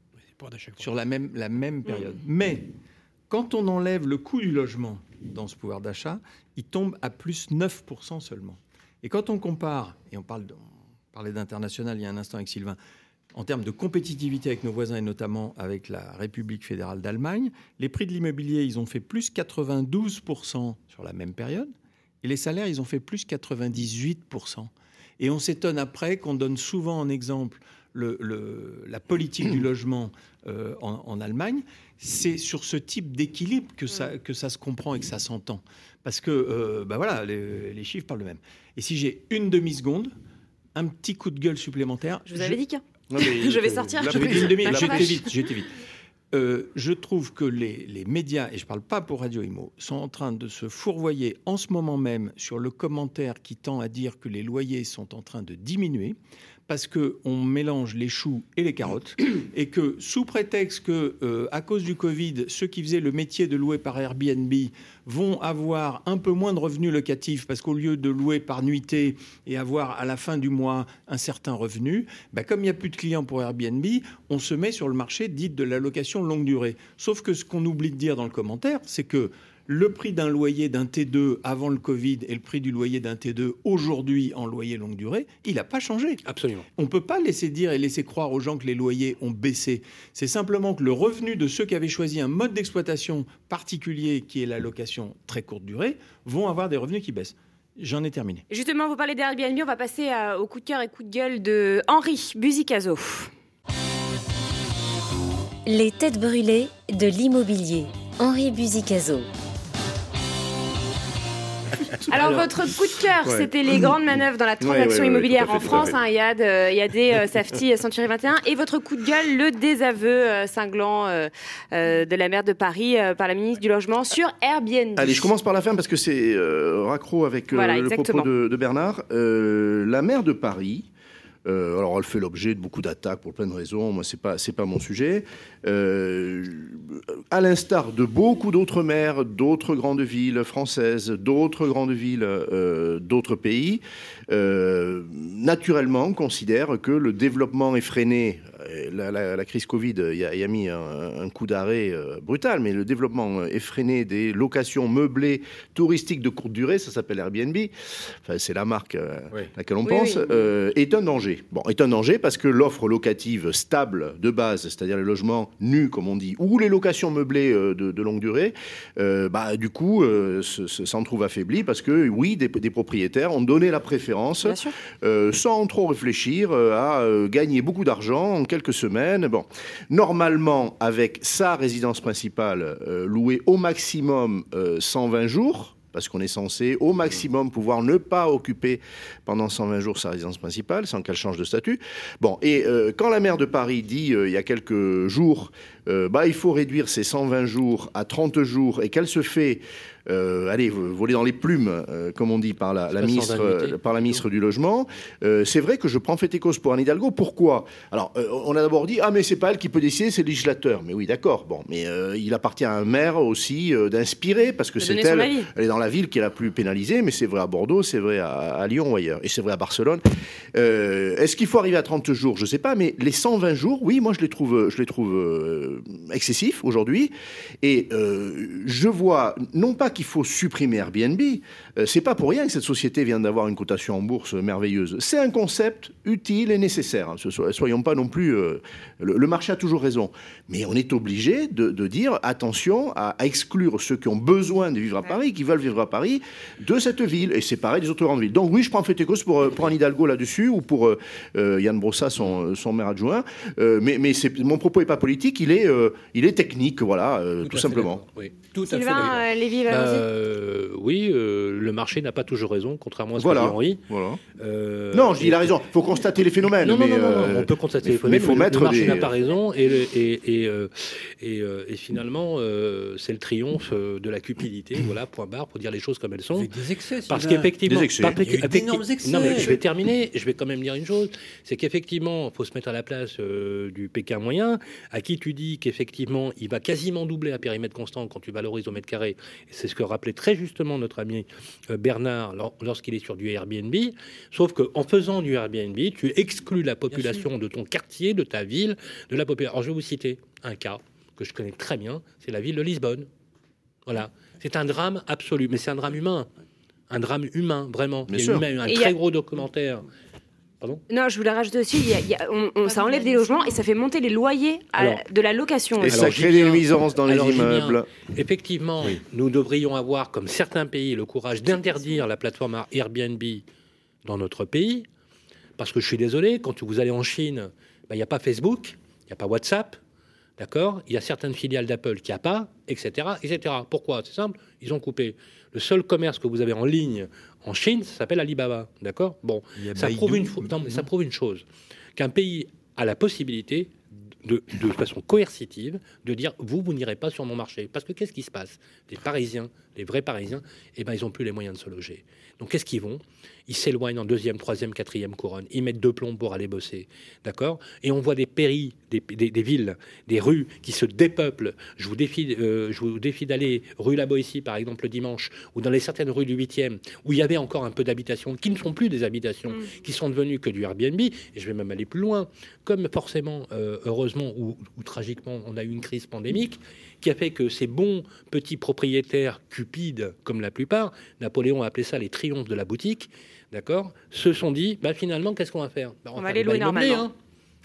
[0.83, 2.17] sur la même, la même période.
[2.27, 2.65] Mais
[3.29, 6.21] quand on enlève le coût du logement dans ce pouvoir d'achat,
[6.57, 8.57] il tombe à plus 9% seulement.
[9.03, 10.47] Et quand on compare, et on, parle
[11.13, 12.77] parlait d'international il y a un instant avec Sylvain,
[13.35, 17.89] en termes de compétitivité avec nos voisins et notamment avec la République fédérale d'Allemagne, les
[17.89, 21.69] prix de l'immobilier, ils ont fait plus 92% sur la même période,
[22.23, 24.67] et les salaires, ils ont fait plus 98%.
[25.19, 27.61] Et on s'étonne après qu'on donne souvent en exemple
[27.97, 30.13] le- le- la politique du logement
[30.47, 31.63] euh, en, en Allemagne.
[31.99, 35.63] C'est sur ce type d'équilibre que ça, que ça se comprend et que ça s'entend.
[36.05, 38.39] Parce que, euh, bah voilà, les, les chiffres parlent d'eux-mêmes.
[38.77, 40.11] Et si j'ai une demi-seconde,
[40.75, 42.21] un petit coup de gueule supplémentaire.
[42.27, 42.83] Je vous avais dit qu'un.
[43.11, 44.03] Je vais sortir.
[44.03, 45.67] la J'avais dit une demi, j'étais vite, j'étais vite.
[46.35, 49.73] Euh, je trouve que les, les médias, et je ne parle pas pour Radio Imo,
[49.79, 53.79] sont en train de se fourvoyer en ce moment même sur le commentaire qui tend
[53.79, 56.17] à dire que les loyers sont en train de diminuer
[56.69, 59.17] parce qu'on mélange les choux et les carottes
[59.55, 63.47] et que sous prétexte que euh, à cause du Covid, ceux qui faisaient le métier
[63.47, 64.53] de louer par Airbnb
[65.07, 69.17] vont avoir un peu moins de revenus locatifs parce qu'au lieu de louer par nuitée
[69.47, 72.75] et avoir à la fin du mois un certain revenu, bah, comme il n'y a
[72.75, 73.87] plus de clients pour Airbnb,
[74.31, 76.77] on se met sur le marché dit de la location longue durée.
[76.97, 79.31] Sauf que ce qu'on oublie de dire dans le commentaire, c'est que
[79.69, 83.15] le prix d'un loyer d'un T2 avant le Covid et le prix du loyer d'un
[83.17, 86.17] T2 aujourd'hui en loyer longue durée, il n'a pas changé.
[86.25, 86.63] Absolument.
[86.79, 89.31] On ne peut pas laisser dire et laisser croire aux gens que les loyers ont
[89.33, 89.83] baissé.
[90.13, 94.43] C'est simplement que le revenu de ceux qui avaient choisi un mode d'exploitation particulier, qui
[94.43, 95.97] est la location très courte durée,
[96.27, 97.35] vont avoir des revenus qui baissent.
[97.79, 98.45] J'en ai terminé.
[98.51, 101.11] Justement, vous parlez d'Airbnb, on va passer à- au coup de cœur et coup de
[101.11, 102.97] gueule de Henri Buzicazo.
[105.67, 107.85] Les têtes brûlées de l'immobilier.
[108.19, 109.19] Henri Buzicazo.
[112.13, 113.37] Alors, votre coup de cœur, ouais.
[113.39, 116.41] c'était les grandes manœuvres dans la transaction ouais, ouais, immobilière en fait, France, hein, IAD,
[116.41, 118.37] euh, IAD, euh, Safety, euh, Century 21.
[118.47, 121.07] Et votre coup de gueule, le désaveu euh, cinglant
[121.73, 124.99] de la maire de Paris par la ministre du Logement sur Airbnb.
[124.99, 126.35] Allez, je commence par la fin parce que c'est
[126.87, 129.03] raccro avec Voilà, le propos de, de Bernard.
[129.11, 130.85] La maire de Paris.
[131.47, 133.93] Euh, alors, elle fait l'objet de beaucoup d'attaques pour plein de raisons.
[133.93, 135.25] Moi, c'est pas pas mon sujet.
[135.67, 136.45] Euh,
[137.31, 143.37] à l'instar de beaucoup d'autres maires, d'autres grandes villes françaises, d'autres grandes villes, euh, d'autres
[143.37, 143.81] pays,
[144.29, 148.41] naturellement considère que le développement effréné,
[148.93, 150.81] la, la- la crise Covid y a, y a mis un,
[151.21, 155.43] un coup d'arrêt euh, brutal, mais le développement euh, effréné des locations meublées
[155.75, 157.57] touristiques de courte durée, ça s'appelle Airbnb,
[158.23, 159.43] enfin, c'est la marque euh, Oui.
[159.55, 160.23] à laquelle on Oui, pense, oui.
[160.31, 161.43] euh, est un danger.
[161.53, 165.91] Bon, est un danger parce que l'offre locative stable de base, c'est-à-dire les logements nus,
[165.91, 168.55] comme on dit, ou les locations meublées euh, de, de longue durée,
[168.99, 172.71] euh, bah, du coup, euh, se- se- s'en trouve affaibli parce que, oui, des, des
[172.71, 174.47] propriétaires ont donné la préférence,
[175.03, 179.27] euh, sans trop réfléchir, euh, à euh, gagner beaucoup d'argent en quelques semaines.
[179.29, 179.45] Bon,
[179.91, 186.29] normalement, avec sa résidence principale euh, louée au maximum euh, 120 jours, parce qu'on est
[186.29, 188.81] censé au maximum pouvoir ne pas occuper
[189.25, 191.81] pendant 120 jours sa résidence principale sans qu'elle change de statut.
[192.21, 195.53] Bon, et euh, quand la maire de Paris dit euh, il y a quelques jours,
[195.89, 199.61] euh, bah, il faut réduire ces 120 jours à 30 jours et qu'elle se fait,
[199.61, 203.93] euh, allez, voler dans les plumes, euh, comme on dit par la, ministre, euh, par
[203.93, 204.87] la ministre du Logement,
[205.25, 207.11] euh, c'est vrai que je prends fait et cause pour Anne Hidalgo.
[207.11, 207.65] Pourquoi?
[207.93, 210.23] Alors, euh, on a d'abord dit ah mais c'est pas elle qui peut décider, c'est
[210.23, 210.83] le législateur.
[210.85, 211.45] Mais oui, d'accord.
[211.45, 215.45] Bon, mais euh, il appartient à un maire aussi euh, d'inspirer parce que c'est elle.
[215.57, 217.83] Elle est dans la ville qui est la plus pénalisée, mais c'est vrai à Bordeaux,
[217.83, 220.01] c'est vrai à, à Lyon ou ailleurs, et c'est vrai à Barcelone.
[220.57, 222.37] Euh, Est-ce qu'il faut arriver à 30 jours?
[222.37, 225.15] Je sais pas, mais les 120 jours, oui, moi je les trouve, je les trouve
[225.15, 225.83] euh,
[226.13, 227.11] excessifs aujourd'hui.
[227.63, 231.21] Et euh, je vois non pas qu'il faut supprimer Airbnb,
[231.85, 234.97] c'est pas pour rien que cette société vient d'avoir une cotation en bourse merveilleuse.
[235.01, 237.11] C'est un concept utile et nécessaire.
[237.11, 237.17] hein.
[237.53, 238.35] Soyons pas non plus.
[238.35, 238.63] euh,
[238.99, 240.11] le, le marché a toujours raison,
[240.49, 244.73] mais on est obligé de, de dire attention à, à exclure ceux qui ont besoin
[244.73, 246.23] de vivre à Paris, qui veulent vivre à Paris,
[246.67, 247.33] de cette ville.
[247.35, 248.33] Et c'est pareil des autres grandes villes.
[248.33, 250.87] Donc oui, je prends fait et cause pour, euh, pour Anne Hidalgo là-dessus ou pour
[250.87, 250.99] euh,
[251.37, 253.23] euh, Yann Brossa, son, son maire adjoint.
[253.59, 257.19] Euh, mais mais mon propos n'est pas politique, il est, euh, il est technique, voilà,
[257.19, 258.07] euh, tout, à fait simplement.
[258.17, 259.11] Oui, tout à fait Sylvain d'accord.
[259.17, 259.99] euh, Lévy, Bah, allons-y.
[260.01, 263.43] euh, oui, euh, le marché n'a pas toujours raison, contrairement à ce Voilà.
[263.43, 263.79] que dit Henri.
[263.91, 264.17] voilà.
[264.43, 265.61] Euh, non, je dis il a raison.
[265.69, 266.69] Il faut constater les phénomènes.
[266.69, 268.27] Non, non, mais, non, non, non, euh, on peut constater mais- les phénomènes, mais il
[268.27, 270.69] faut mettre le marché des- n'a pas raison et, le- et, et, euh,
[271.21, 275.59] et, euh, et finalement euh, c'est le triomphe de la cupidité, voilà, point barre, pour
[275.59, 276.41] dire les choses comme elles sont.
[276.41, 277.01] Des excès.
[277.09, 278.03] Parce qu'effectivement, Des excès.
[278.03, 279.11] pas- Il y a eu effecti- d'énormes excès.
[279.11, 280.11] Non, mais je vais terminer.
[280.15, 281.11] Je vais quand même dire une chose,
[281.45, 284.59] c'est qu'effectivement, faut se mettre à la place euh, du Pékin moyen,
[284.93, 288.69] à qui tu dis qu'effectivement, il va quasiment doubler à périmètre constant quand tu valorises
[288.69, 289.17] au mètre carré.
[289.51, 291.25] C'est ce que rappelait très justement notre ami
[291.79, 293.75] Bernard lor- lorsqu'il est sur du Airbnb.
[294.31, 298.77] Sauf qu'en faisant du Airbnb, tu exclus la population de ton quartier, de ta ville,
[299.11, 299.53] de la population.
[299.55, 300.79] Alors, je vais vous citer un cas
[301.17, 303.07] que je connais très bien, c'est la ville de Lisbonne.
[303.85, 304.11] Voilà.
[304.41, 306.27] C'est un drame absolu, mais c'est un drame humain.
[306.91, 308.05] Un drame humain, vraiment.
[308.05, 309.83] Bien il y a eu un très a- gros documentaire.
[310.59, 313.05] Pardon Non, je voulais rajouter aussi, y a- il y a- on- on- ça enlève
[313.05, 315.83] des logements et ça fait monter les loyers à- Alors- de la location.
[315.83, 315.99] Et aussi.
[315.99, 317.85] ça crée des nuisances dans les alors, immeubles.
[318.17, 323.23] Effectivement, nous devrions avoir, comme certains pays, le courage d'interdire la plateforme Airbnb
[324.07, 324.85] dans notre pays.
[325.59, 327.51] Parce que je suis désolé, quand vous allez en Chine,
[327.89, 329.77] ben, il n'y a pas Facebook, il n'y a pas WhatsApp,
[330.39, 330.83] d'accord?
[330.87, 333.55] Il y a certaines filiales d'Apple qui n'y a pas, etc., etc.
[333.71, 334.03] Pourquoi?
[334.05, 335.17] C'est simple, ils ont coupé.
[335.57, 337.09] Le seul commerce que vous avez en ligne
[337.47, 339.17] en Chine, ça s'appelle Alibaba, d'accord?
[339.23, 339.43] Bon,
[339.97, 341.47] prouve, une, non, mais ça prouve une chose,
[341.95, 342.47] qu'un pays
[342.77, 343.71] a la possibilité
[344.27, 347.71] de, de façon coercitive de dire vous, vous n'irez pas sur mon marché.
[347.73, 348.59] Parce que qu'est-ce qui se passe?
[348.91, 350.43] Les Parisiens, les vrais Parisiens,
[350.77, 352.05] eh ben, ils n'ont plus les moyens de se loger.
[352.39, 352.99] Donc qu'est-ce qu'ils vont?
[353.49, 355.47] Ils s'éloignent en deuxième, troisième, quatrième couronne.
[355.51, 356.87] Ils mettent deux plombs pour aller bosser.
[357.25, 357.59] D'accord?
[357.83, 359.77] Et on voit des péris, des, des- des villes,
[360.09, 361.55] des rues qui se dépeuplent.
[361.77, 365.31] Je vous défie, euh, je vous défie d'aller rue La Boétie, par exemple, le dimanche,
[365.55, 368.35] ou dans les certaines rues du 8e, où il y avait encore un peu d'habitations,
[368.37, 369.55] qui ne sont plus des habitations,
[369.85, 371.01] qui sont devenues que du Airbnb.
[371.01, 372.29] Et je vais même aller plus loin.
[372.65, 376.59] Comme forcément, euh, heureusement ou, ou tragiquement, on a eu une crise pandémique
[377.07, 378.03] qui a fait que ces bons
[378.33, 380.91] petits propriétaires cupides, comme la plupart,
[381.21, 383.11] Napoléon a appelé ça les triomphes de la boutique,
[383.53, 385.93] d'accord, se sont dit, bah, finalement, qu'est-ce qu'on va faire?
[386.05, 386.95] Bah, On va les louer normalement.
[387.05, 387.13] hein.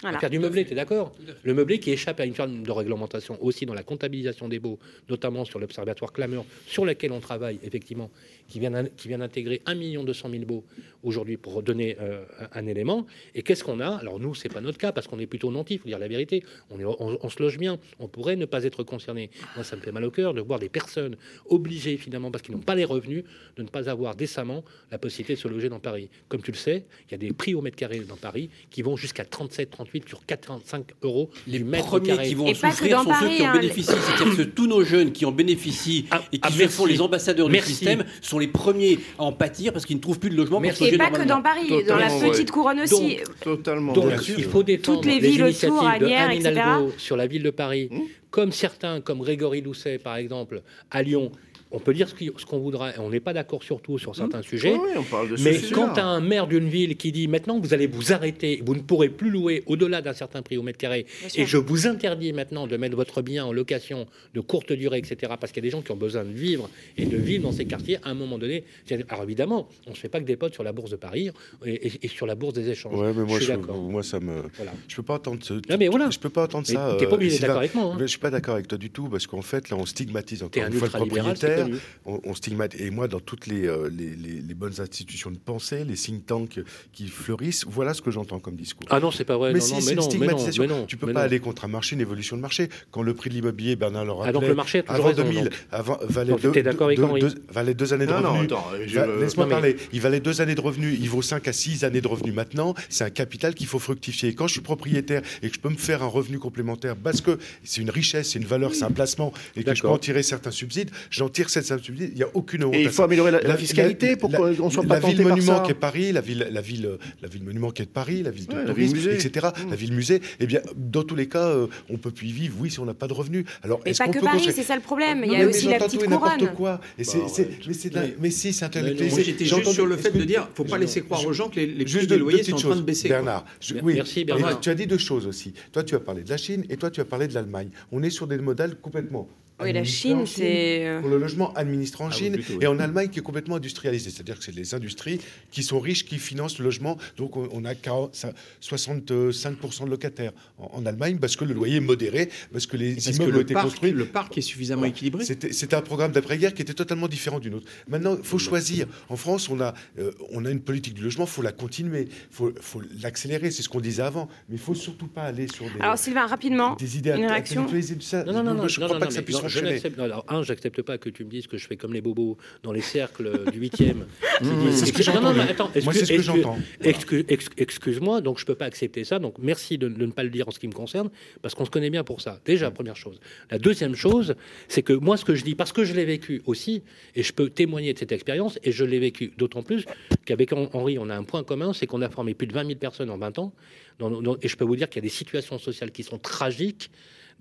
[0.01, 0.19] Voilà.
[0.19, 1.13] Faire du meublé, tu es d'accord?
[1.43, 4.79] Le meublé qui échappe à une forme de réglementation aussi dans la comptabilisation des baux,
[5.09, 8.09] notamment sur l'observatoire Clameur, sur lequel on travaille effectivement,
[8.47, 10.63] qui vient, qui vient d'intégrer 1 200 000 baux
[11.03, 12.23] aujourd'hui pour donner euh,
[12.53, 13.05] un, élément.
[13.35, 13.89] Et qu'est-ce qu'on a?
[13.89, 16.07] Alors nous, c'est pas notre cas parce qu'on est plutôt nantis, il faut dire la
[16.07, 16.43] vérité.
[16.69, 19.29] On, est, on, on se loge bien, on pourrait ne pas être concerné.
[19.55, 21.15] Moi, ça me fait mal au cœur de voir des personnes
[21.47, 23.23] obligées finalement, parce qu'ils n'ont pas les revenus,
[23.55, 26.09] de ne pas avoir décemment la possibilité de se loger dans Paris.
[26.27, 28.81] Comme tu le sais, il y a des prix au mètre carré dans Paris qui
[28.81, 32.27] vont jusqu'à 37, 38 sur 45 euros Les du mètre premiers carré.
[32.27, 33.91] qui vont Et en souffrir sont ceux qui en hein, bénéficient.
[33.91, 37.49] C'est-à-dire que tous nos jeunes qui en bénéficient Ah, et qui ah, font les ambassadeurs
[37.49, 40.59] du système sont les premiers à en pâtir parce qu'ils ne trouvent plus de logement
[40.59, 40.85] Merci.
[40.85, 42.45] Et pas que dans Paris, dans la petite ouais.
[42.45, 43.17] couronne aussi.
[43.41, 43.93] Totalement.
[43.93, 44.35] Donc, bien sûr.
[44.37, 46.61] il faut défendre Toutes les villes initiatives autour, de etc.
[46.97, 48.01] Sur la ville de Paris, Mmh.
[48.29, 51.31] comme certains, comme Grégory Doucet, par exemple, à Lyon.
[51.73, 54.41] On peut dire ce qu'on voudra, et on n'est pas d'accord sur tout sur certains
[54.41, 54.73] sujets.
[54.73, 57.11] Oui, oui, on parle de ce Mais quand tu as un maire d'une ville qui
[57.11, 60.57] dit maintenant vous allez vous arrêter, vous ne pourrez plus louer au-delà d'un certain prix
[60.57, 61.43] au mètre carré, Bien sûr.
[61.43, 65.33] et je vous interdis maintenant de mettre votre bien en location de courte durée, etc.,
[65.39, 67.51] parce qu'il y a des gens qui ont besoin de vivre et de vivre dans
[67.53, 68.63] ces quartiers à un moment donné.
[69.09, 71.29] Alors évidemment, on ne se fait pas que des potes sur la bourse de Paris
[71.65, 72.93] et, et- et sur la bourse des échanges.
[72.99, 73.77] Ouais, mais moi, je suis d'accord.
[73.77, 74.43] moi ça me.
[74.57, 74.73] Voilà.
[74.87, 75.53] Je peux pas entendre ce.
[75.53, 76.09] Non, mais voilà.
[76.09, 76.95] Je peux pas entendre Mais ça.
[76.99, 77.47] t'es pas euh, obligé d'être Sylvain.
[77.47, 77.93] d'accord avec moi.
[77.93, 77.97] hein.
[77.99, 80.61] Je suis pas d'accord avec toi du tout parce qu'en fait là on stigmatise encore
[80.63, 81.60] un une fois le propriétaire.
[82.05, 85.37] On, on stigmatise et moi dans toutes les, euh, les, les- les bonnes institutions de
[85.37, 86.59] pensée, les think tanks
[86.93, 88.87] qui fleurissent, voilà ce que j'entends comme discours.
[88.89, 89.53] Ah non, c'est pas vrai.
[89.53, 90.63] mais non, si, non, c'est mais une non, mais non, stigmatisation.
[90.63, 91.25] mais non, tu peux mais pas non.
[91.25, 92.69] aller contre un marché, une évolution de marché.
[92.91, 95.07] Quand le prix de l'immobilier, Bernard le Ah, rappelait, donc le marché a toujours avant
[95.09, 95.53] raison, 2000, donc.
[95.71, 98.93] avant, valait, Donc, deux, avec deux- valait deux années de Non, non, revenus.
[99.19, 99.75] Laisse-moi Non, mais- parler.
[99.93, 100.97] Il valait deux années de revenus.
[100.99, 102.73] Il vaut 5 à 6 années de revenus maintenant.
[102.89, 104.29] C'est un capital qu'il faut fructifier.
[104.29, 107.21] Et quand je suis propriétaire et que je peux me faire un revenu complémentaire parce
[107.21, 109.97] que c'est une richesse, c'est une valeur, c'est un placement et que je peux en
[109.97, 113.47] tirer certains subsides, j'en tire Il n'y a aucune Et il faut améliorer la, la
[113.49, 115.75] La- fiscalité la- pour la- qu'on soit la pas ville tenté par monument qui est
[115.75, 116.89] Paris, la ville, la ville,
[117.21, 119.27] la ville monument qui est de Paris, la ville de Ouais, la tourisme, ville musée.
[119.27, 119.47] etc.
[119.69, 120.21] La ville musée.
[120.39, 122.55] Eh bien, dans tous les cas, euh, on peut plus y vivre.
[122.59, 123.45] Oui, si on n'a pas de revenus.
[123.63, 125.23] Alors, est-ce pas qu'on que peut Paris, construire- c'est ça le problème.
[125.25, 126.53] Il y a aussi la petite couronne.
[126.55, 126.79] quoi.
[126.97, 127.25] Et c'est, Bah,
[127.67, 130.47] mais c'est de la- Mais- mais si, c'est j'étais juste sur le fait de dire,
[130.55, 132.75] faut pas laisser croire aux gens que les, Juste des deux, loyers sont en train
[132.75, 133.09] de baisser.
[133.09, 133.45] Bernard,
[133.83, 134.59] merci, Bernard.
[134.59, 135.53] Tu as dit deux choses aussi.
[135.71, 137.69] Toi, tu as parlé de la Chine et toi, tu as parlé de l'Allemagne.
[137.91, 139.27] On est sur des modèles complètement.
[139.63, 140.87] Oui, la Chine, c'est.
[140.87, 142.59] euh, pour le logement administré en Ah oui, Chine plutôt, oui.
[142.63, 144.09] et en Allemagne qui est complètement industrialisé.
[144.09, 145.19] C'est-à-dire que c'est les industries
[145.51, 146.97] qui sont riches qui financent le logement.
[147.17, 151.79] Donc on, a 40 ça- 65% de locataires en, Allemagne parce que le loyer est
[151.81, 153.91] modéré, parce que les Parce que immeubles ont été parc, construits.
[153.91, 155.23] le parc est suffisamment équilibré.
[155.25, 157.67] C'était un programme d'après-guerre qui était totalement différent du nôtre.
[157.87, 158.87] Maintenant, il faut choisir.
[159.09, 162.07] En France, on a, euh, on a une politique du logement, il faut la continuer,
[162.09, 164.27] il faut, faut l'accélérer, c'est ce qu'on disait avant.
[164.49, 166.75] Mais il faut surtout pas aller sur des, Alors, Sylvain, rapidement.
[166.75, 167.67] des idées une réaction.
[167.67, 169.59] Non, non, non, non, je ne crois non, pas non, que ça puisse non, je
[169.65, 172.37] n'accepte- alors, un, j'accepte pas que tu me dises que je fais comme les bobos
[172.63, 173.95] dans les cercles du 8e.
[174.71, 175.51] c'est ce que j'entends, Non, non, mais moi.
[175.51, 176.57] attends, Moi, c'est ce que j'entends.
[176.81, 179.19] Excuse, ex- excuse-moi, donc je peux pas accepter ça.
[179.19, 181.09] Donc merci de, de ne pas le dire en ce qui me concerne,
[181.41, 182.39] parce qu'on se connaît bien pour ça.
[182.45, 183.19] Déjà, première chose.
[183.49, 184.35] La deuxième chose,
[184.67, 186.83] c'est que moi, ce que je dis, parce que je l'ai vécu aussi,
[187.15, 189.85] et je peux témoigner de cette expérience, et je l'ai vécu d'autant plus
[190.25, 192.65] qu'avec Hen- Henri, on a un point commun, c'est qu'on a formé plus de 20
[192.65, 193.53] 000 personnes en 20 ans,
[193.99, 196.17] dans- dans- et je peux vous dire qu'il y a des situations sociales qui sont
[196.17, 196.89] tragiques,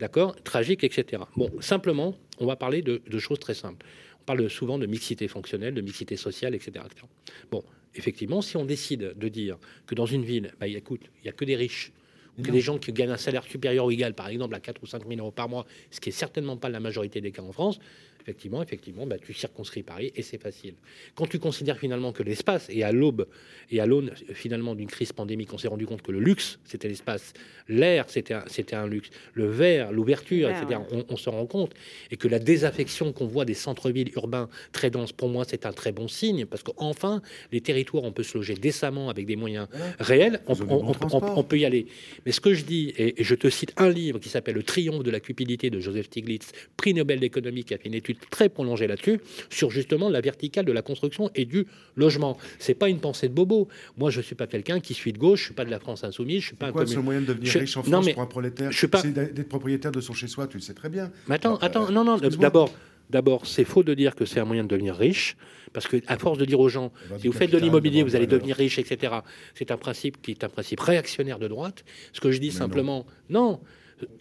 [0.01, 1.23] d'accord, tragiques, etc.
[1.37, 3.87] Bon, simplement, on va parler de, de choses très simples.
[4.21, 6.85] On parle souvent de mixité fonctionnelle, de mixité sociale, etc.
[6.87, 7.07] etc.
[7.51, 7.63] Bon,
[7.95, 11.33] effectivement, si on décide de dire que dans une ville, bah, écoute, il n'y a
[11.33, 11.93] que des riches,
[12.39, 14.83] ou que des gens qui gagnent un salaire supérieur ou égal, par exemple, à 4
[14.83, 17.43] ou 5 000 euros par mois, ce qui est certainement pas la majorité des cas
[17.43, 17.79] en France,
[18.21, 20.75] effectivement, effectivement, bah, tu circonscris Paris et c'est facile.
[21.15, 23.27] Quand tu considères finalement que l'espace, et à l'aube,
[23.71, 26.59] et à l'aune euh, finalement d'une crise pandémique, on s'est rendu compte que le luxe,
[26.65, 27.33] c'était l'espace,
[27.69, 30.81] l'air, c'était un, c'était un luxe, le verre, l'ouverture, etc.
[30.91, 31.73] On, on se rend compte,
[32.11, 35.73] et que la désaffection qu'on voit des centres-villes urbains très denses, pour moi, c'est un
[35.73, 39.69] très bon signe, parce qu'enfin, les territoires, on peut se loger décemment avec des moyens
[39.99, 41.87] réels, on peut y aller.
[42.27, 44.63] Mais ce que je dis, et, et je te cite un livre qui s'appelle Le
[44.63, 48.10] triomphe de la cupidité de Joseph Stiglitz, prix Nobel d'économie, qui a fait une étude
[48.31, 52.37] très prolongée là-dessus, sur justement la verticale de la construction et du logement.
[52.59, 53.69] C'est pas une pensée de bobo.
[53.97, 56.05] Moi, je suis pas quelqu'un qui suis de gauche, je suis pas de la France
[56.05, 58.07] insoumise, je suis pas un Quoi, le moyen de devenir Je- riche en non, France
[58.07, 60.63] mais pour un prolétaire, je suis pas- c'est d'être propriétaire de son chez-soi, tu le
[60.63, 61.11] sais très bien.
[61.29, 62.73] Mais attends, Alors, attends, euh, non, non, d'abord,
[63.11, 65.37] d'abord, c'est faux de dire que c'est un moyen de devenir riche,
[65.73, 68.27] parce que à force de dire aux gens, si vous faites de l'immobilier, vous allez
[68.27, 69.15] devenir riche, etc.
[69.55, 71.85] C'est un principe qui est un principe réactionnaire de droite.
[72.13, 73.61] Ce que je dis Mais simplement, non.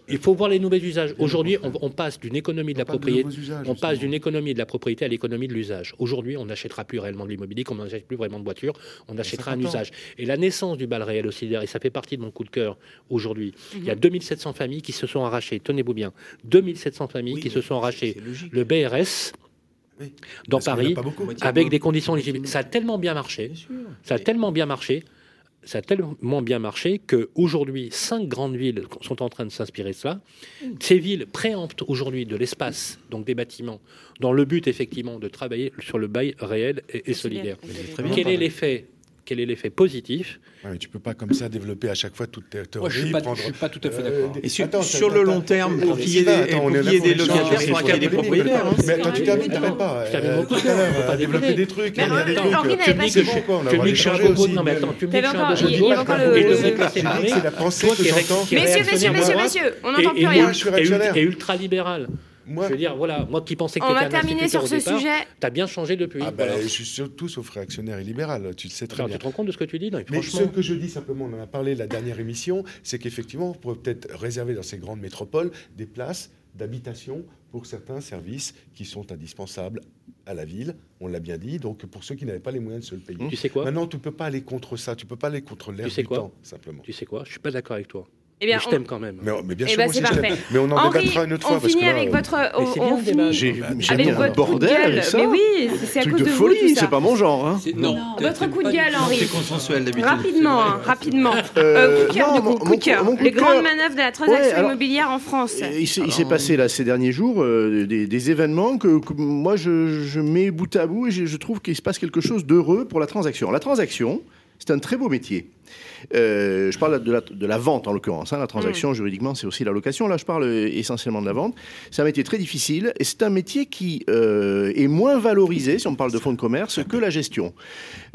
[0.08, 1.14] Il faut voir les nouveaux usages.
[1.20, 3.30] Aujourd'hui, on, on passe d'une économie de la propriété.
[3.66, 5.94] On passe d'une économie de la propriété à l'économie de l'usage.
[6.00, 8.74] Aujourd'hui, on n'achètera plus réellement de l'immobilier, comme on n'achète plus vraiment de voitures,
[9.08, 9.70] on achètera un 50 ans.
[9.70, 9.92] usage.
[10.18, 12.50] Et la naissance du bal réel aussi, et ça fait partie de mon coup de
[12.50, 12.78] cœur
[13.10, 13.54] aujourd'hui.
[13.74, 13.86] Il Mhm.
[13.86, 16.12] y a 2700 familles qui se sont arrachées, tenez-vous bien,
[16.46, 18.18] 2700 familles Oui, qui se sont arrachées
[18.52, 19.34] le BRS
[20.00, 20.14] Oui.
[20.48, 21.28] dans Parce Paris beaucoup.
[21.42, 22.48] Avec des conditions éligibles.
[22.48, 23.52] Ça a tellement bien marché,
[24.04, 25.04] ça a tellement bien marché.
[25.64, 29.96] Ça a tellement bien marché qu'aujourd'hui, cinq grandes villes sont en train de s'inspirer de
[29.96, 30.22] cela.
[30.80, 33.82] Ces villes préemptent aujourd'hui de l'espace, donc des bâtiments,
[34.20, 37.58] dans le but effectivement de travailler sur le bail réel et, et solidaire.
[38.14, 38.88] Quel est l'effet
[39.30, 42.26] Quel est l'effet positif Ouais, mais tu peux pas comme ça développer à chaque fois
[42.26, 42.90] toute ta Moi, théorie.
[42.92, 44.38] je suis pas, prendre- je suis pas tout à fait Euh, d'accord.
[44.42, 46.34] Et sur, Attends, sur attends, le long terme, pour qu'il y ait des,
[47.14, 48.66] locataires, pour qu'il y ait des propriétaires.
[48.88, 50.06] Mais attends, tu termines, Attends, t'arrêtes pas.
[50.08, 51.96] je termine mon Tout coup à de cœur, on pas développer des trucs.
[51.96, 55.18] Mais Tu me dis que je suis un bobo, non mais attends, tu me dis
[55.22, 55.94] que je suis un encore- bobo.
[55.94, 58.48] encore le- Et c'est la pensée que j'entends.
[58.52, 60.52] Messieurs, messieurs, messieurs, de messieurs, on n'entend plus rien.
[61.16, 62.08] Et ultra-libéral.
[62.50, 64.48] Moi, Je veux dire, voilà, moi qui pensais que On tu va étais un terminer
[64.50, 65.14] sur ce départ, sujet.
[65.40, 66.22] T'as bien changé depuis.
[66.24, 66.62] ah ben, voilà.
[66.62, 69.18] je suis surtout sauf réactionnaire et libéral, tu le sais très Alors, bien.
[69.18, 70.74] tu te rends compte de ce que tu dis non, Mais ce Franchement, que je
[70.74, 74.56] dis simplement, on en a parlé la dernière émission, c'est qu'effectivement, on pourrait peut-être réserver
[74.56, 79.82] dans ces grandes métropoles des places d'habitation pour certains services qui sont indispensables
[80.26, 82.84] à la ville, on l'a bien dit, donc pour ceux qui n'avaient pas les moyens
[82.86, 83.28] de se le payer.
[83.30, 83.64] tu sais quoi?
[83.66, 85.86] Maintenant, tu ne peux pas aller contre ça, tu ne peux pas aller contre l'air
[85.88, 86.18] Tu sais du quoi?
[86.18, 86.82] temps, simplement.
[86.84, 87.24] Tu sais quoi?
[87.26, 88.08] Je suis pas d'accord avec toi.
[88.42, 89.18] Eh bien, mais je on- t'aime quand même.
[89.22, 90.30] Mais, mais bien Eh sûr, ben, moi c'est aussi, je t'aime.
[90.30, 90.44] parfait.
[90.52, 91.58] Mais on en Henri, débattra une autre fois.
[91.58, 92.36] on parce que finit là, votre.
[92.58, 93.04] On, on débat.
[93.04, 94.92] finit J'ai avec bien le votre bordel, coup de gueule.
[94.94, 95.18] avec ça.
[95.18, 95.40] Mais oui,
[95.86, 96.82] c'est à Truc cause de de vous, folie, ça.
[96.82, 97.46] c'est pas mon genre.
[97.46, 97.60] Hein.
[97.76, 97.98] Non.
[98.22, 99.18] Votre coup de gueule, Henri.
[99.20, 100.06] C'est consensuel d'habitude.
[100.06, 101.34] Rapidement, hein, rapidement.
[101.58, 103.04] Euh, Euh, coup de cœur, non, du coup, mon- coup de mon- cœur.
[103.04, 105.56] mon coup Les grandes manœuvres de la transaction Ouais, alors- immobilière en France.
[105.78, 109.14] Il s'est il s'est passé là ces derniers jours euh, des, des événements que, que
[109.18, 112.22] moi je, je mets bout à bout et je, je trouve qu'il se passe quelque
[112.22, 113.52] chose d'heureux pour la transaction.
[113.52, 114.22] La transaction,
[114.60, 115.50] c'est un très beau métier.
[116.16, 118.34] Euh, je parle de la, de la vente en l'occurrence.
[118.34, 118.40] hein.
[118.40, 120.08] La transaction juridiquement c'est aussi la location.
[120.08, 121.54] Là je parle euh, essentiellement de la vente.
[121.92, 125.88] C'est un métier très difficile et c'est un métier qui euh, est moins valorisé si
[125.88, 127.54] on parle de fonds de commerce que la gestion.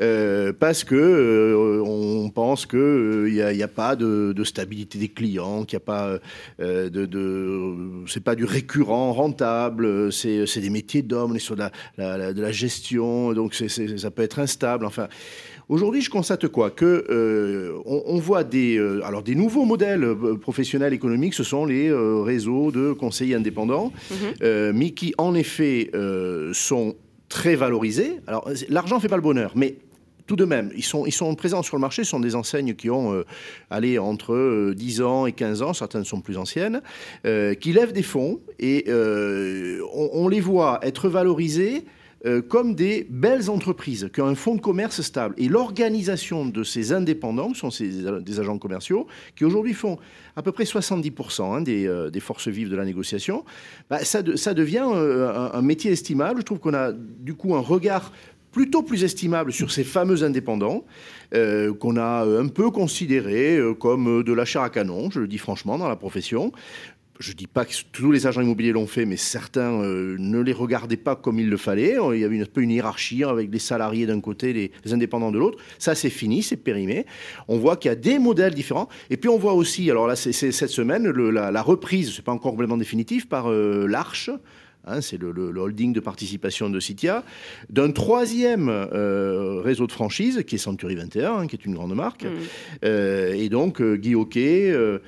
[0.03, 5.65] Euh, parce que on pense que il n'y a, pas de, de stabilité des clients,
[5.65, 6.19] qu'il n'y a pas
[6.59, 7.73] de, de
[8.09, 12.19] c'est pas du récurrent rentable, c'est des métiers d'hommes, on est sur de la, la-
[12.19, 14.87] la- de la gestion, donc ça peut être instable.
[14.87, 15.09] Enfin,
[15.69, 20.05] aujourd'hui, je constate quoi que euh, on, on voit des euh, alors des nouveaux modèles
[20.05, 24.73] euh, professionnels économiques, ce sont les euh, réseaux de conseillers indépendants, Mhm.
[24.73, 25.91] mais qui en effet
[26.53, 26.95] sont
[27.29, 28.21] très valorisés.
[28.27, 29.77] Alors l'argent fait pas le bonheur, mais
[30.27, 32.75] tout de même, ils sont, ils sont présents sur le marché, ce sont des enseignes
[32.75, 33.25] qui ont euh,
[33.69, 36.81] allé entre euh, 10 ans et 15 ans, certaines sont plus anciennes,
[37.27, 41.85] euh, qui lèvent des fonds et on, on les voit être valorisés
[42.27, 45.35] euh, comme des belles entreprises qui ont un fonds de commerce stable.
[45.37, 47.69] Et l'organisation de ces indépendants, qui sont
[48.21, 49.07] des agents commerciaux,
[49.37, 49.99] qui aujourd'hui font
[50.35, 53.45] à peu près 70% hein, des, euh, des forces vives de la négociation,
[53.91, 56.41] bah, ça, de- ça devient euh, un, métier estimable.
[56.41, 58.11] Je trouve qu'on a du coup un regard
[58.53, 60.85] plutôt plus estimable sur ces fameux indépendants
[61.81, 65.77] qu'on a un peu considérés comme de la chair à canon, je le dis franchement,
[65.79, 66.53] dans la profession.
[67.21, 70.41] Je ne dis pas que tous les agents immobiliers l'ont fait, mais certains euh, ne
[70.41, 71.97] les regardaient pas comme il le fallait.
[72.13, 75.31] Il y avait un peu une hiérarchie avec les salariés d'un côté, les, les indépendants
[75.31, 75.59] de l'autre.
[75.79, 77.07] Ça, c'est fini, c'est périmé.
[77.47, 78.89] On voit qu'il y a des modèles différents.
[79.11, 82.51] Et puis, on voit aussi, alors là, c'est cette semaine, la, reprise, c'est pas encore
[82.51, 84.31] complètement définitif, par euh, l'Arche.
[84.87, 87.25] Hein, c'est le, le- le holding de participation de Citia,
[87.71, 91.95] d'un troisième euh, réseau de franchise qui est Century 21, hein, qui est une grande
[91.95, 92.25] marque.
[92.25, 92.29] Mm.
[92.85, 94.99] Euh, et donc, euh, Guy Hockey, euh,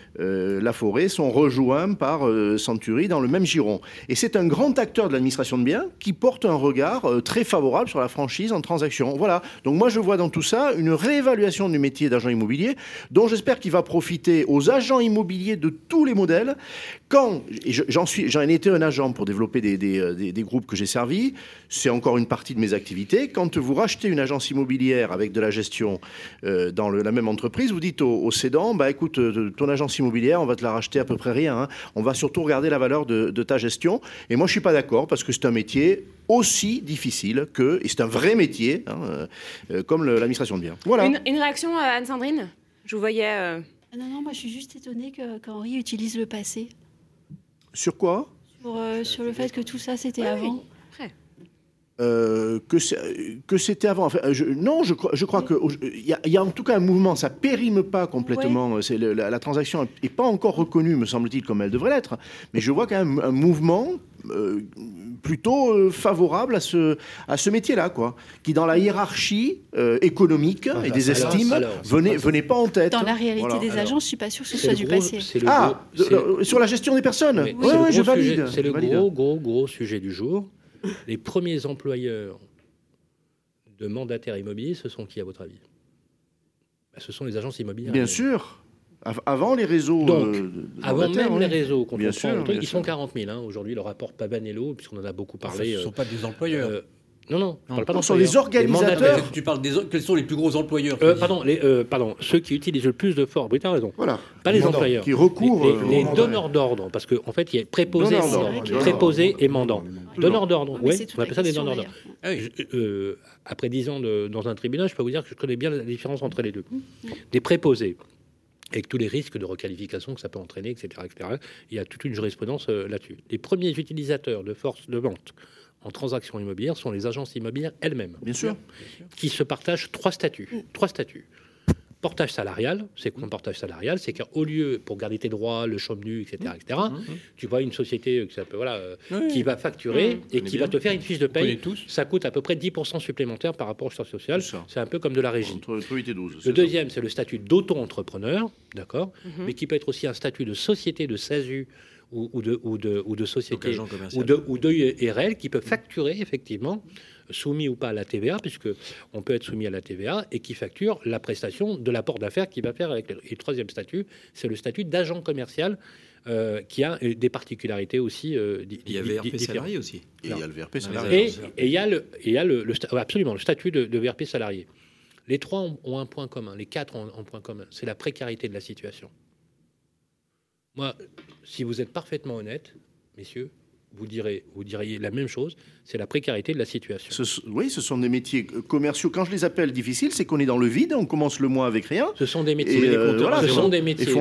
[0.60, 2.20] La Forêt sont rejoints par
[2.58, 3.80] Century dans le même giron.
[4.08, 7.88] Et c'est un grand acteur de l'administration de biens qui porte un regard très favorable
[7.88, 9.16] sur la franchise en transaction.
[9.16, 9.42] Voilà.
[9.64, 12.76] Donc, moi, je vois dans tout ça une réévaluation du métier d'agent immobilier,
[13.10, 16.56] dont j'espère qu'il va profiter aux agents immobiliers de tous les modèles.
[17.08, 17.42] Quand,
[17.88, 20.66] j'en suis, j'en ai été un agent pour développer des, des, euh, des- des groupes
[20.66, 21.34] que j'ai servis,
[21.68, 23.28] c'est encore une partie de mes activités.
[23.28, 26.00] Quand vous rachetez une agence immobilière avec de la gestion
[26.44, 29.68] euh, dans le- la même entreprise, vous dites au, au cédant, bah écoute, euh, ton
[29.68, 31.56] agence immobilière, on va te la racheter à peu près rien.
[31.62, 31.68] hein.
[31.96, 34.00] On va surtout regarder la valeur de, de ta gestion.
[34.30, 37.88] Et moi, je suis pas d'accord parce que c'est un métier aussi difficile que, et
[37.88, 39.26] c'est un vrai métier, hein,
[39.72, 40.76] euh, comme l'administration de biens.
[40.84, 41.06] Voilà.
[41.06, 42.48] Une, une réaction, Anne-Sandrine?
[42.84, 43.26] Je vous voyais.
[43.26, 43.60] euh,
[43.92, 45.12] Ah Non, non, moi je suis juste étonnée
[45.44, 46.68] qu'Henri utilise le passé.
[47.72, 48.28] Sur quoi?
[48.66, 50.64] Sur, euh, sur le fait que tout ça c'était Oui, avant.
[51.98, 54.04] Euh, que c'était avant.
[54.04, 56.62] Enfin, je- non, je crois, je crois que au- il y, y a en tout
[56.62, 57.16] cas un mouvement.
[57.16, 58.82] Ça périme pas complètement.
[58.82, 62.18] C'est la, la transaction est pas encore reconnue, me semble-t-il, comme elle devrait l'être.
[62.52, 63.92] Mais je vois quand même un mouvement
[64.30, 64.60] euh,
[65.22, 66.98] plutôt euh, favorable à ce
[67.28, 71.70] à ce métier-là, quoi, qui dans la hiérarchie euh, économique et des alors, estimes alors,
[71.82, 72.92] venait venait pas en tête.
[72.92, 73.58] Dans la réalité Voilà.
[73.58, 75.18] des alors, agents, je suis pas sûre que ce soit du gros- passé.
[75.46, 77.40] Ah, gros- sur la gestion des personnes.
[77.40, 78.44] Oui, c'est le oui, je valide.
[78.52, 78.90] C'est le valide.
[78.96, 80.46] gros, gros, gros sujet du jour.
[81.06, 82.38] Les premiers employeurs
[83.78, 85.60] de mandataires immobiliers, ce sont qui, à votre avis?
[86.94, 87.92] Bah, Ce sont les agences immobilières.
[87.92, 88.62] Bien sûr.
[89.02, 90.04] Av- Avant les réseaux.
[90.04, 91.40] Donc, euh, de- Avant même oui.
[91.40, 92.86] les réseaux, quand Bien on prend sûr, le truc, bien ils sont sûr.
[92.86, 93.30] 40 000.
[93.30, 93.38] hein.
[93.38, 95.72] Aujourd'hui, le rapport Pavanello, puisqu'on en a beaucoup Enfin, parlé.
[95.72, 96.70] ce ne euh, sont pas des employeurs.
[96.70, 96.80] euh,
[97.28, 99.30] Non, non, je parle pas sont les organisateurs.
[99.32, 102.38] Tu parles des quels sont les plus gros employeurs Euh, pardon, les, euh, pardon, ceux
[102.38, 103.48] qui utilisent le plus de force.
[103.50, 103.92] Oui, t'as raison.
[103.96, 104.20] Voilà.
[104.44, 105.02] Pas les employeurs.
[105.02, 105.66] Qui recourent.
[105.66, 108.16] les, euh, les donneurs d'ordre, parce qu'en fait, il y a préposé,
[108.78, 109.82] préposé et mandant.
[110.18, 111.90] Donneurs d'ordre, oui, on appelle ça des donneurs d'ordre.
[112.22, 115.28] Ah oui, euh, après dix ans de- dans un tribunal, je peux vous dire que
[115.28, 116.64] je connais bien la différence entre les deux.
[117.32, 117.96] Des préposés,
[118.72, 120.88] avec tous les risques de requalification que ça peut entraîner, etc.
[121.04, 121.30] etc.
[121.70, 123.16] Il y a toute une jurisprudence euh, là-dessus.
[123.30, 125.34] Les premiers utilisateurs de force de vente
[125.86, 128.56] en transaction immobilière sont les agences immobilières elles-mêmes, Bien sûr.
[129.16, 130.48] qui se partagent trois statuts.
[130.72, 131.26] Trois statuts.
[132.02, 133.98] Portage salarial, c'est quoi un portage salarial?
[133.98, 136.78] C'est qu'au lieu, pour garder tes droits, le chôme nu, etc., etc.,
[137.36, 138.96] tu vois une société euh, voilà, euh,
[139.30, 141.56] qui va facturer et qui va te faire une fiche de paye.
[141.58, 141.84] tous.
[141.88, 144.42] Ça coûte à peu près 10% supplémentaire par rapport au charge social.
[144.42, 144.64] C'est ça.
[144.68, 145.54] C'est un peu comme de la régie.
[145.54, 146.36] Entre 8 et 12.
[146.40, 149.12] c'est Le deuxième, c'est le statut d'auto-entrepreneur, d'accord,
[149.46, 151.66] mais qui peut être aussi un statut de société de SASU
[152.12, 154.24] ou, ou de, ou, de, ou de Donc, société agent ou commercial.
[154.24, 156.84] de, ou de qui peut facturer effectivement,
[157.30, 158.68] soumis ou pas à la TVA, puisque
[159.12, 162.48] on peut être soumis à la TVA, et qui facture la prestation de l'apport d'affaires
[162.48, 165.78] qu'il va faire avec le, et le troisième statut, c'est le statut d'agent commercial
[166.28, 168.36] euh, qui a euh, des particularités aussi.
[168.36, 169.46] euh, di- Il y di- avait di- RP différentes.
[169.46, 169.96] salarié aussi.
[169.96, 171.26] Et il y a le VRP salarié.
[171.56, 173.38] et il y a le, et il y a le, le sta- ouais, absolument le
[173.40, 174.66] statut de, de VRP salarié.
[175.28, 177.94] Les trois ont, ont un point commun, les quatre ont un point commun, c'est la
[177.96, 179.10] précarité de la situation.
[180.76, 180.94] Moi,
[181.44, 182.74] si vous êtes parfaitement honnête,
[183.16, 183.50] messieurs,
[183.96, 187.10] vous direz, vous diriez la même chose, c'est la précarité de la situation.
[187.24, 189.08] Ce oui, ce sont des métiers commerciaux.
[189.08, 191.66] Quand je les appelle difficiles, c'est qu'on est dans le vide, on commence le mois
[191.66, 192.08] avec rien.
[192.18, 194.12] Ce sont des métiers, Et, euh, voilà, ce il sont faut- des métiers, ce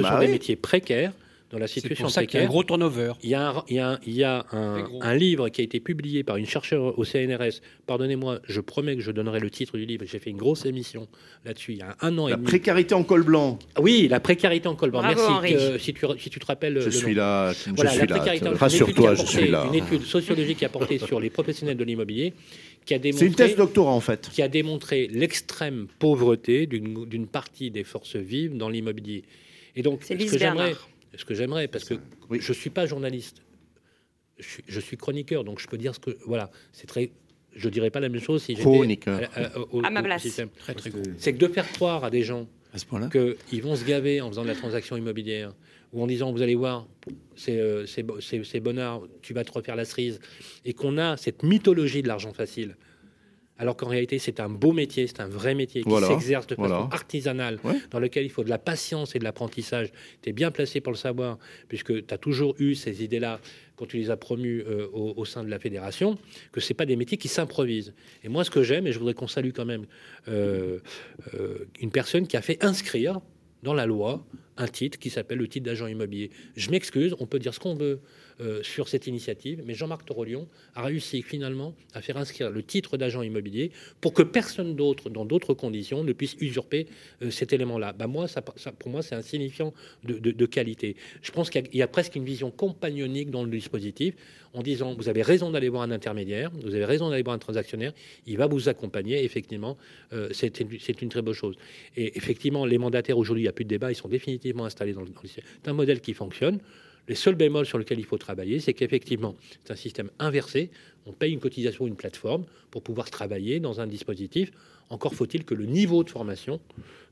[0.00, 0.32] Bah sont des oui.
[0.32, 1.12] métiers précaires
[1.52, 2.50] dans la C'est situation pour ça qu'il y a un précaire.
[2.50, 3.12] gros turnover.
[3.22, 4.98] Il y a, un, il y a un- il y a un- Très gros.
[5.02, 7.60] un livre qui a été publié par une chercheure au CNRS.
[7.86, 10.04] Pardonnez-moi, je promets que je donnerai le titre du livre.
[10.06, 11.08] J'ai fait une grosse émission
[11.44, 12.46] là-dessus il y a un an et La demi.
[12.48, 13.58] précarité en col blanc.
[13.78, 15.00] Oui, la précarité en col blanc.
[15.02, 15.32] Bravo, Merci.
[15.32, 15.54] Henri.
[15.54, 16.80] euh, si, tu, si tu te rappelles.
[16.80, 17.18] Je le suis nom.
[17.18, 17.52] là.
[17.52, 18.16] Je Voilà, suis la là.
[18.16, 19.64] précarité en- une étude Rassure-toi, qui a je porté- suis là.
[19.68, 22.32] Une étude sociologique qui a porté sur les professionnels de l'immobilier,
[22.86, 24.30] qui a C'est une démontré, thèse doctorat en fait.
[24.32, 29.22] qui a démontré l'extrême pauvreté d'une partie des forces vives dans l'immobilier.
[29.76, 30.74] Et donc, C'est ce que j'aimerais.
[31.16, 31.94] Ce que j'aimerais, parce que
[32.30, 32.38] Oui.
[32.40, 33.42] je suis pas journaliste,
[34.38, 37.10] je suis, je suis chroniqueur, donc je peux dire ce que, voilà, c'est très,
[37.54, 39.20] je dirais pas la même chose si j'étais Chroniqueur.
[39.34, 40.26] à- à- au- À ma place.
[40.58, 40.90] Très très.
[41.18, 44.20] C'est que de faire croire à des gens À ce point-là qu'ils vont se gaver
[44.22, 45.52] en faisant de la transaction immobilière
[45.92, 46.88] ou en disant vous allez voir
[47.36, 50.18] c'est euh, c'est bo- c'est- c'est bonnard tu vas te refaire la cerise
[50.64, 52.76] et qu'on a cette mythologie de l'argent facile
[53.58, 56.54] alors qu'en réalité c'est un beau métier c'est un vrai métier qui Voilà, s'exerce de
[56.54, 56.88] façon voilà.
[56.90, 57.74] artisanale Ouais.
[57.90, 59.90] dans lequel il faut de la patience et de l'apprentissage
[60.22, 61.38] tu es bien placé pour le savoir
[61.68, 63.40] puisque tu as toujours eu ces idées là
[63.76, 66.18] quand tu les as promues euh, au, au sein de la fédération
[66.50, 69.14] que c'est pas des métiers qui s'improvisent et moi ce que j'aime et je voudrais
[69.14, 69.86] qu'on salue quand même
[70.28, 70.78] euh,
[71.34, 73.20] euh, une personne qui a fait inscrire
[73.62, 74.24] dans la loi
[74.56, 76.30] un titre qui s'appelle le titre d'agent immobilier.
[76.56, 78.00] Je m'excuse, on peut dire ce qu'on veut
[78.40, 82.96] euh, sur cette initiative, mais Jean-Marc Torolion a réussi finalement à faire inscrire le titre
[82.96, 86.86] d'agent immobilier pour que personne d'autre, dans d'autres conditions, ne puisse usurper
[87.22, 87.92] euh, cet élément-là.
[87.92, 88.26] Bah moi,
[88.78, 89.72] pour moi, c'est un signifiant
[90.04, 90.96] de, qualité.
[91.22, 94.14] Je pense qu'il y a- presque une vision compagnonique dans le dispositif,
[94.54, 97.38] en disant vous avez raison d'aller voir un intermédiaire, vous avez raison d'aller voir un
[97.38, 97.92] transactionnaire,
[98.26, 99.24] il va vous accompagner.
[99.24, 99.76] Effectivement,
[100.12, 101.56] euh, c'est une, très bonne chose.
[101.96, 104.92] Et effectivement, les mandataires aujourd'hui, il n'y a plus de débat, ils sont définitivement installés
[104.92, 105.08] dans le.
[105.24, 106.58] C'est un modèle qui fonctionne.
[107.08, 109.34] Les seuls bémols sur lesquels il faut travailler, c'est qu'effectivement,
[109.64, 110.70] c'est un système inversé.
[111.06, 114.52] On paye une cotisation, une plateforme pour pouvoir travailler dans un dispositif.
[114.92, 116.60] Encore faut-il que le niveau de formation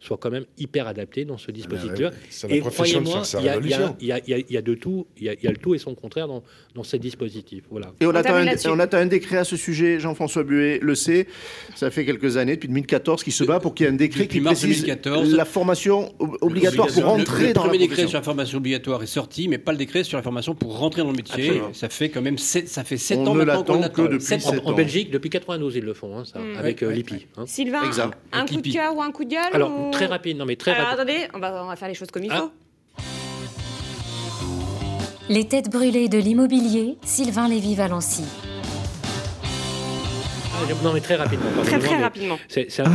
[0.02, 1.92] soit quand même hyper adapté dans ce dispositif.
[2.30, 5.46] C'est la Et croyez-moi, sa il y a- de tout, il y a- il y
[5.46, 6.42] a le tout et son contraire dans,
[6.74, 7.64] dans ces dispositifs.
[7.70, 7.92] Voilà.
[8.00, 8.68] Et on, On attend un, là-dessus.
[8.68, 11.26] on attend un décret à ce sujet, Jean-François Buet le sait,
[11.74, 14.22] ça fait quelques années, depuis 2014, qui se bat pour qu'il y ait un décret
[14.24, 15.34] Depuis qui mars précise 2014.
[15.34, 18.08] la formation ob- obligatoire pour Le- rentrer le, dans premier la décret profession.
[18.08, 21.02] sur la formation obligatoire est sorti, mais pas le décret sur la formation pour rentrer
[21.02, 21.44] dans le métier.
[21.44, 21.74] Absolument.
[21.74, 24.24] Ça fait quand même sept, ça fait sept On ans maintenant qu'on l'attend que depuis
[24.24, 24.74] Sept En, sept en ans.
[24.74, 26.56] Belgique, depuis 92, ils le font, hein, ça, Mm.
[26.56, 27.14] avec euh, ouais, l'IPI.
[27.14, 27.26] ouais.
[27.36, 27.44] hein.
[27.86, 28.16] Exact.
[28.32, 30.56] un coup de cœur ou un coup de gueule Alors, ou- très rapide, non mais
[30.56, 31.00] très Alors rapide.
[31.00, 32.38] attendez, on va, on va faire les choses comme il Ah.
[32.38, 32.50] faut.
[35.28, 38.24] Les têtes brûlées de l'immobilier, Sylvain Lévy-Valency.
[40.52, 41.46] Ah, je- non mais très rapidement.
[41.62, 42.38] Très très mais rapidement.
[42.48, 42.86] C'est un,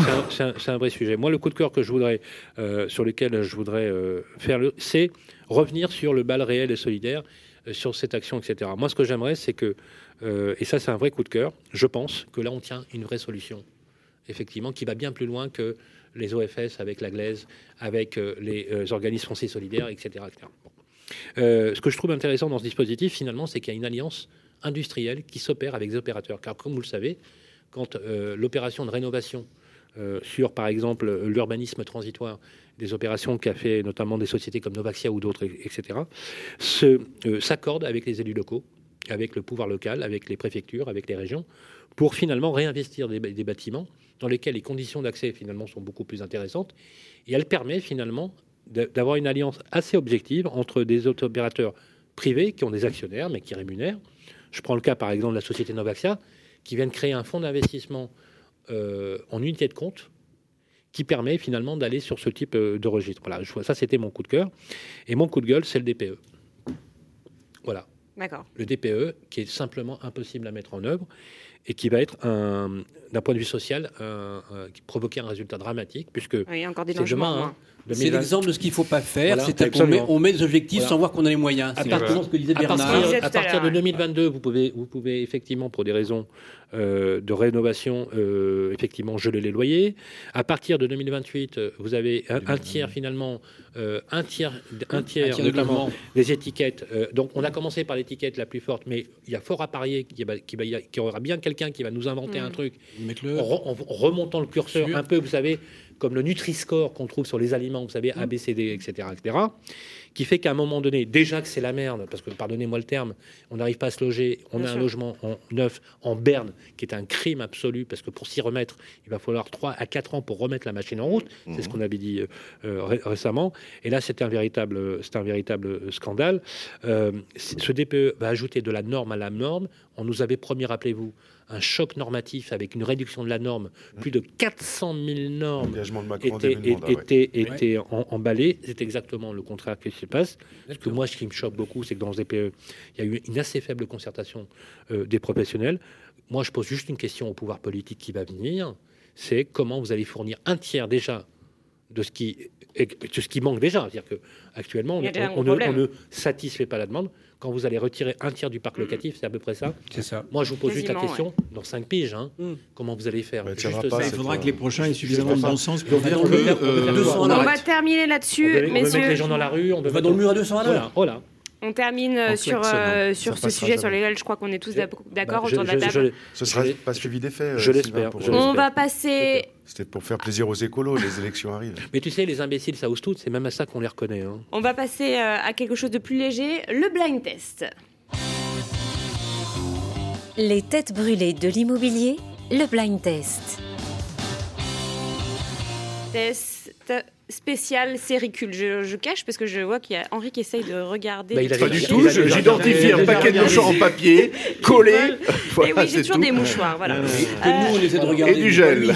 [0.67, 1.15] un- vrai sujet.
[1.15, 2.19] Moi, le coup de cœur que je voudrais,
[2.59, 5.09] euh, sur lequel je voudrais euh, faire, le, c'est
[5.47, 7.23] revenir sur le bal réel et solidaire,
[7.67, 8.69] euh, sur cette action, etc.
[8.77, 9.75] Moi, ce que j'aimerais, c'est que,
[10.21, 11.53] euh, et ça, c'est un vrai coup de cœur.
[11.71, 13.63] Je pense que là, on tient une vraie solution,
[14.27, 15.75] effectivement, qui va bien plus loin que
[16.15, 17.47] les OFS avec la glaise,
[17.79, 20.25] avec euh, les euh, organismes français solidaires, etc.
[20.27, 20.47] etc.
[21.37, 23.85] Euh, ce que je trouve intéressant dans ce dispositif, finalement, c'est qu'il y a une
[23.85, 24.29] alliance
[24.63, 26.39] industrielle qui s'opère avec les opérateurs.
[26.41, 27.17] Car, comme vous le savez,
[27.71, 27.97] quand
[28.37, 29.45] l'opération de rénovation
[30.23, 32.39] sur, par exemple, l'urbanisme transitoire,
[32.79, 35.99] des opérations qu'a fait notamment des sociétés comme Novaxia ou d'autres, et- etc.,
[37.39, 38.63] s'accorde avec les élus locaux
[39.09, 41.45] avec le pouvoir local, avec les préfectures, avec les régions,
[41.95, 43.87] pour finalement réinvestir des, bâtiments
[44.19, 46.75] dans lesquels les conditions d'accès finalement sont beaucoup plus intéressantes.
[47.27, 48.33] Et elle permet finalement
[48.67, 51.73] d'avoir une alliance assez objective entre des opérateurs
[52.15, 53.99] privés qui ont des actionnaires mais qui rémunèrent.
[54.51, 56.19] Je prends le cas par exemple de la société Novaxia
[56.63, 58.09] qui vient de créer un fonds d'investissement
[58.71, 60.09] euh, en unité de compte
[60.91, 63.21] qui permet finalement d'aller sur ce type euh, de registre.
[63.23, 64.49] Voilà, ça c'était mon coup de cœur.
[65.07, 66.17] Et mon coup de gueule, c'est le DPE.
[67.65, 67.85] Voilà.
[68.55, 71.05] Le DPE qui est simplement impossible à mettre en œuvre
[71.67, 75.27] et qui va être, un- d'un point de vue social, un- un- qui provoquer un
[75.27, 77.47] résultat dramatique, puisque Oui, encore des c'est demain.
[77.47, 77.55] hein,
[77.87, 78.17] C'est 2020.
[78.19, 80.79] l'exemple de ce qu'il ne faut pas faire, Voilà, qu'on met, on met des objectifs
[80.79, 80.89] Voilà.
[80.89, 81.73] sans voir qu'on a les moyens.
[81.77, 82.77] À C'est partir- exactement ce que disait À Bernard.
[82.87, 83.73] partir, disait à tout à partir de l'heure.
[83.73, 86.25] 2022, vous pouvez, vous pouvez effectivement, pour des raisons
[86.73, 89.95] euh, de rénovation, euh, effectivement geler les loyers.
[90.33, 93.39] À partir de 2028, euh, vous avez un, un tiers finalement,
[93.77, 94.51] euh, un tiers,
[94.89, 95.91] un tiers, Un tiers de notamment logement.
[96.15, 96.85] des étiquettes.
[96.91, 99.61] Euh, donc, on a commencé par l'étiquette la plus forte, mais il y a fort
[99.61, 101.83] à parier qu'il y, a- qu'il va y a- qu'il y aura bien quelqu'un qui
[101.83, 102.45] va nous inventer Mm.
[102.45, 105.59] un truc en, re- en remontant le curseur un peu, vous savez,
[105.99, 108.19] comme le Nutri-Score qu'on trouve sur les aliments, vous savez, Mmh.
[108.19, 109.37] A, B, C, D, etc., etc.,
[110.13, 112.85] qui fait qu'à un moment donné, déjà que c'est la merde, parce que, pardonnez-moi le
[112.85, 113.15] terme,
[113.51, 116.53] on n'arrive pas à se loger, on Bien a un logement en neuf, en berne,
[116.77, 119.85] qui est un crime absolu, parce que pour s'y remettre, il va falloir 3 à
[119.85, 122.27] 4 ans pour remettre la machine en route, c'est ce qu'on avait dit euh,
[122.63, 123.51] euh, ré- récemment,
[123.83, 126.41] et là, c'est un véritable, c'est un véritable euh, scandale.
[126.85, 129.67] Euh, ce DPE va ajouter de la norme à la norme,
[129.97, 131.13] on nous avait promis, rappelez-vous,
[131.49, 133.69] un choc normatif avec une réduction de la norme,
[134.01, 136.93] plus de 400 000 normes L'engagement de Macron en était, début de mandat, ouais.
[136.93, 138.59] était, était en- emballé.
[138.63, 140.37] C'est exactement le contraire qui se passe.
[140.67, 142.51] Parce que moi, ce qui me choque beaucoup, c'est que dans ce DPE,
[142.97, 144.47] il y a eu une assez faible concertation
[144.91, 145.79] euh, des professionnels.
[146.29, 148.75] Moi, je pose juste une question au pouvoir politique qui va venir.
[149.13, 151.27] C'est comment vous allez fournir un tiers déjà
[151.91, 153.81] de ce qui, de ce qui manque déjà.
[153.81, 154.15] C'est-à-dire que
[154.53, 155.01] actuellement, on, on-
[155.43, 155.69] ne, problème.
[155.69, 157.09] on ne satisfait pas la demande.
[157.39, 158.81] Quand vous allez retirer un tiers du parc Mm.
[158.81, 159.73] locatif, c'est à peu près ça.
[159.93, 160.23] C'est ça.
[160.31, 162.53] Moi, je vous pose juste la Quasiment, question, dans 5 piges, hein, Mm.
[162.73, 163.97] comment vous allez faire Bah, Juste ça.
[164.03, 166.93] Il faudra que les prochains aient suffisamment de bon sens pour dire que euh, faire-
[166.93, 167.63] deux cents, On on va arrête.
[167.63, 170.29] terminer là-dessus, on peut mettre les gens dans la rue, on, va dans le mur
[170.29, 170.91] à 200 à l'heure.
[170.95, 171.21] Voilà.
[171.67, 174.75] On termine euh, sur, euh, sur ce sujet sur lesquels je crois qu'on est tous
[174.75, 175.91] d'ac- d'accord Bah, autour de la table.
[175.91, 177.55] je- Ce sera je- pas suivi des faits.
[177.55, 179.45] euh, je Sylvain, l'espère, On va passer.
[179.65, 181.73] C'était pour faire plaisir aux écolos, les élections arrivent.
[181.93, 184.21] Mais tu sais, les imbéciles, ça ose tout, c'est même à ça qu'on les reconnaît.
[184.21, 184.39] hein.
[184.51, 187.65] On va passer euh, à quelque chose de plus léger, le blind test.
[190.37, 192.17] Les têtes brûlées de l'immobilier,
[192.51, 193.59] le blind test.
[196.11, 196.73] Test
[197.29, 198.53] spécial séricule.
[198.53, 201.35] Je, je cache parce que je vois qu'il y a Henri qui essaye de regarder.
[201.35, 204.31] Bah, il Pas du tout, j'identifie un paquet de mouchoirs en papier,
[204.63, 204.91] collé.
[204.93, 205.17] Et
[205.53, 206.21] Voilà, oui, j'ai c'est toujours tout.
[206.21, 206.77] des mouchoirs.
[206.77, 206.95] Voilà.
[206.95, 207.01] Euh,
[207.45, 208.33] nous, on essaie de regarder.
[208.39, 208.83] et du gel.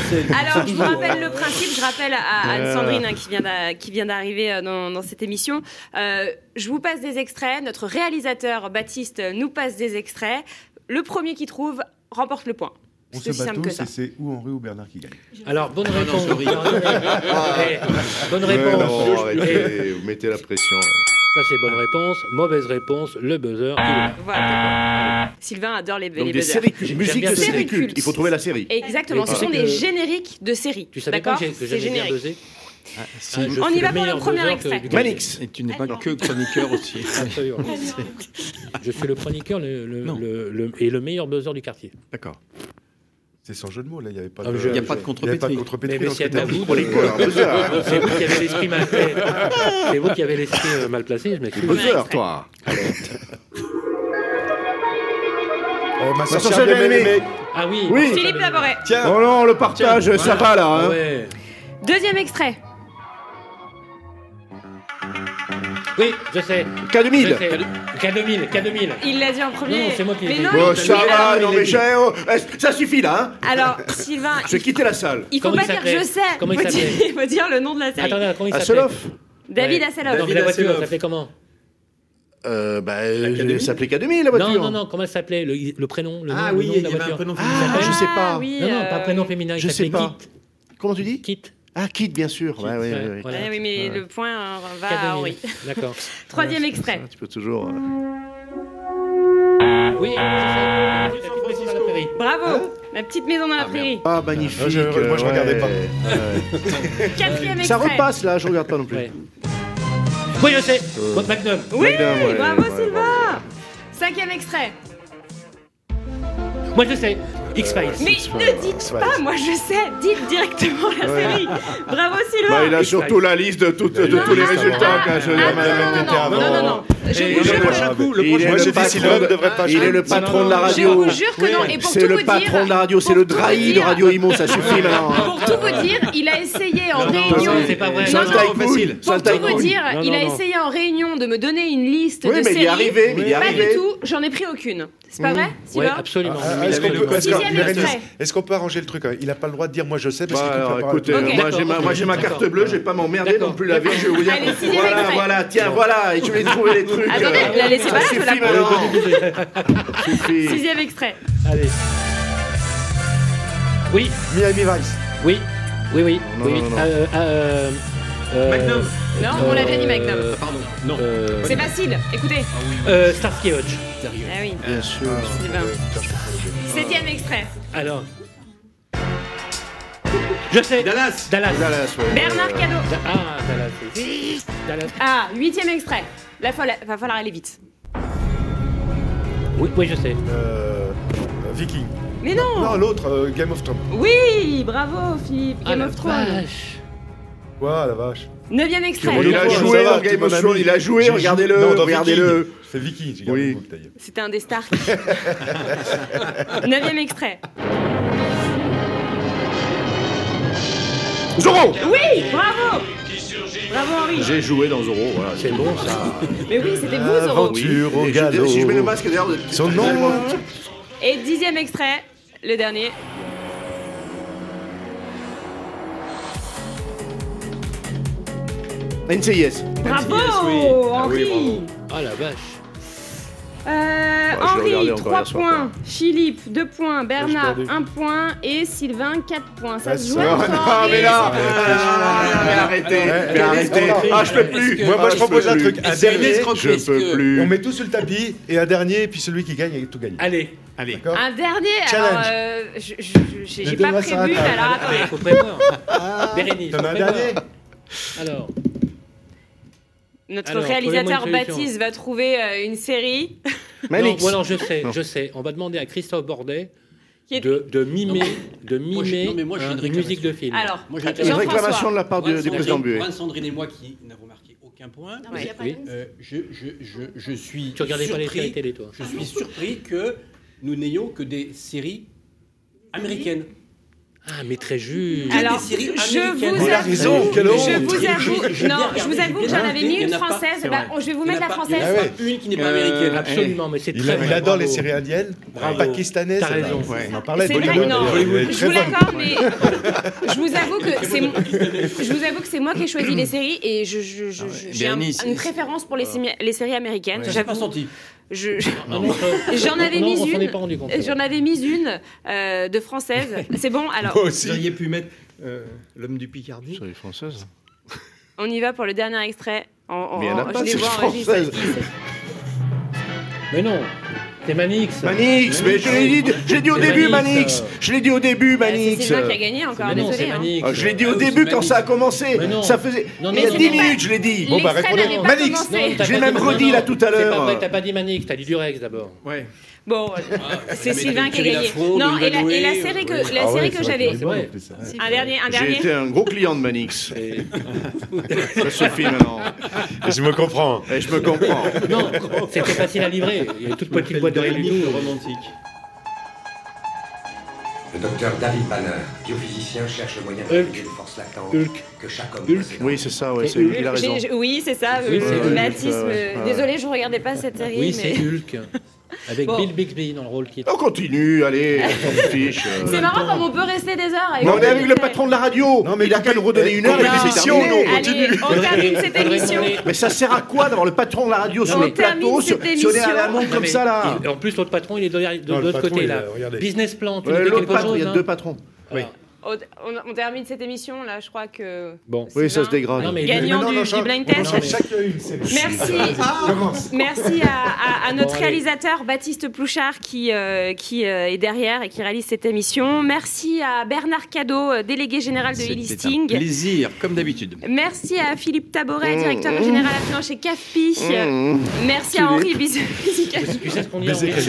[0.53, 3.91] Alors, je vous rappelle le principe, je rappelle à Anne-Sandrine hein, qui vient d'a- qui
[3.91, 5.61] vient d'arriver euh, dans, dans cette émission.
[5.95, 10.43] Euh, je vous passe des extraits, notre réalisateur Baptiste nous passe des extraits.
[10.87, 11.81] Le premier qui trouve
[12.11, 12.73] remporte le point.
[13.11, 15.11] On C'est se bat tous et c'est ou Henri ou Bernard qui gagne.
[15.47, 16.27] Alors, bonne réponse.
[16.27, 16.37] bonne
[18.45, 18.73] réponse.
[18.79, 20.79] non, Eh, arrêtez, vous mettez la pression.
[21.35, 22.17] Ça, c'est bonne réponse.
[22.33, 23.75] Mauvaise réponse, le buzzer.
[24.25, 25.35] Voilà, d'accord.
[25.39, 26.53] Sylvain adore les, Donc les des buzzers.
[26.53, 27.53] séricules, J'aime musique de séricules.
[27.69, 27.93] séricule.
[27.95, 28.67] Il faut trouver la série.
[28.69, 30.87] Exactement, ce sont des que- génériques de séries.
[30.91, 32.35] Tu savais pas D'accord que j'aimais bien buzzer
[32.97, 33.01] Ah.
[33.01, 33.05] Ah,
[33.37, 34.81] On y suis va le pour le premier extrait.
[34.81, 34.93] que-.
[34.95, 35.39] Manix.
[35.41, 36.99] Et tu n'es pas que chroniqueur aussi.
[37.21, 37.57] Absolument.
[38.81, 40.17] Je suis le chroniqueur le, le- Non.
[40.17, 41.91] le- le- et le meilleur buzzer du quartier.
[42.11, 42.39] D'accord.
[43.51, 44.09] C'est sans jeu de mots, là.
[44.11, 44.59] Il n'y avait pas Ah, de.
[44.63, 45.97] Il n'y a pas de il y avait pas de contrepétrie.
[45.99, 47.47] Mais- c'est vous Pour les de- coureurs, buzzer.
[47.83, 49.15] C'est vous qui avez l'esprit mal fait.
[49.89, 51.67] C'est vous qui avez l'esprit euh, mal placé, je m'excuse.
[51.67, 52.45] Buzzer, toi.
[52.67, 52.71] Euh,
[56.15, 57.23] ma sorcière bien aimée.
[57.55, 57.87] Ah oui.
[57.89, 58.11] Oui.
[58.13, 58.75] Philippe Laboré.
[58.85, 60.67] Tiens, Oh non, le partage, ça va là.
[60.67, 60.89] Ah hein.
[60.89, 61.27] ouais.
[61.87, 62.55] Deuxième extrait.
[65.99, 66.65] Oui, je sais.
[66.91, 67.37] Je K2000.
[67.37, 67.49] sais.
[67.99, 68.89] K2000, K2000.
[69.05, 69.79] Il l'a dit en premier.
[69.89, 70.41] Non, c'est moi qui l'ai dit.
[70.41, 73.33] non, Oh, il- ça va, non mais j'ai- oh, eh, ça suffit là.
[73.43, 73.47] Hein.
[73.51, 75.25] Alors, Sylvain, Je vais quitter la salle.
[75.31, 76.19] il faut Comment pas il dire s'appelait je sais.
[76.39, 78.07] Comment il faut, dire, s'appelait il faut dire le nom de la série.
[78.07, 79.05] Attendez, comment il s'appelait Asseloff.
[79.49, 79.87] David Ouais.
[79.97, 80.75] Mais la voiture, Hasselhoff.
[80.75, 81.27] elle s'appelait comment
[82.45, 83.51] Euh, bah, K2000.
[83.51, 84.49] elle s'appelait K2000 la voiture.
[84.53, 86.73] Non, non, non, comment elle s'appelait le, le prénom, le nom, Ah le oui, nom
[86.77, 87.15] il de la y avait un voiture.
[87.17, 87.91] prénom Ah, féminin.
[87.91, 88.37] je sais pas.
[88.39, 90.15] oui, Non, non, euh, pas prénom féminin, il je sais s'appelait pas.
[90.19, 90.29] Kit.
[90.79, 91.41] Comment tu dis Kit.
[91.75, 92.57] Ah, Kid, bien sûr.
[92.61, 93.21] Ouais, ouais, Ouais, ouais, ouais.
[93.21, 93.37] voilà.
[93.45, 93.95] Ah oui, mais Ouais.
[93.99, 95.11] le point euh, va à K2000.
[95.17, 95.37] Henri.
[95.65, 95.95] D'accord.
[96.27, 97.01] Troisième extrait.
[97.09, 97.67] Tu peux toujours.
[97.67, 97.71] euh,
[99.99, 100.15] Oui, sais.
[100.17, 102.07] La petite maison dans la prairie.
[102.17, 102.71] Bravo.
[102.93, 103.99] La petite maison dans la Ah, prairie.
[104.03, 104.61] Ah, magnifique.
[104.65, 105.29] Ah, je- moi, je ouais.
[105.29, 105.67] regardais pas.
[105.67, 107.09] Ouais.
[107.17, 107.91] Quatrième Ça extrait.
[107.93, 108.97] repasse là, je regarde pas non plus.
[110.43, 110.81] Oui, je sais.
[111.13, 111.59] Votre Magnum.
[111.73, 113.41] Oui, Magnum, bravo Sylvain.
[113.91, 114.71] Cinquième extrait.
[116.75, 117.17] Moi, je sais.
[117.55, 117.91] X-Files.
[118.03, 121.21] Mais ne dites pas, moi je sais, dites directement la Ouais.
[121.23, 121.47] série.
[121.87, 122.49] Bravo Sylvain.
[122.49, 125.03] Bah, il a surtout la liste de, tous les résultats.
[125.07, 126.63] non, je- Ah, non, non, non, avant.
[126.67, 126.83] non.
[127.11, 130.57] Je le prochain coup, le prochain le patron pas Il est le patron de la
[130.57, 130.93] Je radio.
[130.93, 131.65] vous jure que non.
[131.67, 133.33] Et pour C'est tout le vous patron dire, de la radio, c'est pour le tout
[133.33, 135.11] vous drahi de dire- Radio Imo, ça suffit maintenant.
[135.25, 137.53] Pour tout vous dire, il a essayé en réunion.
[137.53, 138.05] non, c'est pas vrai.
[138.05, 138.97] C'est facile.
[139.01, 142.23] C'est Pour tout vous dire, il a essayé en réunion de me donner une liste
[142.25, 142.63] Oui, de mais il séries.
[142.63, 143.67] est arrivé, il est Pas arrivé.
[143.69, 144.87] du tout, j'en ai pris aucune.
[145.11, 146.35] C'est pas vrai, Oui, Sylvain absolument.
[146.39, 147.29] Ah, Mais il Est-ce
[148.19, 149.13] est-ce qu'on peut arranger le truc hein?
[149.21, 151.13] Il n'a pas le droit de dire moi je sais parce Bah, qu'il alors, écoutez,
[151.13, 151.33] Ok.
[151.81, 154.15] moi j'ai ma, carte bleue, je vais pas m'emmerder non plus la vie, je vais
[154.15, 154.33] vous dire.
[154.73, 157.07] Voilà, voilà, tiens, voilà, et tu vais trouver les trucs.
[157.09, 158.33] Attendez, euh, la laissez pas là, je la.
[160.49, 161.15] Sixième extrait.
[161.49, 161.69] Allez.
[163.93, 164.93] Oui, Miami Vice.
[165.25, 165.39] oui,
[165.95, 166.21] oui, oui.
[166.37, 166.61] Non, oui.
[166.61, 166.77] non.
[166.77, 167.71] Euh, euh,
[168.35, 168.83] euh, Magnum.
[169.23, 170.09] Non, on l'a déjà dit, Magnum.
[170.09, 170.59] euh, Pardon.
[170.85, 170.97] Non.
[171.01, 172.45] euh, C'est facile, écoutez.
[172.87, 173.75] euh, Starsky Hutch.
[174.05, 174.09] Ah
[174.41, 175.07] oui, Bien sûr.
[176.73, 177.45] Septième extrait.
[177.73, 178.03] Alors.
[180.51, 180.83] Je sais.
[180.83, 181.27] Dallas.
[181.29, 181.53] Dallas.
[181.59, 182.13] Dallas, ouais.
[182.15, 182.81] Bernard Cadot.
[182.89, 183.71] Da- Ah, Dallas.
[183.95, 184.41] oui.
[184.67, 184.87] Dallas.
[184.99, 186.03] Ah, huitième extrait.
[186.41, 187.59] Là, faut- va falloir aller vite.
[189.59, 190.15] Oui, oui, je sais.
[190.31, 190.91] Euh,
[191.53, 191.85] Viking.
[192.23, 193.77] Mais non Non, l'autre, euh, Game of Thrones.
[193.93, 196.25] Oui, bravo Philippe, Ah, Game la of Thrones.
[196.41, 196.77] vache.
[197.59, 198.27] Quoi, la vache?
[198.51, 199.11] Neuvième extrait.
[199.23, 200.39] Il a joué va, Game of.
[200.39, 202.51] Thrones, il a joué, regardez-le, regardez-le.
[202.63, 203.57] Fais Viking, j'ai gardé Oui.
[203.69, 203.91] d'ailleurs.
[203.97, 204.63] C'était un des stars.
[206.67, 207.39] Neuvième extrait.
[211.39, 212.83] Zorro Oui, bravo
[213.71, 214.23] Bravo Henri.
[214.23, 215.31] J'ai joué dans Zorro, voilà.
[215.37, 216.13] C'est bon ça.
[216.49, 217.45] Mais oui, c'était vous Zoro.
[217.45, 218.47] Aventure au galop.
[218.47, 220.11] Si je mets le masque derrière, Son nom?
[221.01, 222.03] Et dixième extrait,
[222.43, 222.91] le dernier.
[229.09, 229.63] NCIS.
[229.83, 230.21] Bravo oui.
[230.93, 231.61] Ah oui, Henri
[231.91, 232.35] Ah la vache.
[233.67, 235.71] Euh, Henri, regardé encore 3 hier soir, points.
[235.83, 237.03] Philippe, 2 points.
[237.03, 237.65] Bernard, perdu.
[237.69, 238.27] 1 point.
[238.43, 239.79] Et Sylvain, 4 points.
[239.79, 242.99] Ça Ouais, se joue trois, Ah, mais là ah, Mais arrêtez
[243.33, 243.81] Mais arrêtez.
[244.11, 245.77] Ah, je peux plus Moi, moi, Ah, je propose un truc.
[245.79, 249.07] Un dernier, Je peux plus on met tout sur le tapis, et un dernier, et
[249.07, 250.15] puis celui qui gagne, il tout gagne.
[250.19, 250.55] Allez.
[250.77, 250.99] Allez.
[251.05, 252.09] Un dernier, Challenge.
[252.13, 252.63] alors euh,
[253.43, 255.07] j'ai pas prévu, alors Il attendez.
[255.09, 255.57] faut prévoir.
[256.35, 256.71] Bérénice.
[256.71, 257.33] T'en as un dernier
[258.21, 258.47] Alors.
[260.29, 261.27] Notre Alors, réalisateur.
[261.27, 263.37] Baptiste va trouver euh, une série.
[263.89, 264.91] Non, ou alors je sais, Non.
[264.91, 265.31] je sais.
[265.35, 266.69] On va demander à Christophe Bordet
[267.31, 267.39] est...
[267.39, 268.19] de, de mimer,
[268.63, 270.53] de Moi, je- mimer non, mais moi, j'ai un- une musique de film.
[270.53, 272.81] Alors, Moi, j'ai Une réclamation de la part du, du président.
[272.83, 275.19] Juan Sandrine et moi qui n'avons marqué aucun point.
[275.21, 275.75] Non, mais Oui.
[275.87, 279.03] Euh, je, je, je, je suis Tu regardais pas les surpris, séries télé, toi Je
[279.03, 280.15] suis surpris que
[280.61, 282.03] nous n'ayons que des séries
[282.91, 283.45] américaines.
[284.31, 285.31] Ah, mais très juste.
[285.33, 287.59] Alors, je vous a avoue, raison, quelle honte.
[287.59, 290.67] je vous avoue, non, je vous avoue que j'en avais mis une française.
[290.69, 292.11] Bah, je vais vous mettre la pas- il y en a française.
[292.17, 293.15] pas Une qui n'est pas américaine.
[293.15, 294.75] Absolument, mais c'est Il, très a- il adore les bravo.
[294.75, 295.77] séries indiennes, Bravo.
[295.77, 296.39] pakistanaises.
[296.41, 296.81] T'as raison.
[297.11, 297.47] On en parlait.
[297.47, 298.05] C'est vrai, non,
[298.51, 299.35] je vous l'accorde, mais
[300.33, 301.33] je vous avoue que c'est mo-
[301.99, 303.99] je vous avoue que c'est moi qui ai choisi les séries et je-
[304.71, 306.05] j'ai une préférence pour les,
[306.39, 307.23] les séries américaines.
[307.27, 307.87] J'ai pas senti.
[308.31, 308.59] Je-
[309.55, 310.51] J'en avais mis une.
[310.51, 310.91] pas rendu compte.
[311.05, 313.45] J'en avais mis une euh, de française.
[313.57, 315.07] C'est bon, alors Moi Vous auriez pu mettre
[315.43, 315.65] euh,
[315.95, 316.77] l'homme du Picardie.
[316.77, 317.47] Série française.
[318.37, 319.67] on y va pour le dernier extrait.
[319.87, 321.43] En, en- Mais il y en a en- pas, je les c'est vois enregistrés.
[321.43, 321.83] française.
[323.53, 323.79] Mais non,
[324.47, 325.03] c'est Manix.
[325.03, 327.63] Manix, mais je l'ai dit, je l'ai dit au C'est début, Manix.
[327.79, 329.05] Je l'ai dit au début, Bah, C'est Manix.
[329.05, 330.23] Sylvain qui a gagné encore, c'est désolé.
[330.31, 330.37] hein.
[330.37, 330.63] Manix.
[330.65, 332.25] Ah, je l'ai dit au Ah, début c'est quand ça a commencé.
[332.63, 333.05] Ça faisait.
[333.21, 333.71] Non, Il y a non, 10 non.
[333.83, 334.47] minutes, je l'ai dit.
[334.49, 334.73] Bon, bah,
[335.23, 335.59] Manix.
[336.01, 337.57] Je l'ai même dit- redit là tout à C'est l'heure.
[337.59, 339.11] t'as pas dit Manix, t'as dit Durex d'abord.
[339.25, 339.45] Ouais.
[339.87, 340.11] Bon,
[340.75, 341.71] c'est mais Sylvain qui a gagné.
[341.97, 343.33] Non, et la, et la Vadoué, série que, oui.
[343.33, 344.99] la Ah ouais, série c'est que vrai j'avais.
[344.99, 345.77] Un dernier, un J'ai dernier.
[345.77, 347.11] été un gros client de Manix.
[347.15, 347.37] Et...
[348.55, 349.39] ça suffit maintenant.
[350.07, 350.83] Je me comprends.
[350.93, 351.63] Et je me comprends.
[351.89, 352.11] Non,
[352.51, 353.47] c'était facile à livrer.
[353.59, 354.91] Il y avait toute petite boîte de tout.
[354.91, 355.37] romantique.
[357.91, 358.87] Le docteur David Banner,
[359.25, 360.65] biophysicien, cherche le moyen Hulk.
[360.67, 361.83] d'étudier les forces latentes Hulk.
[361.99, 362.65] que chaque homme Hulk.
[362.81, 364.13] Oui, c'est ça, ouais, c'est- il a raison.
[364.13, 364.99] J'ai- j'ai- Oui, c'est ça.
[365.09, 365.19] Oui, euh,
[365.75, 367.79] c'est euh, désolé, je ne regardais pas cette série.
[367.79, 368.13] Oui, c'est.
[368.15, 368.57] Hulk.
[369.29, 369.57] Avec Bon.
[369.57, 370.69] Bill Bixby dans le rôle qui est.
[370.69, 371.89] On continue, allez, on
[372.23, 372.63] s'en fiche.
[372.65, 372.85] euh.
[372.91, 375.25] C'est marrant comme on peut rester des heures avec Mais on est avec le patron
[375.25, 375.83] de la radio.
[375.83, 377.71] Non, mais il a qu'à nous redonner une heure et puis c'est terminé.
[377.71, 378.39] on Allez, continue.
[378.43, 379.61] on termine cette émission.
[379.85, 382.41] Mais ça sert à quoi d'avoir le patron de la radio sur On le plateau
[382.41, 385.05] si on est à la montre comme ça là il- En plus, l'autre patron, il
[385.05, 386.23] est de, l'autre côté là.
[386.59, 388.57] Business plan, tu dis quelque chose il y a hein deux patrons.
[388.91, 389.01] Oui.
[389.43, 391.93] On, termine cette émission là, je crois que.
[392.07, 392.27] Bon.
[392.35, 393.03] Oui, ça se dégrade.
[393.03, 394.53] Non, mais- Gagnant Maintenant, du, on du change- blind test.
[395.53, 395.93] Merci.
[396.47, 396.91] Commence.
[396.93, 401.81] Merci à, à- à notre Bon, réalisateur Baptiste Plouchard qui, euh, qui euh, est derrière
[401.83, 403.01] et qui réalise cette émission.
[403.03, 406.27] Merci à Bernard Cadeau, euh, délégué général de e-listing.
[406.27, 407.55] plaisir, comme d'habitude.
[407.67, 409.63] Merci à Philippe Taboret, Mmh, directeur mmh.
[409.63, 410.95] général à finance chez CAFPI.
[410.99, 411.59] Mmh.
[411.87, 413.39] Merci à Henri Biz- Bizica.
[413.61, 414.41] Tu sais ce qu'on dit Henri Tu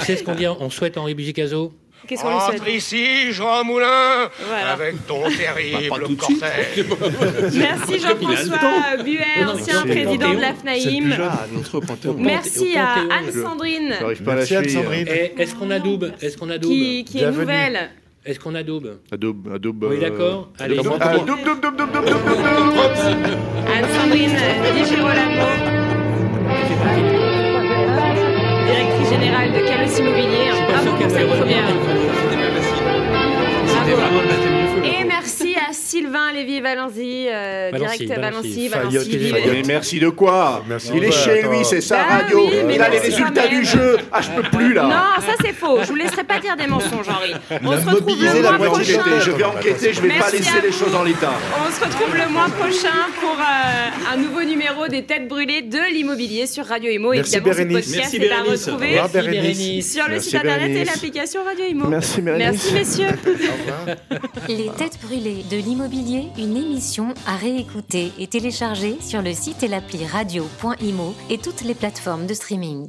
[0.00, 1.72] sais ce qu'on dit On souhaite Henri Buzicazo
[2.06, 4.72] Qu'est-ce qu'on lui Entre ici, Jean Moulin, Voilà.
[4.72, 6.84] avec ton Bah, terrible cortège.
[7.54, 8.58] Merci Jean-François
[9.44, 11.16] non, ancien président de la FNAIM.
[11.20, 11.46] Ah.
[12.18, 12.94] Merci à.
[13.18, 14.56] Anne-Sandrine J'arrive pas à Merci.
[14.56, 15.08] Anne-Sandrine.
[15.08, 17.90] Et Est-ce qu'on adoube Est-ce qu'on adoube qui, qui est nouvelle.
[18.24, 19.84] Est-ce qu'on adoube Adobe, Adobe.
[19.90, 20.48] Oui, euh, d'accord.
[20.58, 21.28] Allez, Adobe, Adobe.
[21.28, 23.38] Adobe, Adobe, Adobe, Adobe, Adobe.
[23.76, 24.38] Anne-Sandrine
[24.74, 25.46] Di Girolamo,
[26.68, 27.03] directrice
[29.14, 30.50] générale de Calos Immobilier.
[30.68, 31.68] Bravo pour cette première.
[31.68, 32.82] C'était pas facile.
[33.66, 34.50] C'était vraiment feu.
[34.50, 38.68] le Et merci à Sylvain Lévy-Valency, euh, direct Valency.
[38.68, 38.90] Valency, Valency.
[38.90, 39.42] Fayotte, Vivet.
[39.52, 40.90] Mais merci de quoi Merci.
[40.94, 42.46] Il est chez lui, c'est sa Bah radio.
[42.46, 43.98] oui, Il a les résultats du jeu.
[44.12, 44.82] Ah, je peux plus là.
[44.84, 45.78] Non, ça c'est faux.
[45.82, 47.34] Je vous laisserai pas dire des mensonges, Henri.
[47.62, 49.02] On a se retrouve le mois prochain.
[49.20, 51.32] je vais enquêter, je vais pas laisser les choses en l'état.
[51.66, 55.78] On se retrouve le mois prochain pour euh, un nouveau numéro des Têtes brûlées de
[55.92, 57.12] l'immobilier sur Radio Imo.
[57.12, 57.86] Merci, Évidemment, ce Bérénice.
[57.86, 58.68] podcast Merci, est à Bérénice.
[58.68, 61.86] Au retrouver revoir, sur le site internet et l'application Radio Imo.
[61.88, 62.46] Merci, Bérénice.
[62.72, 63.08] Merci messieurs.
[63.08, 63.96] Au revoir.
[64.64, 69.68] Les Têtes Brûlées de l'immobilier, une émission à réécouter et télécharger sur le site et
[69.68, 72.88] l'appli radio.imo et toutes les plateformes de streaming.